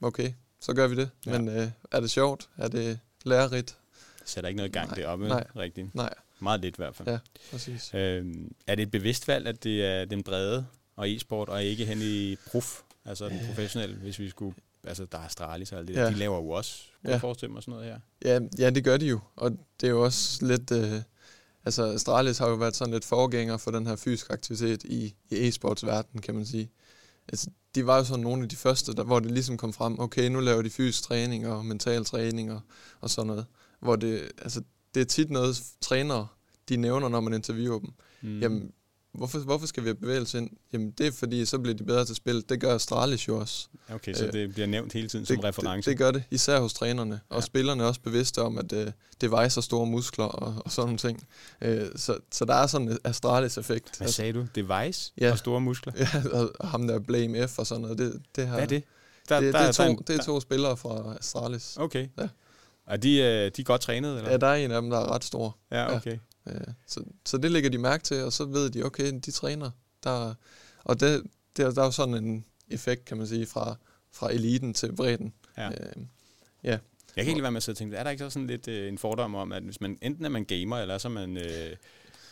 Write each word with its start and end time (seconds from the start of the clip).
okay, 0.00 0.32
så 0.60 0.74
gør 0.74 0.86
vi 0.86 0.96
det. 0.96 1.10
Ja. 1.26 1.38
Men 1.38 1.48
øh, 1.48 1.70
er 1.92 2.00
det 2.00 2.10
sjovt? 2.10 2.48
Er 2.56 2.68
det 2.68 2.98
lærerigt? 3.24 3.78
sætter 4.24 4.48
ikke 4.48 4.56
noget 4.56 4.68
i 4.68 4.72
gang 4.72 4.88
nej, 4.88 4.96
deroppe, 4.96 5.28
nej, 5.28 5.46
rigtigt. 5.56 5.94
Nej. 5.94 6.14
Meget 6.40 6.60
lidt 6.60 6.74
i 6.74 6.78
hvert 6.78 6.96
fald. 6.96 7.08
Ja, 7.08 7.18
præcis. 7.50 7.94
Øhm, 7.94 8.52
er 8.66 8.74
det 8.74 8.82
et 8.82 8.90
bevidst 8.90 9.28
valg, 9.28 9.46
at 9.46 9.64
det 9.64 9.84
er 9.84 10.04
den 10.04 10.22
brede 10.22 10.66
og 10.96 11.10
e-sport, 11.10 11.48
og 11.48 11.64
ikke 11.64 11.84
hen 11.84 11.98
i 12.02 12.36
prof, 12.46 12.80
altså 13.04 13.28
den 13.28 13.40
professionelle, 13.46 13.96
hvis 13.96 14.18
vi 14.18 14.30
skulle 14.30 14.54
altså 14.84 15.04
der 15.12 15.18
er 15.18 15.22
Astralis 15.22 15.72
og 15.72 15.78
alt 15.78 15.88
det 15.88 15.94
ja. 15.94 16.04
der, 16.04 16.10
de 16.10 16.16
laver 16.16 16.36
jo 16.36 16.50
også, 16.50 16.82
kunne 17.02 17.12
ja. 17.12 17.18
forestille 17.18 17.52
mig 17.52 17.62
sådan 17.62 17.72
noget 17.72 17.86
her? 17.86 17.98
Ja, 18.24 18.40
ja, 18.58 18.70
det 18.70 18.84
gør 18.84 18.96
de 18.96 19.06
jo, 19.06 19.20
og 19.36 19.50
det 19.80 19.86
er 19.86 19.90
jo 19.90 20.04
også 20.04 20.46
lidt, 20.46 20.70
øh, 20.70 21.02
altså 21.64 21.84
Astralis 21.84 22.38
har 22.38 22.48
jo 22.48 22.54
været 22.54 22.76
sådan 22.76 22.94
lidt 22.94 23.04
forgænger 23.04 23.56
for 23.56 23.70
den 23.70 23.86
her 23.86 23.96
fysiske 23.96 24.32
aktivitet 24.32 24.84
i, 24.84 25.14
i 25.30 25.48
e-sports 25.48 25.86
verden, 25.86 26.20
kan 26.20 26.34
man 26.34 26.46
sige. 26.46 26.70
Altså, 27.28 27.50
de 27.74 27.86
var 27.86 27.96
jo 27.96 28.04
sådan 28.04 28.22
nogle 28.22 28.42
af 28.42 28.48
de 28.48 28.56
første, 28.56 28.94
der, 28.94 29.04
hvor 29.04 29.20
det 29.20 29.30
ligesom 29.30 29.56
kom 29.56 29.72
frem, 29.72 30.00
okay, 30.00 30.28
nu 30.28 30.40
laver 30.40 30.62
de 30.62 30.70
fysisk 30.70 31.02
træning 31.02 31.46
og 31.46 31.64
mental 31.64 32.04
træning 32.04 32.52
og, 32.52 32.60
og 33.00 33.10
sådan 33.10 33.26
noget 33.26 33.46
hvor 33.80 33.96
det, 33.96 34.32
altså, 34.38 34.62
det 34.94 35.00
er 35.00 35.04
tit 35.04 35.30
noget, 35.30 35.62
trænere 35.80 36.26
de 36.68 36.76
nævner, 36.76 37.08
når 37.08 37.20
man 37.20 37.34
interviewer 37.34 37.78
dem. 37.78 37.90
Mm. 38.22 38.40
Jamen, 38.40 38.72
hvorfor, 39.14 39.38
hvorfor 39.38 39.66
skal 39.66 39.82
vi 39.82 39.88
have 39.88 39.94
bevægelse 39.94 40.38
ind? 40.38 40.50
Jamen, 40.72 40.90
det 40.90 41.06
er 41.06 41.12
fordi, 41.12 41.44
så 41.44 41.58
bliver 41.58 41.74
de 41.74 41.84
bedre 41.84 42.04
til 42.04 42.14
spil. 42.14 42.44
Det 42.48 42.60
gør 42.60 42.74
Astralis 42.74 43.28
jo 43.28 43.38
også. 43.40 43.68
Okay, 43.94 44.14
så 44.14 44.26
øh, 44.26 44.32
det 44.32 44.52
bliver 44.52 44.66
nævnt 44.66 44.92
hele 44.92 45.08
tiden 45.08 45.24
det, 45.24 45.34
som 45.34 45.40
reference? 45.40 45.90
Det, 45.90 45.98
det 45.98 46.04
gør 46.04 46.10
det, 46.10 46.24
især 46.30 46.60
hos 46.60 46.74
trænerne. 46.74 47.20
Og 47.28 47.36
ja. 47.36 47.40
spillerne 47.40 47.82
er 47.82 47.86
også 47.86 48.00
bevidste 48.00 48.42
om, 48.42 48.58
at 48.58 48.72
øh, 48.72 48.86
det 49.20 49.30
vejer 49.30 49.48
store 49.48 49.86
muskler 49.86 50.24
og, 50.24 50.62
og 50.64 50.70
sådan 50.70 50.86
nogle 50.86 50.98
ting. 50.98 51.26
Øh, 51.62 51.86
så, 51.96 52.18
så 52.32 52.44
der 52.44 52.54
er 52.54 52.66
sådan 52.66 52.88
en 52.88 52.98
Astralis-effekt. 53.04 53.98
Hvad 53.98 54.08
sagde 54.08 54.32
du? 54.32 54.46
Device 54.54 55.12
ja. 55.20 55.32
og 55.32 55.38
store 55.38 55.60
muskler? 55.60 55.92
Ja, 55.98 56.08
og 56.38 56.68
ham 56.68 56.86
der 56.86 56.98
Blame 56.98 57.48
F 57.48 57.58
og 57.58 57.66
sådan 57.66 57.82
noget. 57.82 57.98
Det, 57.98 58.22
det 58.36 58.46
har, 58.46 58.54
Hvad 58.54 58.64
er 58.64 58.68
det? 58.68 58.84
Der, 59.28 59.40
det, 59.40 59.54
der 59.54 59.60
det, 59.60 59.80
er, 59.80 59.86
to, 59.86 60.02
det 60.06 60.18
er 60.18 60.22
to 60.22 60.40
spillere 60.40 60.76
fra 60.76 61.16
Astralis. 61.20 61.76
Okay. 61.76 62.08
Ja. 62.18 62.28
Er 62.86 62.96
de, 62.96 63.16
øh, 63.16 63.50
de 63.56 63.60
er 63.60 63.64
godt 63.64 63.80
trænet? 63.80 64.16
Eller? 64.18 64.30
Ja, 64.30 64.36
der 64.36 64.46
er 64.46 64.54
en 64.54 64.70
af 64.70 64.82
dem, 64.82 64.90
der 64.90 64.98
er 64.98 65.12
ret 65.14 65.24
stor. 65.24 65.56
Ja, 65.70 65.96
okay. 65.96 66.10
Ja. 66.10 66.18
Så, 66.86 67.04
så 67.26 67.38
det 67.38 67.50
lægger 67.50 67.70
de 67.70 67.78
mærke 67.78 68.04
til, 68.04 68.24
og 68.24 68.32
så 68.32 68.44
ved 68.44 68.70
de, 68.70 68.82
okay, 68.82 69.12
de 69.26 69.30
træner. 69.30 69.70
Der, 70.04 70.34
og 70.84 71.00
det, 71.00 71.22
det, 71.56 71.76
der 71.76 71.82
er 71.82 71.86
jo 71.86 71.90
sådan 71.90 72.14
en 72.14 72.44
effekt, 72.68 73.04
kan 73.04 73.16
man 73.16 73.26
sige, 73.26 73.46
fra, 73.46 73.76
fra 74.12 74.32
eliten 74.32 74.74
til 74.74 74.92
bredden. 74.96 75.32
Ja. 75.58 75.68
Øh, 75.68 76.02
ja. 76.64 76.78
Jeg 77.16 77.24
kan 77.24 77.28
ikke 77.28 77.42
være 77.42 77.52
med 77.52 77.68
at 77.68 77.76
tænke, 77.76 77.96
er 77.96 78.02
der 78.02 78.10
ikke 78.10 78.24
så 78.24 78.30
sådan 78.30 78.46
lidt 78.46 78.68
øh, 78.68 78.88
en 78.88 78.98
fordom 78.98 79.34
om, 79.34 79.52
at 79.52 79.62
hvis 79.62 79.80
man 79.80 79.98
enten 80.02 80.24
er 80.24 80.28
man 80.28 80.44
gamer, 80.44 80.78
eller 80.78 80.98
så 80.98 81.08
er 81.08 81.12
man, 81.12 81.36
øh, 81.36 81.76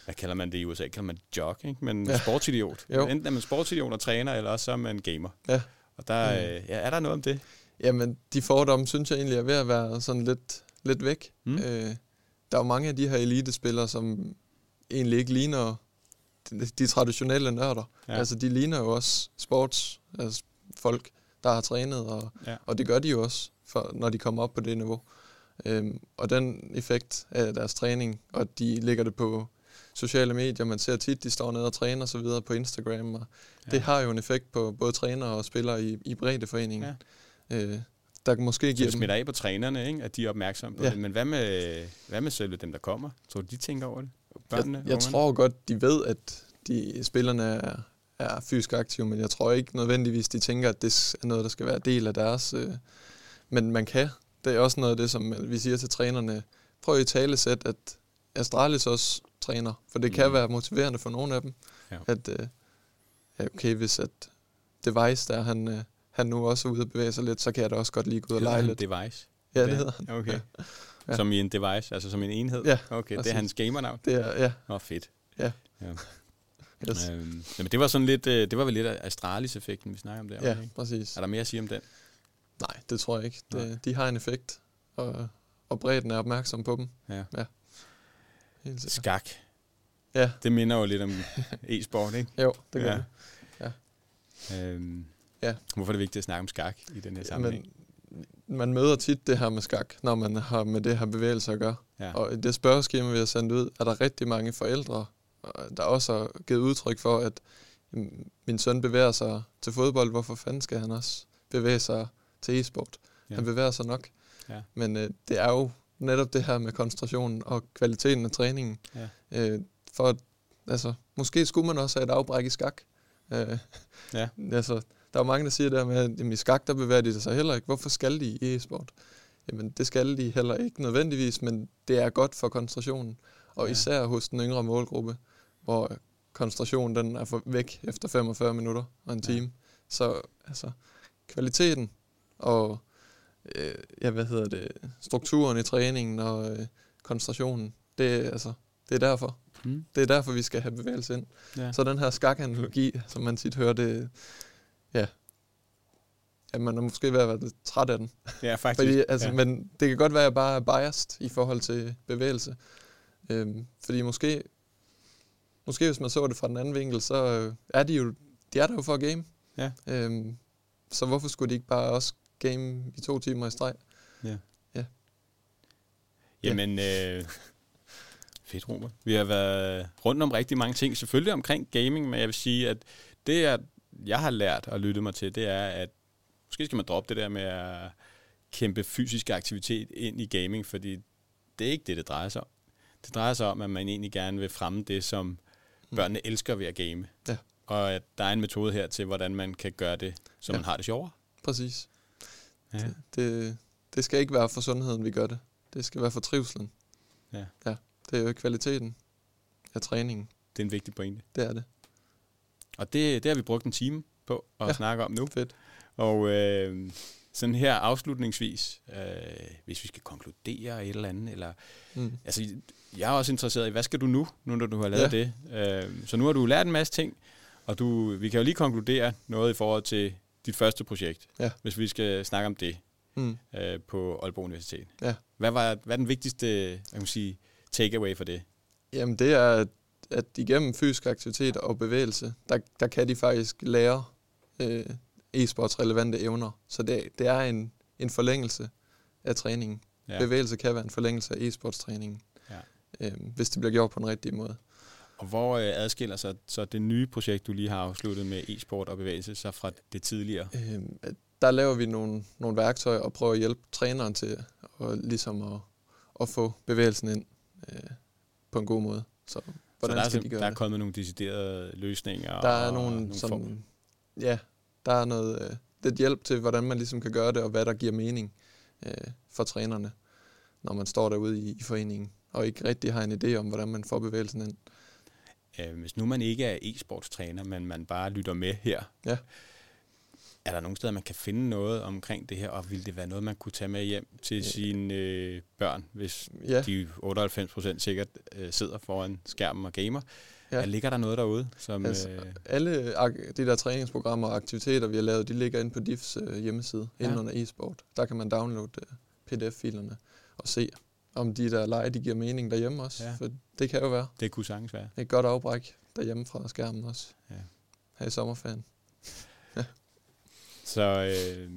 hvad 0.05 0.15
kalder 0.15 0.35
man 0.35 0.53
det 0.53 0.59
i 0.59 0.65
USA, 0.65 0.89
kalder 0.89 1.07
man 1.07 1.19
jog, 1.37 1.57
ikke? 1.65 1.85
men 1.85 2.07
ja. 2.07 2.19
sportsidiot. 2.19 2.87
Jo. 2.95 3.07
Enten 3.07 3.27
er 3.27 3.31
man 3.31 3.43
sportsidiot 3.43 3.93
og 3.93 4.01
træner, 4.01 4.35
eller 4.35 4.57
så 4.57 4.73
er 4.73 4.77
man 4.77 4.99
gamer. 4.99 5.29
Ja. 5.49 5.61
Og 5.97 6.09
der, 6.09 6.31
mm. 6.31 6.37
øh, 6.37 6.69
ja, 6.69 6.77
er 6.77 6.91
der 6.91 7.01
noget 7.01 7.13
om 7.13 7.23
det? 7.23 7.41
Jamen, 7.81 8.19
de 8.33 8.43
fordomme 8.43 8.87
synes 8.87 9.11
jeg 9.11 9.17
egentlig 9.17 9.39
er 9.39 9.43
ved 9.43 9.55
at 9.55 9.69
være 9.69 10.01
sådan 10.01 10.25
lidt, 10.25 10.63
lidt 10.83 11.05
væk. 11.05 11.31
Mm. 11.45 11.59
Øh, 11.59 11.95
der 12.53 12.59
er 12.59 12.63
jo 12.63 12.69
mange 12.69 12.89
af 12.89 12.97
de 12.97 13.09
her 13.09 13.17
elitespillere, 13.17 13.89
som 13.89 14.35
egentlig 14.91 15.19
ikke 15.19 15.33
ligner 15.33 15.75
de, 16.51 16.67
de 16.67 16.87
traditionelle 16.87 17.53
nørder. 17.53 17.91
Ja. 18.09 18.15
Altså, 18.15 18.35
de 18.35 18.49
ligner 18.49 18.79
jo 18.79 18.89
også 18.89 19.31
sports, 19.37 20.01
altså 20.19 20.43
folk, 20.77 21.11
der 21.45 21.53
har 21.53 21.61
trænet, 21.61 22.07
og, 22.07 22.31
ja. 22.47 22.57
og 22.67 22.79
det 22.79 22.87
gør 22.87 22.99
de 22.99 23.09
jo 23.09 23.23
også, 23.23 23.51
for, 23.67 23.91
når 23.95 24.11
de 24.11 24.19
kommer 24.19 24.43
op 24.43 24.55
på 24.55 24.61
det 24.61 24.77
niveau. 24.77 25.01
Øhm, 25.65 26.01
og 26.17 26.31
den 26.31 26.71
effekt 26.75 27.27
af 27.31 27.55
deres 27.55 27.75
træning, 27.75 28.21
og 28.33 28.59
de 28.59 28.81
lægger 28.81 29.05
det 29.05 29.15
på 29.15 29.47
sociale 29.95 30.35
medier, 30.35 30.67
man 30.67 30.79
ser 30.79 30.97
tit, 30.97 31.23
de 31.23 31.31
står 31.31 31.53
nede 31.53 31.67
og 31.67 31.73
træner 31.73 32.03
og 32.03 32.09
så 32.09 32.19
videre 32.19 32.43
på 32.43 32.53
Instagram, 32.53 33.15
og 33.15 33.27
ja. 33.67 33.71
det 33.71 33.81
har 33.81 34.01
jo 34.01 34.11
en 34.11 34.19
effekt 34.19 34.53
på 34.53 34.73
både 34.73 34.93
trænere 34.93 35.29
og 35.29 35.45
spillere 35.45 35.85
i, 35.85 35.99
i 36.05 36.15
breddeforeningen. 36.15 36.89
Ja 36.89 36.95
øh, 37.51 37.79
der 38.27 38.37
måske 38.37 38.75
giver 38.75 38.87
det 38.87 38.93
smitter 38.93 39.15
af 39.15 39.27
på 39.27 39.33
trænerne, 39.33 39.87
ikke? 39.87 40.03
at 40.03 40.17
de 40.17 40.25
er 40.25 40.29
opmærksomme 40.29 40.79
på 40.79 40.85
ja. 40.85 40.91
det. 40.91 40.99
Men 40.99 41.13
hvad 41.13 41.25
med, 41.25 41.87
hvad 42.09 42.21
med 42.21 42.31
selv 42.31 42.57
dem, 42.57 42.73
der 42.73 42.79
kommer? 42.79 43.11
Tror 43.29 43.41
du, 43.41 43.47
de 43.51 43.57
tænker 43.57 43.87
over 43.87 44.01
det? 44.01 44.11
Børnene, 44.49 44.79
jeg, 44.79 44.91
jeg 44.91 44.99
tror 44.99 45.33
godt, 45.33 45.69
de 45.69 45.83
ved, 45.83 46.05
at 46.05 46.45
de 46.67 47.05
spillerne 47.05 47.43
er, 47.43 47.77
er 48.19 48.41
fysisk 48.41 48.73
aktive, 48.73 49.07
men 49.07 49.19
jeg 49.19 49.31
tror 49.31 49.53
ikke 49.53 49.77
nødvendigvis, 49.77 50.29
de 50.29 50.39
tænker, 50.39 50.69
at 50.69 50.83
det 50.83 51.15
er 51.23 51.27
noget, 51.27 51.45
der 51.45 51.49
skal 51.51 51.67
være 51.67 51.79
del 51.79 52.07
af 52.07 52.15
deres... 52.15 52.55
Øh, 52.55 52.71
men 53.51 53.71
man 53.71 53.87
kan. 53.87 54.09
Det 54.45 54.55
er 54.55 54.59
også 54.59 54.81
noget 54.81 54.91
af 54.91 54.97
det, 54.97 55.11
som 55.11 55.35
vi 55.41 55.59
siger 55.59 55.77
til 55.77 55.89
trænerne. 55.89 56.43
Prøv 56.83 57.01
i 57.01 57.05
tale 57.05 57.37
sæt, 57.37 57.67
at 57.67 57.99
Astralis 58.35 58.87
også 58.87 59.21
træner, 59.41 59.73
for 59.93 59.99
det 59.99 60.11
mm. 60.11 60.15
kan 60.15 60.33
være 60.33 60.49
motiverende 60.49 60.99
for 60.99 61.11
nogle 61.11 61.35
af 61.35 61.43
dem, 61.43 61.55
ja. 61.91 61.99
at 62.07 62.29
øh, 62.29 62.47
okay, 63.55 63.75
hvis 63.75 63.99
at 63.99 64.11
Device 64.85 65.33
der, 65.33 65.43
han, 65.43 65.69
øh, 65.69 65.83
han 66.17 66.27
nu 66.27 66.49
også 66.49 66.69
er 66.69 66.73
ude 66.73 66.81
og 66.83 66.91
bevæge 66.91 67.13
sig 67.13 67.25
lidt, 67.25 67.41
så 67.41 67.53
kan 67.53 67.63
jeg 67.63 67.71
da 67.71 67.75
også 67.77 67.93
godt 67.93 68.07
lige 68.07 68.21
gå 68.21 68.35
ud 68.35 68.37
og 68.37 68.43
lege 68.43 68.63
lidt. 68.63 68.81
device? 68.81 69.27
Ja, 69.55 69.61
det, 69.61 69.69
det 69.69 69.77
hedder 69.77 69.93
han. 69.97 70.11
Okay. 70.11 70.41
Ja. 71.09 71.17
Som 71.17 71.33
i 71.33 71.41
en 71.41 71.49
device, 71.49 71.95
altså 71.95 72.11
som 72.11 72.23
en 72.23 72.31
enhed? 72.31 72.65
Ja. 72.65 72.79
Okay, 72.91 73.17
det 73.19 73.27
er 73.27 73.33
hans 73.35 73.55
gamernavn? 73.55 74.01
Det 74.05 74.15
er, 74.15 74.43
ja. 74.43 74.53
Oh, 74.69 74.81
fedt. 74.81 75.11
Ja. 75.39 75.53
ja. 75.81 75.87
Yes. 76.91 77.09
Øhm, 77.09 77.45
men 77.59 77.67
det 77.67 77.81
var 77.81 77.87
sådan 77.87 78.07
lidt, 78.07 78.27
øh, 78.27 78.51
det 78.51 78.59
var 78.59 78.65
vel 78.65 78.75
lidt 78.75 78.87
af 78.87 79.07
Astralis-effekten, 79.07 79.93
vi 79.95 79.99
snakker 79.99 80.21
om 80.21 80.29
der. 80.29 80.39
Ja, 80.43 80.61
ikke? 80.63 80.75
præcis. 80.75 81.17
Er 81.17 81.21
der 81.21 81.27
mere 81.29 81.41
at 81.41 81.47
sige 81.47 81.61
om 81.61 81.69
den? 81.69 81.81
Nej, 82.61 82.81
det 82.91 83.01
tror 83.01 83.17
jeg 83.17 83.25
ikke. 83.25 83.43
Det, 83.53 83.85
de 83.85 83.95
har 83.95 84.09
en 84.09 84.17
effekt, 84.17 84.61
og, 84.97 85.29
og 85.69 85.81
bredden 85.81 86.11
er 86.11 86.17
opmærksom 86.19 86.65
på 86.65 86.77
dem. 86.77 86.89
Ja. 87.09 87.25
ja. 87.37 87.45
Helt 88.63 88.81
sikkert. 88.81 88.93
Skak. 88.93 89.29
Ja, 90.15 90.31
Det 90.43 90.53
minder 90.53 90.77
jo 90.77 90.85
lidt 90.85 91.03
om 91.03 91.11
e-sport, 91.69 92.15
ikke? 92.15 92.31
jo, 92.43 92.55
det 92.73 92.83
gør 92.83 92.93
Ja. 92.93 93.03
ja. 93.61 93.71
det. 94.49 94.63
Øhm, 94.75 95.05
Ja. 95.43 95.55
Hvorfor 95.75 95.91
er 95.91 95.93
det 95.93 96.01
vigtigt 96.01 96.17
at 96.17 96.25
snakke 96.25 96.41
om 96.41 96.49
skak 96.49 96.79
i 96.95 97.01
den 97.01 97.17
her 97.17 97.25
sammenhæng? 97.25 97.67
Men 97.69 98.59
man 98.59 98.73
møder 98.73 98.97
tit 98.97 99.27
det 99.27 99.39
her 99.39 99.49
med 99.49 99.63
skak, 99.63 99.95
når 100.03 100.15
man 100.15 100.37
har 100.37 100.65
med 100.65 100.81
det 100.81 100.99
her 100.99 101.07
bevægelse 101.07 101.53
at 101.53 101.59
gøre. 101.59 101.75
Ja. 102.01 102.13
Og 102.13 102.33
i 102.33 102.37
det 102.37 102.55
spørgeskema, 102.55 103.13
vi 103.13 103.19
har 103.19 103.25
sendt 103.25 103.53
ud, 103.53 103.71
er 103.81 103.85
der 103.85 104.01
rigtig 104.01 104.29
mange 104.29 104.53
forældre, 104.53 105.07
der 105.77 105.83
også 105.83 106.13
har 106.13 106.31
givet 106.47 106.61
udtryk 106.61 106.99
for, 106.99 107.19
at 107.19 107.41
min 108.47 108.59
søn 108.59 108.81
bevæger 108.81 109.13
sig 109.13 109.43
til 109.63 109.73
fodbold, 109.73 110.11
hvorfor 110.11 110.35
fanden 110.35 110.61
skal 110.61 110.79
han 110.79 110.91
også 110.91 111.27
bevæge 111.51 111.79
sig 111.79 112.07
til 112.43 112.61
e-sport? 112.61 112.99
Ja. 113.31 113.35
Han 113.35 113.45
bevæger 113.45 113.71
sig 113.71 113.87
nok. 113.87 114.09
Ja. 114.49 114.63
Men 114.75 114.97
øh, 114.97 115.11
det 115.29 115.41
er 115.41 115.51
jo 115.53 115.71
netop 115.99 116.33
det 116.33 116.45
her 116.45 116.59
med 116.59 116.73
koncentrationen 116.73 117.43
og 117.47 117.65
kvaliteten 117.75 118.25
af 118.25 118.31
træningen. 118.31 118.79
Ja. 118.95 119.09
Øh, 119.31 119.61
for 119.93 120.17
altså, 120.69 120.95
måske 121.17 121.47
skulle 121.47 121.67
man 121.67 121.79
også 121.79 121.99
have 121.99 122.05
et 122.05 122.11
afbræk 122.11 122.45
i 122.45 122.51
skak. 122.51 122.81
Øh, 123.33 123.59
Ja. 124.13 124.29
altså, 124.53 124.81
der 125.17 125.21
er 125.21 125.25
jo 125.25 125.29
mange, 125.33 125.45
der 125.45 125.51
siger 125.51 125.71
der 125.71 125.85
med, 125.85 125.97
at 125.97 126.19
jamen, 126.19 126.33
i 126.33 126.37
skak, 126.37 126.67
der 126.67 126.75
bevæger 126.75 127.01
de 127.01 127.21
sig 127.21 127.35
heller 127.35 127.55
ikke. 127.55 127.65
Hvorfor 127.67 127.89
skal 127.89 128.21
de 128.21 128.27
i 128.27 128.55
e-sport? 128.55 128.91
Jamen, 129.53 129.71
det 129.71 129.87
skal 129.87 130.17
de 130.17 130.31
heller 130.31 130.55
ikke 130.55 130.83
nødvendigvis, 130.83 131.43
men 131.43 131.69
det 131.89 131.99
er 131.99 132.11
godt 132.11 132.35
for 132.35 132.49
koncentrationen. 132.49 133.19
Og 133.55 133.65
Ja. 133.65 133.67
ja. 133.69 133.73
især 133.73 134.07
hos 134.07 134.29
den 134.29 134.41
yngre 134.41 134.63
målgruppe, 134.63 135.17
hvor 135.63 135.97
koncentrationen 136.33 136.97
den 136.97 137.17
er 137.17 137.25
for 137.25 137.43
væk 137.47 137.81
efter 137.83 138.09
45 138.09 138.55
minutter 138.55 138.85
og 139.07 139.13
en 139.13 139.23
Ja. 139.29 139.33
time. 139.33 139.51
Så 139.89 140.21
altså, 140.47 140.71
kvaliteten 141.29 141.91
og 142.39 142.79
øh, 143.55 143.75
ja, 144.03 144.11
hvad 144.11 144.25
hedder 144.25 144.45
det, 144.49 144.69
strukturen 145.01 145.59
i 145.59 145.63
træningen 145.63 146.19
og 146.19 146.51
øh, 146.51 146.67
koncentrationen, 147.03 147.75
det, 147.99 148.05
altså, 148.25 148.53
det 148.89 148.95
er 148.95 148.99
derfor. 149.09 149.39
Mm. 149.65 149.85
Det 149.95 150.03
er 150.03 150.07
derfor, 150.07 150.33
vi 150.33 150.43
skal 150.43 150.61
have 150.61 150.77
bevægelse 150.77 151.15
ind. 151.15 151.27
Ja. 151.57 151.73
Så 151.73 151.85
den 151.85 151.99
her 151.99 152.11
skakanalogi, 152.11 152.93
som 153.07 153.23
man 153.23 153.37
tit 153.37 153.55
hører, 153.55 153.73
det, 153.73 154.11
ja, 154.95 155.07
ja, 156.55 156.59
man 156.59 156.79
er 156.79 156.83
måske 156.83 157.13
ved 157.13 157.21
at 157.21 157.29
være 157.29 157.41
lidt 157.41 157.65
træt 157.65 157.91
af 157.91 157.99
den. 157.99 158.11
ja, 158.43 158.55
faktisk. 158.63 158.89
Fordi, 158.89 159.05
altså, 159.09 159.29
ja. 159.29 159.35
ja. 159.35 159.45
Men 159.45 159.71
det 159.81 159.89
kan 159.89 159.97
godt 159.97 160.13
være, 160.13 160.23
at 160.23 160.25
jeg 160.25 160.35
bare 160.35 160.57
er 160.57 160.61
biased 160.61 161.21
i 161.21 161.29
forhold 161.29 161.61
til 161.61 161.95
bevægelse. 162.07 162.57
Øhm, 163.31 163.67
fordi 163.85 164.03
måske, 164.03 164.43
måske 165.67 165.85
hvis 165.87 166.01
man 166.01 166.11
så 166.11 166.27
det 166.27 166.37
fra 166.37 166.49
den 166.49 166.57
anden 166.57 166.75
vinkel, 166.75 167.03
så 167.03 167.25
øh, 167.25 167.55
er 167.69 167.83
de 167.83 167.95
jo, 167.95 168.15
de 168.53 168.59
er 168.59 168.67
der 168.67 168.75
jo 168.75 168.83
for 168.83 168.95
at 168.95 169.01
game. 169.01 169.25
Ja. 169.57 169.71
Øhm, 169.87 170.37
så 170.91 171.07
hvorfor 171.07 171.29
skulle 171.29 171.51
de 171.51 171.55
ikke 171.55 171.67
bare 171.67 171.91
også 171.91 172.15
game 172.39 172.85
i 172.97 173.01
to 173.01 173.19
timer 173.19 173.47
i 173.47 173.51
streg? 173.51 173.75
Jamen, 176.43 176.79
øh, 176.79 177.25
fedt, 178.45 178.69
Robert. 178.69 178.91
Vi 179.05 179.15
har 179.15 179.25
været 179.25 179.89
rundt 180.05 180.23
om 180.23 180.31
rigtig 180.31 180.59
mange 180.59 180.75
ting. 180.75 180.97
Selvfølgelig 180.97 181.33
omkring 181.33 181.69
gaming, 181.71 182.09
men 182.11 182.21
jeg 182.21 182.29
vil 182.29 182.35
sige, 182.35 182.69
at 182.69 182.77
det, 183.27 183.43
jeg, 183.43 183.59
jeg 184.05 184.21
har 184.21 184.31
lært 184.31 184.69
og 184.69 184.81
lyttet 184.81 185.03
mig 185.03 185.15
til, 185.15 185.35
det 185.35 185.47
er, 185.47 185.67
at 185.67 185.91
måske 186.47 186.67
skal 186.67 186.77
man 186.77 186.85
droppe 186.85 187.09
det 187.09 187.17
der 187.23 187.29
med 187.29 187.43
at 187.43 187.91
kæmpe 188.53 188.85
fysisk 188.85 189.31
aktivitet 189.31 189.91
ind 189.91 190.21
i 190.21 190.27
gaming, 190.27 190.67
fordi 190.67 190.99
det 191.59 191.67
er 191.67 191.71
ikke 191.71 191.85
det, 191.87 191.97
det 191.97 192.09
drejer 192.09 192.29
sig 192.29 192.41
om. 192.43 192.49
Det 193.07 193.15
drejer 193.15 193.35
sig 193.35 193.47
om, 193.47 193.63
at 193.63 193.71
man 193.71 193.89
egentlig 193.89 194.13
gerne 194.13 194.39
vil 194.41 194.49
fremme 194.49 194.83
det, 194.83 195.05
som 195.05 195.39
børnene 195.97 196.27
elsker 196.27 196.55
ved 196.55 196.67
at 196.67 196.75
game. 196.75 197.09
Ja. 197.29 197.37
Og 197.67 197.93
at 197.93 198.03
der 198.19 198.25
er 198.25 198.33
en 198.33 198.41
metode 198.41 198.73
her 198.73 198.87
til, 198.87 199.05
hvordan 199.05 199.35
man 199.35 199.55
kan 199.55 199.73
gøre 199.73 199.97
det, 199.97 200.15
så 200.41 200.53
Ja. 200.53 200.59
man 200.59 200.65
har 200.65 200.77
det 200.77 200.85
sjovere. 200.85 201.11
Præcis. 201.43 201.89
Ja. 202.73 202.79
Det, 202.79 202.95
det, 203.15 203.57
det 203.95 204.05
skal 204.05 204.21
ikke 204.21 204.35
være 204.35 204.49
for 204.49 204.61
sundheden, 204.61 205.05
vi 205.05 205.11
gør 205.11 205.27
det. 205.27 205.39
Det 205.75 205.85
skal 205.85 206.03
være 206.03 206.11
for 206.11 206.21
trivselen. 206.21 206.71
Ja. 207.33 207.45
ja 207.67 207.77
det 208.11 208.19
er 208.19 208.23
jo 208.23 208.33
kvaliteten 208.33 208.97
af 209.75 209.81
træningen. 209.81 210.29
Det 210.57 210.63
er 210.63 210.67
en 210.67 210.73
vigtig 210.73 210.95
pointe. 210.95 211.23
Det 211.37 211.45
er 211.45 211.53
det. 211.53 211.65
Og 212.77 212.93
det, 212.93 213.23
det 213.23 213.29
har 213.31 213.37
vi 213.37 213.43
brugt 213.43 213.65
en 213.65 213.73
time 213.73 214.03
på 214.27 214.45
at 214.61 214.67
ja. 214.67 214.73
Snakke 214.73 215.05
om 215.05 215.13
nu. 215.13 215.27
Fedt. 215.27 215.55
Og 215.97 216.29
øh, 216.29 216.91
sådan 217.33 217.55
her 217.55 217.75
afslutningsvis, 217.75 218.81
øh, 218.97 218.97
hvis 219.65 219.83
vi 219.83 219.89
skal 219.89 220.03
konkludere 220.03 220.85
et 220.87 220.97
eller 220.97 221.09
andet, 221.09 221.33
eller, 221.33 221.53
Mm. 221.95 222.13
altså, 222.25 222.45
jeg 222.97 223.09
er 223.13 223.19
også 223.19 223.33
interesseret 223.33 223.67
i, 223.69 223.71
hvad 223.71 223.83
skal 223.83 224.01
du 224.01 224.07
nu, 224.07 224.27
nu 224.45 224.57
når 224.57 224.67
du 224.67 224.77
har 224.83 224.89
lavet 224.89 225.13
ja. 225.13 225.19
det? 225.19 225.33
Øh, 225.85 226.07
så 226.07 226.17
nu 226.17 226.25
har 226.27 226.33
du 226.33 226.47
lært 226.47 226.67
en 226.67 226.73
masse 226.73 226.93
ting, 226.93 227.17
og 227.67 227.79
du, 227.79 228.17
vi 228.17 228.29
kan 228.29 228.39
jo 228.39 228.45
lige 228.45 228.55
konkludere 228.55 229.13
noget 229.27 229.51
i 229.51 229.55
forhold 229.55 229.83
til 229.83 230.15
dit 230.47 230.57
første 230.57 230.85
projekt, 230.85 231.27
Ja. 231.39 231.51
hvis 231.63 231.79
vi 231.79 231.89
skal 231.89 232.25
snakke 232.25 232.47
om 232.47 232.55
det 232.57 232.77
Mm. 233.19 233.39
øh, 233.59 233.81
på 233.89 234.19
Aalborg 234.23 234.45
Universitet. 234.45 234.87
Ja. 235.03 235.15
Hvad, 235.37 235.51
var, 235.51 235.77
hvad 235.85 235.95
er 235.95 235.97
den 235.97 236.09
vigtigste 236.09 236.47
jeg 236.71 236.99
kan 236.99 237.07
sige, 237.07 237.39
takeaway 237.73 238.17
for 238.17 238.25
det? 238.25 238.43
Jamen 238.93 239.17
det 239.17 239.33
er, 239.33 239.65
at, 240.11 240.25
igennem 240.39 240.75
fysisk 240.75 241.07
aktivitet 241.07 241.57
og 241.57 241.79
bevægelse, 241.79 242.35
der, 242.49 242.59
der 242.81 242.87
kan 242.87 243.09
de 243.09 243.17
faktisk 243.17 243.57
lære 243.63 244.05
øh, 244.63 244.85
e-sports 245.37 245.81
relevante 245.81 246.21
evner. 246.21 246.61
Så 246.69 246.83
det, 246.83 247.09
det 247.19 247.27
er 247.27 247.41
en, 247.41 247.73
en 247.99 248.11
forlængelse 248.11 248.69
af 249.25 249.37
træningen. 249.37 249.81
Ja. 250.09 250.19
Bevægelse 250.19 250.57
kan 250.57 250.75
være 250.75 250.85
en 250.85 250.91
forlængelse 250.91 251.35
af 251.35 251.39
e-sports 251.49 251.79
træningen, 251.81 252.21
Ja. 252.51 252.61
øh, 253.01 253.13
hvis 253.37 253.51
det 253.51 253.61
bliver 253.61 253.73
gjort 253.73 253.91
på 253.91 253.99
den 253.99 254.09
rigtige 254.09 254.35
måde. 254.35 254.57
Og 255.19 255.27
hvor 255.27 255.57
øh, 255.57 255.65
adskiller 255.75 256.17
sig 256.17 256.35
så 256.47 256.65
det 256.65 256.83
nye 256.83 257.07
projekt, 257.07 257.47
du 257.47 257.53
lige 257.53 257.69
har 257.69 257.77
afsluttet 257.79 258.27
med 258.27 258.43
e-sport 258.49 258.89
og 258.89 258.97
bevægelse, 258.97 259.35
så 259.35 259.51
fra 259.51 259.71
det 259.93 260.03
tidligere? 260.03 260.49
Øh, 260.55 260.83
der 261.43 261.51
laver 261.51 261.75
vi 261.75 261.87
nogle, 261.87 262.25
nogle 262.39 262.57
værktøjer 262.57 262.99
og 263.01 263.13
prøver 263.13 263.33
at 263.33 263.39
hjælpe 263.39 263.61
træneren 263.73 264.15
til 264.15 264.37
at, 264.81 264.99
ligesom 264.99 265.43
at, 265.43 265.61
at 266.21 266.29
få 266.29 266.53
bevægelsen 266.67 267.09
ind 267.09 267.25
øh, 267.73 267.91
på 268.51 268.59
en 268.59 268.67
god 268.67 268.83
måde. 268.83 269.03
Så 269.27 269.41
så 269.77 269.87
hvordan 269.87 269.97
der 269.97 270.05
er, 270.05 270.09
skal 270.09 270.23
de 270.23 270.27
sim- 270.27 270.31
gøre 270.31 270.41
der 270.41 270.47
er 270.47 270.55
kommet 270.55 270.79
nogle 270.79 270.93
deciderede 270.95 271.73
løsninger? 271.77 272.41
Der 272.41 272.49
er 272.49 272.67
og 272.67 272.75
nogle, 272.75 272.97
nogle 272.97 273.15
som, 273.15 273.29
form- 273.31 273.65
ja, 274.21 274.39
der 274.87 274.93
er 274.93 275.05
noget, 275.05 275.43
øh, 275.51 275.57
lidt 275.85 275.95
hjælp 275.95 276.25
til, 276.25 276.41
hvordan 276.41 276.65
man 276.65 276.77
ligesom 276.79 277.01
kan 277.01 277.13
gøre 277.13 277.33
det, 277.33 277.43
og 277.43 277.51
hvad 277.51 277.65
der 277.65 277.75
giver 277.75 277.93
mening 277.93 278.33
øh, 278.87 278.93
for 279.31 279.45
trænerne, 279.45 279.93
når 280.63 280.73
man 280.73 280.87
står 280.87 281.09
derude 281.09 281.39
i, 281.39 281.51
i 281.59 281.63
foreningen, 281.63 282.13
og 282.33 282.47
ikke 282.47 282.65
rigtig 282.69 282.93
har 282.93 283.03
en 283.03 283.21
idé 283.25 283.35
om, 283.35 283.47
hvordan 283.49 283.69
man 283.69 283.85
får 283.85 283.99
bevægelsen 283.99 284.41
ind. 284.41 284.57
Øh, 285.61 285.81
hvis 285.81 285.97
nu 285.97 286.07
man 286.07 286.23
ikke 286.23 286.45
er 286.45 286.59
e-sportstræner, 286.63 287.45
men 287.45 287.67
man 287.67 287.87
bare 287.87 288.11
lytter 288.11 288.33
med 288.33 288.55
her, 288.55 288.83
Ja. 289.07 289.17
Er 290.47 290.53
der 290.53 290.61
nogle 290.61 290.77
steder, 290.77 290.93
man 290.93 291.03
kan 291.03 291.15
finde 291.15 291.49
noget 291.49 291.83
omkring 291.83 292.29
det 292.29 292.37
her, 292.37 292.49
og 292.49 292.71
vil 292.71 292.87
det 292.87 292.97
være 292.97 293.07
noget, 293.07 293.25
man 293.25 293.37
kunne 293.37 293.53
tage 293.53 293.69
med 293.69 293.85
hjem 293.85 294.07
til 294.23 294.45
sine 294.45 294.95
øh, 294.95 295.43
børn, 295.59 295.85
hvis 295.93 296.29
Ja, 296.49 296.63
de 296.63 296.89
98% 297.05 297.79
sikkert 297.79 298.09
øh, 298.37 298.53
sidder 298.53 298.79
foran 298.79 299.21
skærmen 299.27 299.67
og 299.67 299.73
gamer? 299.73 300.01
Ja. 300.53 300.59
Ja. 300.59 300.65
Ligger 300.65 300.91
der 300.91 300.97
noget 300.97 301.19
derude? 301.19 301.49
Som, 301.59 301.87
Altså, 301.87 302.09
øh, 302.09 302.23
alle 302.45 302.93
de 303.37 303.47
der 303.47 303.57
træningsprogrammer 303.57 304.29
og 304.29 304.37
aktiviteter, 304.37 304.87
vi 304.87 304.97
har 304.97 305.03
lavet, 305.03 305.29
de 305.29 305.33
ligger 305.35 305.61
inde 305.61 305.71
på 305.71 305.81
DIFs 305.81 306.17
øh, 306.23 306.39
hjemmeside, 306.43 306.89
Ja. 307.01 307.05
inde 307.05 307.19
under 307.21 307.33
e-sport. 307.35 307.83
Der 307.97 308.07
kan 308.07 308.17
man 308.17 308.29
downloade 308.29 308.71
øh, 308.83 308.97
pdf-filerne 309.39 309.97
og 310.39 310.49
se, 310.49 310.69
om 311.15 311.35
de 311.35 311.51
der 311.51 311.67
lege, 311.67 311.91
de 311.91 312.01
giver 312.01 312.15
mening 312.15 312.51
derhjemme 312.51 312.83
også. 312.83 313.05
Ja. 313.05 313.15
For 313.19 313.31
det 313.59 313.71
kan 313.71 313.81
jo 313.83 313.89
være 313.89 314.07
det 314.21 314.31
kunne 314.31 314.45
sagtens 314.45 314.73
være. 314.73 314.89
et 314.97 315.09
godt 315.09 315.27
afbræk 315.27 315.75
derhjemme 315.97 316.27
fra 316.27 316.49
skærmen 316.49 316.85
også. 316.85 317.07
Ja. 317.31 317.35
Her 317.99 318.07
i 318.07 318.11
sommerferien. 318.11 318.65
Så 320.67 320.83
øh, 320.83 321.51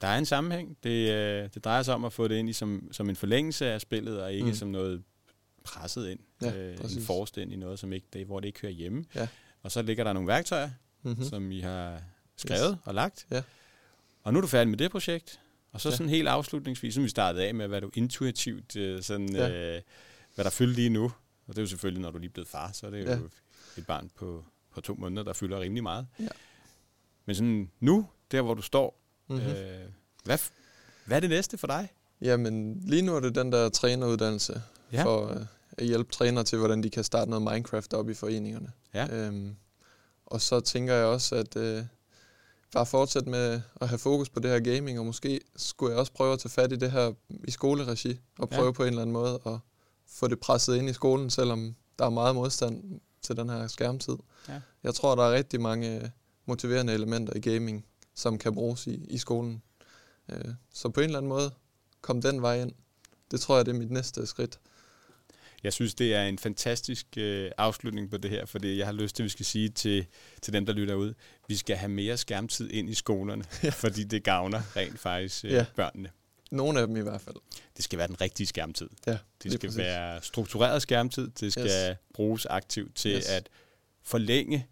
der 0.00 0.08
er 0.08 0.18
en 0.18 0.26
sammenhæng. 0.26 0.76
Det, 0.82 1.10
øh, 1.10 1.48
det 1.54 1.64
drejer 1.64 1.82
sig 1.82 1.94
om 1.94 2.04
at 2.04 2.12
få 2.12 2.28
det 2.28 2.36
ind 2.36 2.48
i 2.48 2.52
som, 2.52 2.88
som 2.92 3.08
en 3.08 3.16
forlængelse 3.16 3.66
af 3.66 3.80
spillet, 3.80 4.22
og 4.22 4.32
ikke 4.32 4.46
mm. 4.46 4.54
Som 4.54 4.68
noget 4.68 5.02
presset 5.64 6.08
ind. 6.10 6.18
Ja, 6.42 6.56
øh, 6.56 6.78
en 6.96 7.02
forrest 7.02 7.36
ind 7.36 7.52
i 7.52 7.56
noget, 7.56 7.78
som 7.78 7.92
ikke, 7.92 8.06
det, 8.12 8.26
hvor 8.26 8.40
det 8.40 8.46
ikke 8.46 8.60
hører 8.60 8.72
hjemme. 8.72 9.04
Ja. 9.14 9.28
Og 9.62 9.72
så 9.72 9.82
ligger 9.82 10.04
der 10.04 10.12
nogle 10.12 10.28
værktøjer, 10.28 10.70
Mm-hmm. 11.04 11.18
mm. 11.22 11.28
som 11.28 11.52
I 11.52 11.60
har 11.60 12.02
skrevet 12.36 12.70
yes. 12.72 12.78
og 12.84 12.94
lagt. 12.94 13.26
Ja. 13.30 13.42
Og 14.22 14.32
nu 14.32 14.38
er 14.38 14.40
du 14.40 14.46
færdig 14.48 14.68
med 14.68 14.78
det 14.78 14.90
projekt. 14.90 15.40
Og 15.72 15.80
så 15.80 15.88
Ja. 15.88 15.96
sådan 15.96 16.08
helt 16.10 16.28
afslutningsvis, 16.28 16.94
som 16.94 17.04
vi 17.04 17.08
startede 17.08 17.44
af 17.44 17.54
med, 17.54 17.68
hvad 17.68 17.80
du 17.80 17.90
intuitivt, 17.94 18.76
øh, 18.76 19.02
sådan, 19.02 19.34
Ja. 19.34 19.50
øh, 19.76 19.82
hvad 20.34 20.44
der 20.44 20.50
fylder 20.50 20.74
lige 20.74 20.88
nu. 20.90 21.04
Og 21.46 21.48
det 21.48 21.58
er 21.58 21.62
jo 21.62 21.66
selvfølgelig, 21.66 22.02
når 22.02 22.10
du 22.10 22.16
er 22.16 22.20
lige 22.20 22.30
blevet 22.30 22.48
far, 22.48 22.72
så 22.72 22.86
er 22.86 22.90
det 22.90 23.04
jo 23.06 23.10
Ja. 23.10 23.18
et 23.78 23.86
barn 23.86 24.10
på, 24.14 24.44
på 24.70 24.80
to 24.80 24.94
måneder, 24.94 25.22
der 25.22 25.32
fylder 25.32 25.60
rimelig 25.60 25.82
meget. 25.82 26.06
Ja. 26.20 26.26
Men 27.26 27.34
sådan 27.36 27.70
nu, 27.80 28.06
der 28.30 28.42
hvor 28.42 28.54
du 28.54 28.62
står, 28.62 28.98
Mm-hmm. 29.28 29.46
øh, 29.46 29.80
hvad, 30.24 30.38
hvad 31.06 31.16
er 31.16 31.20
det 31.20 31.30
næste 31.30 31.58
for 31.58 31.66
dig? 31.66 31.88
Jamen, 32.20 32.82
lige 32.86 33.02
nu 33.02 33.16
er 33.16 33.20
det 33.20 33.34
den 33.34 33.52
der 33.52 33.68
træneruddannelse, 33.68 34.62
Ja. 34.92 34.96
ja. 34.98 35.04
for 35.04 35.28
øh, 35.28 35.46
at 35.78 35.86
hjælpe 35.86 36.12
trænere 36.12 36.44
til, 36.44 36.58
hvordan 36.58 36.82
de 36.82 36.90
kan 36.90 37.04
starte 37.04 37.30
noget 37.30 37.42
Minecraft 37.52 37.94
op 37.94 38.10
i 38.10 38.14
foreningerne. 38.14 38.72
Ja. 38.94 39.06
Øhm, 39.16 39.56
og 40.26 40.40
så 40.40 40.60
tænker 40.60 40.94
jeg 40.94 41.04
også, 41.06 41.34
at 41.34 41.56
øh, 41.56 41.84
bare 42.72 42.86
fortsætte 42.86 43.28
med 43.30 43.60
at 43.80 43.88
have 43.88 43.98
fokus 43.98 44.28
på 44.28 44.40
det 44.40 44.50
her 44.50 44.60
gaming, 44.74 44.98
og 44.98 45.06
måske 45.06 45.40
skulle 45.56 45.90
jeg 45.90 45.98
også 46.00 46.12
prøve 46.12 46.32
at 46.32 46.38
tage 46.38 46.50
fat 46.50 46.72
i 46.72 46.76
det 46.76 46.90
her 46.90 47.12
i 47.44 47.50
skoleregi, 47.50 48.20
og 48.38 48.48
Ja. 48.52 48.56
prøve 48.56 48.72
på 48.74 48.82
en 48.82 48.88
eller 48.88 49.02
anden 49.02 49.12
måde 49.12 49.40
at 49.46 49.58
få 50.08 50.28
det 50.28 50.40
presset 50.40 50.76
ind 50.76 50.88
i 50.88 50.92
skolen, 50.92 51.30
selvom 51.30 51.74
der 51.98 52.04
er 52.06 52.10
meget 52.10 52.34
modstand 52.34 53.00
til 53.22 53.36
den 53.36 53.48
her 53.48 53.66
skærmtid. 53.66 54.16
Ja. 54.48 54.60
Jeg 54.82 54.94
tror, 54.94 55.14
der 55.14 55.22
er 55.24 55.32
rigtig 55.32 55.60
mange 55.60 56.00
øh, 56.00 56.08
motiverende 56.46 56.92
elementer 56.92 57.32
i 57.36 57.40
gaming, 57.40 57.84
som 58.14 58.38
kan 58.38 58.54
bruges 58.54 58.86
i, 58.86 59.04
i 59.10 59.18
skolen. 59.18 59.62
Øh, 60.28 60.44
så 60.74 60.88
på 60.88 61.00
en 61.00 61.04
eller 61.04 61.18
anden 61.18 61.28
måde, 61.28 61.50
kom 62.00 62.22
den 62.22 62.42
vej 62.42 62.62
ind. 62.62 62.72
Det 63.30 63.40
tror 63.40 63.56
jeg, 63.56 63.66
det 63.66 63.74
er 63.74 63.78
mit 63.78 63.90
næste 63.90 64.26
skridt. 64.26 64.58
Jeg 65.62 65.72
synes, 65.72 65.94
det 65.94 66.14
er 66.14 66.22
en 66.22 66.38
fantastisk 66.38 67.06
øh, 67.16 67.50
afslutning 67.58 68.10
på 68.10 68.16
det 68.16 68.30
her, 68.30 68.46
fordi 68.46 68.78
jeg 68.78 68.86
har 68.86 68.92
lyst 68.92 69.16
til, 69.16 69.22
at 69.22 69.24
vi 69.24 69.28
skal 69.28 69.46
sige 69.46 69.68
til, 69.68 70.06
til 70.42 70.52
dem, 70.52 70.66
der 70.66 70.72
lytter 70.72 70.94
ud, 70.94 71.14
vi 71.48 71.56
skal 71.56 71.76
have 71.76 71.88
mere 71.88 72.16
skærmtid 72.16 72.70
ind 72.70 72.88
i 72.90 72.94
skolerne, 72.94 73.44
ja. 73.62 73.68
fordi 73.68 74.04
det 74.04 74.24
gavner 74.24 74.76
rent 74.76 74.98
faktisk 75.00 75.44
øh, 75.44 75.50
Ja. 75.52 75.66
børnene. 75.76 76.10
Nogle 76.50 76.80
af 76.80 76.86
dem 76.86 76.96
i 76.96 77.00
hvert 77.00 77.20
fald. 77.20 77.36
Det 77.76 77.84
skal 77.84 77.98
være 77.98 78.08
den 78.08 78.20
rigtige 78.20 78.46
skærmtid. 78.46 78.88
Ja, 79.06 79.18
Det 79.42 79.52
skal 79.52 79.68
præcis. 79.68 79.78
være 79.78 80.22
struktureret 80.22 80.82
skærmtid. 80.82 81.28
Det 81.40 81.52
skal. 81.52 81.90
Yes. 81.90 81.96
bruges 82.14 82.46
aktivt 82.46 82.96
til 82.96 83.10
Yes. 83.16 83.26
at 83.28 83.48
forlænge 84.02 84.66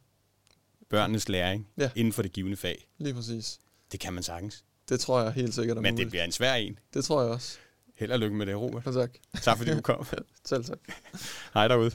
børnenes 0.90 1.28
læring 1.28 1.68
Ja. 1.78 1.90
inden 1.96 2.12
for 2.12 2.22
det 2.22 2.32
givende 2.32 2.56
fag. 2.56 2.88
Lige 2.98 3.14
præcis. 3.14 3.58
Det 3.92 4.00
kan 4.00 4.12
man 4.12 4.22
sagtens. 4.22 4.64
Det 4.88 5.00
tror 5.00 5.22
jeg 5.22 5.32
helt 5.32 5.54
sikkert 5.54 5.76
er 5.76 5.80
Men 5.80 5.86
det 5.86 5.92
muligt. 5.94 6.10
bliver 6.10 6.24
en 6.24 6.32
svær 6.32 6.54
en. 6.54 6.78
Det 6.94 7.04
tror 7.04 7.22
jeg 7.22 7.30
også. 7.30 7.58
Held 7.96 8.12
og 8.12 8.18
lykke 8.18 8.36
med 8.36 8.46
det, 8.46 8.56
Robert. 8.56 8.84
Tak. 8.94 9.10
Tak 9.42 9.58
fordi 9.58 9.70
du 9.74 9.80
kom. 9.80 10.06
Selv 10.44 10.64
tak. 10.64 10.78
Hej 11.54 11.68
derude. 11.68 11.90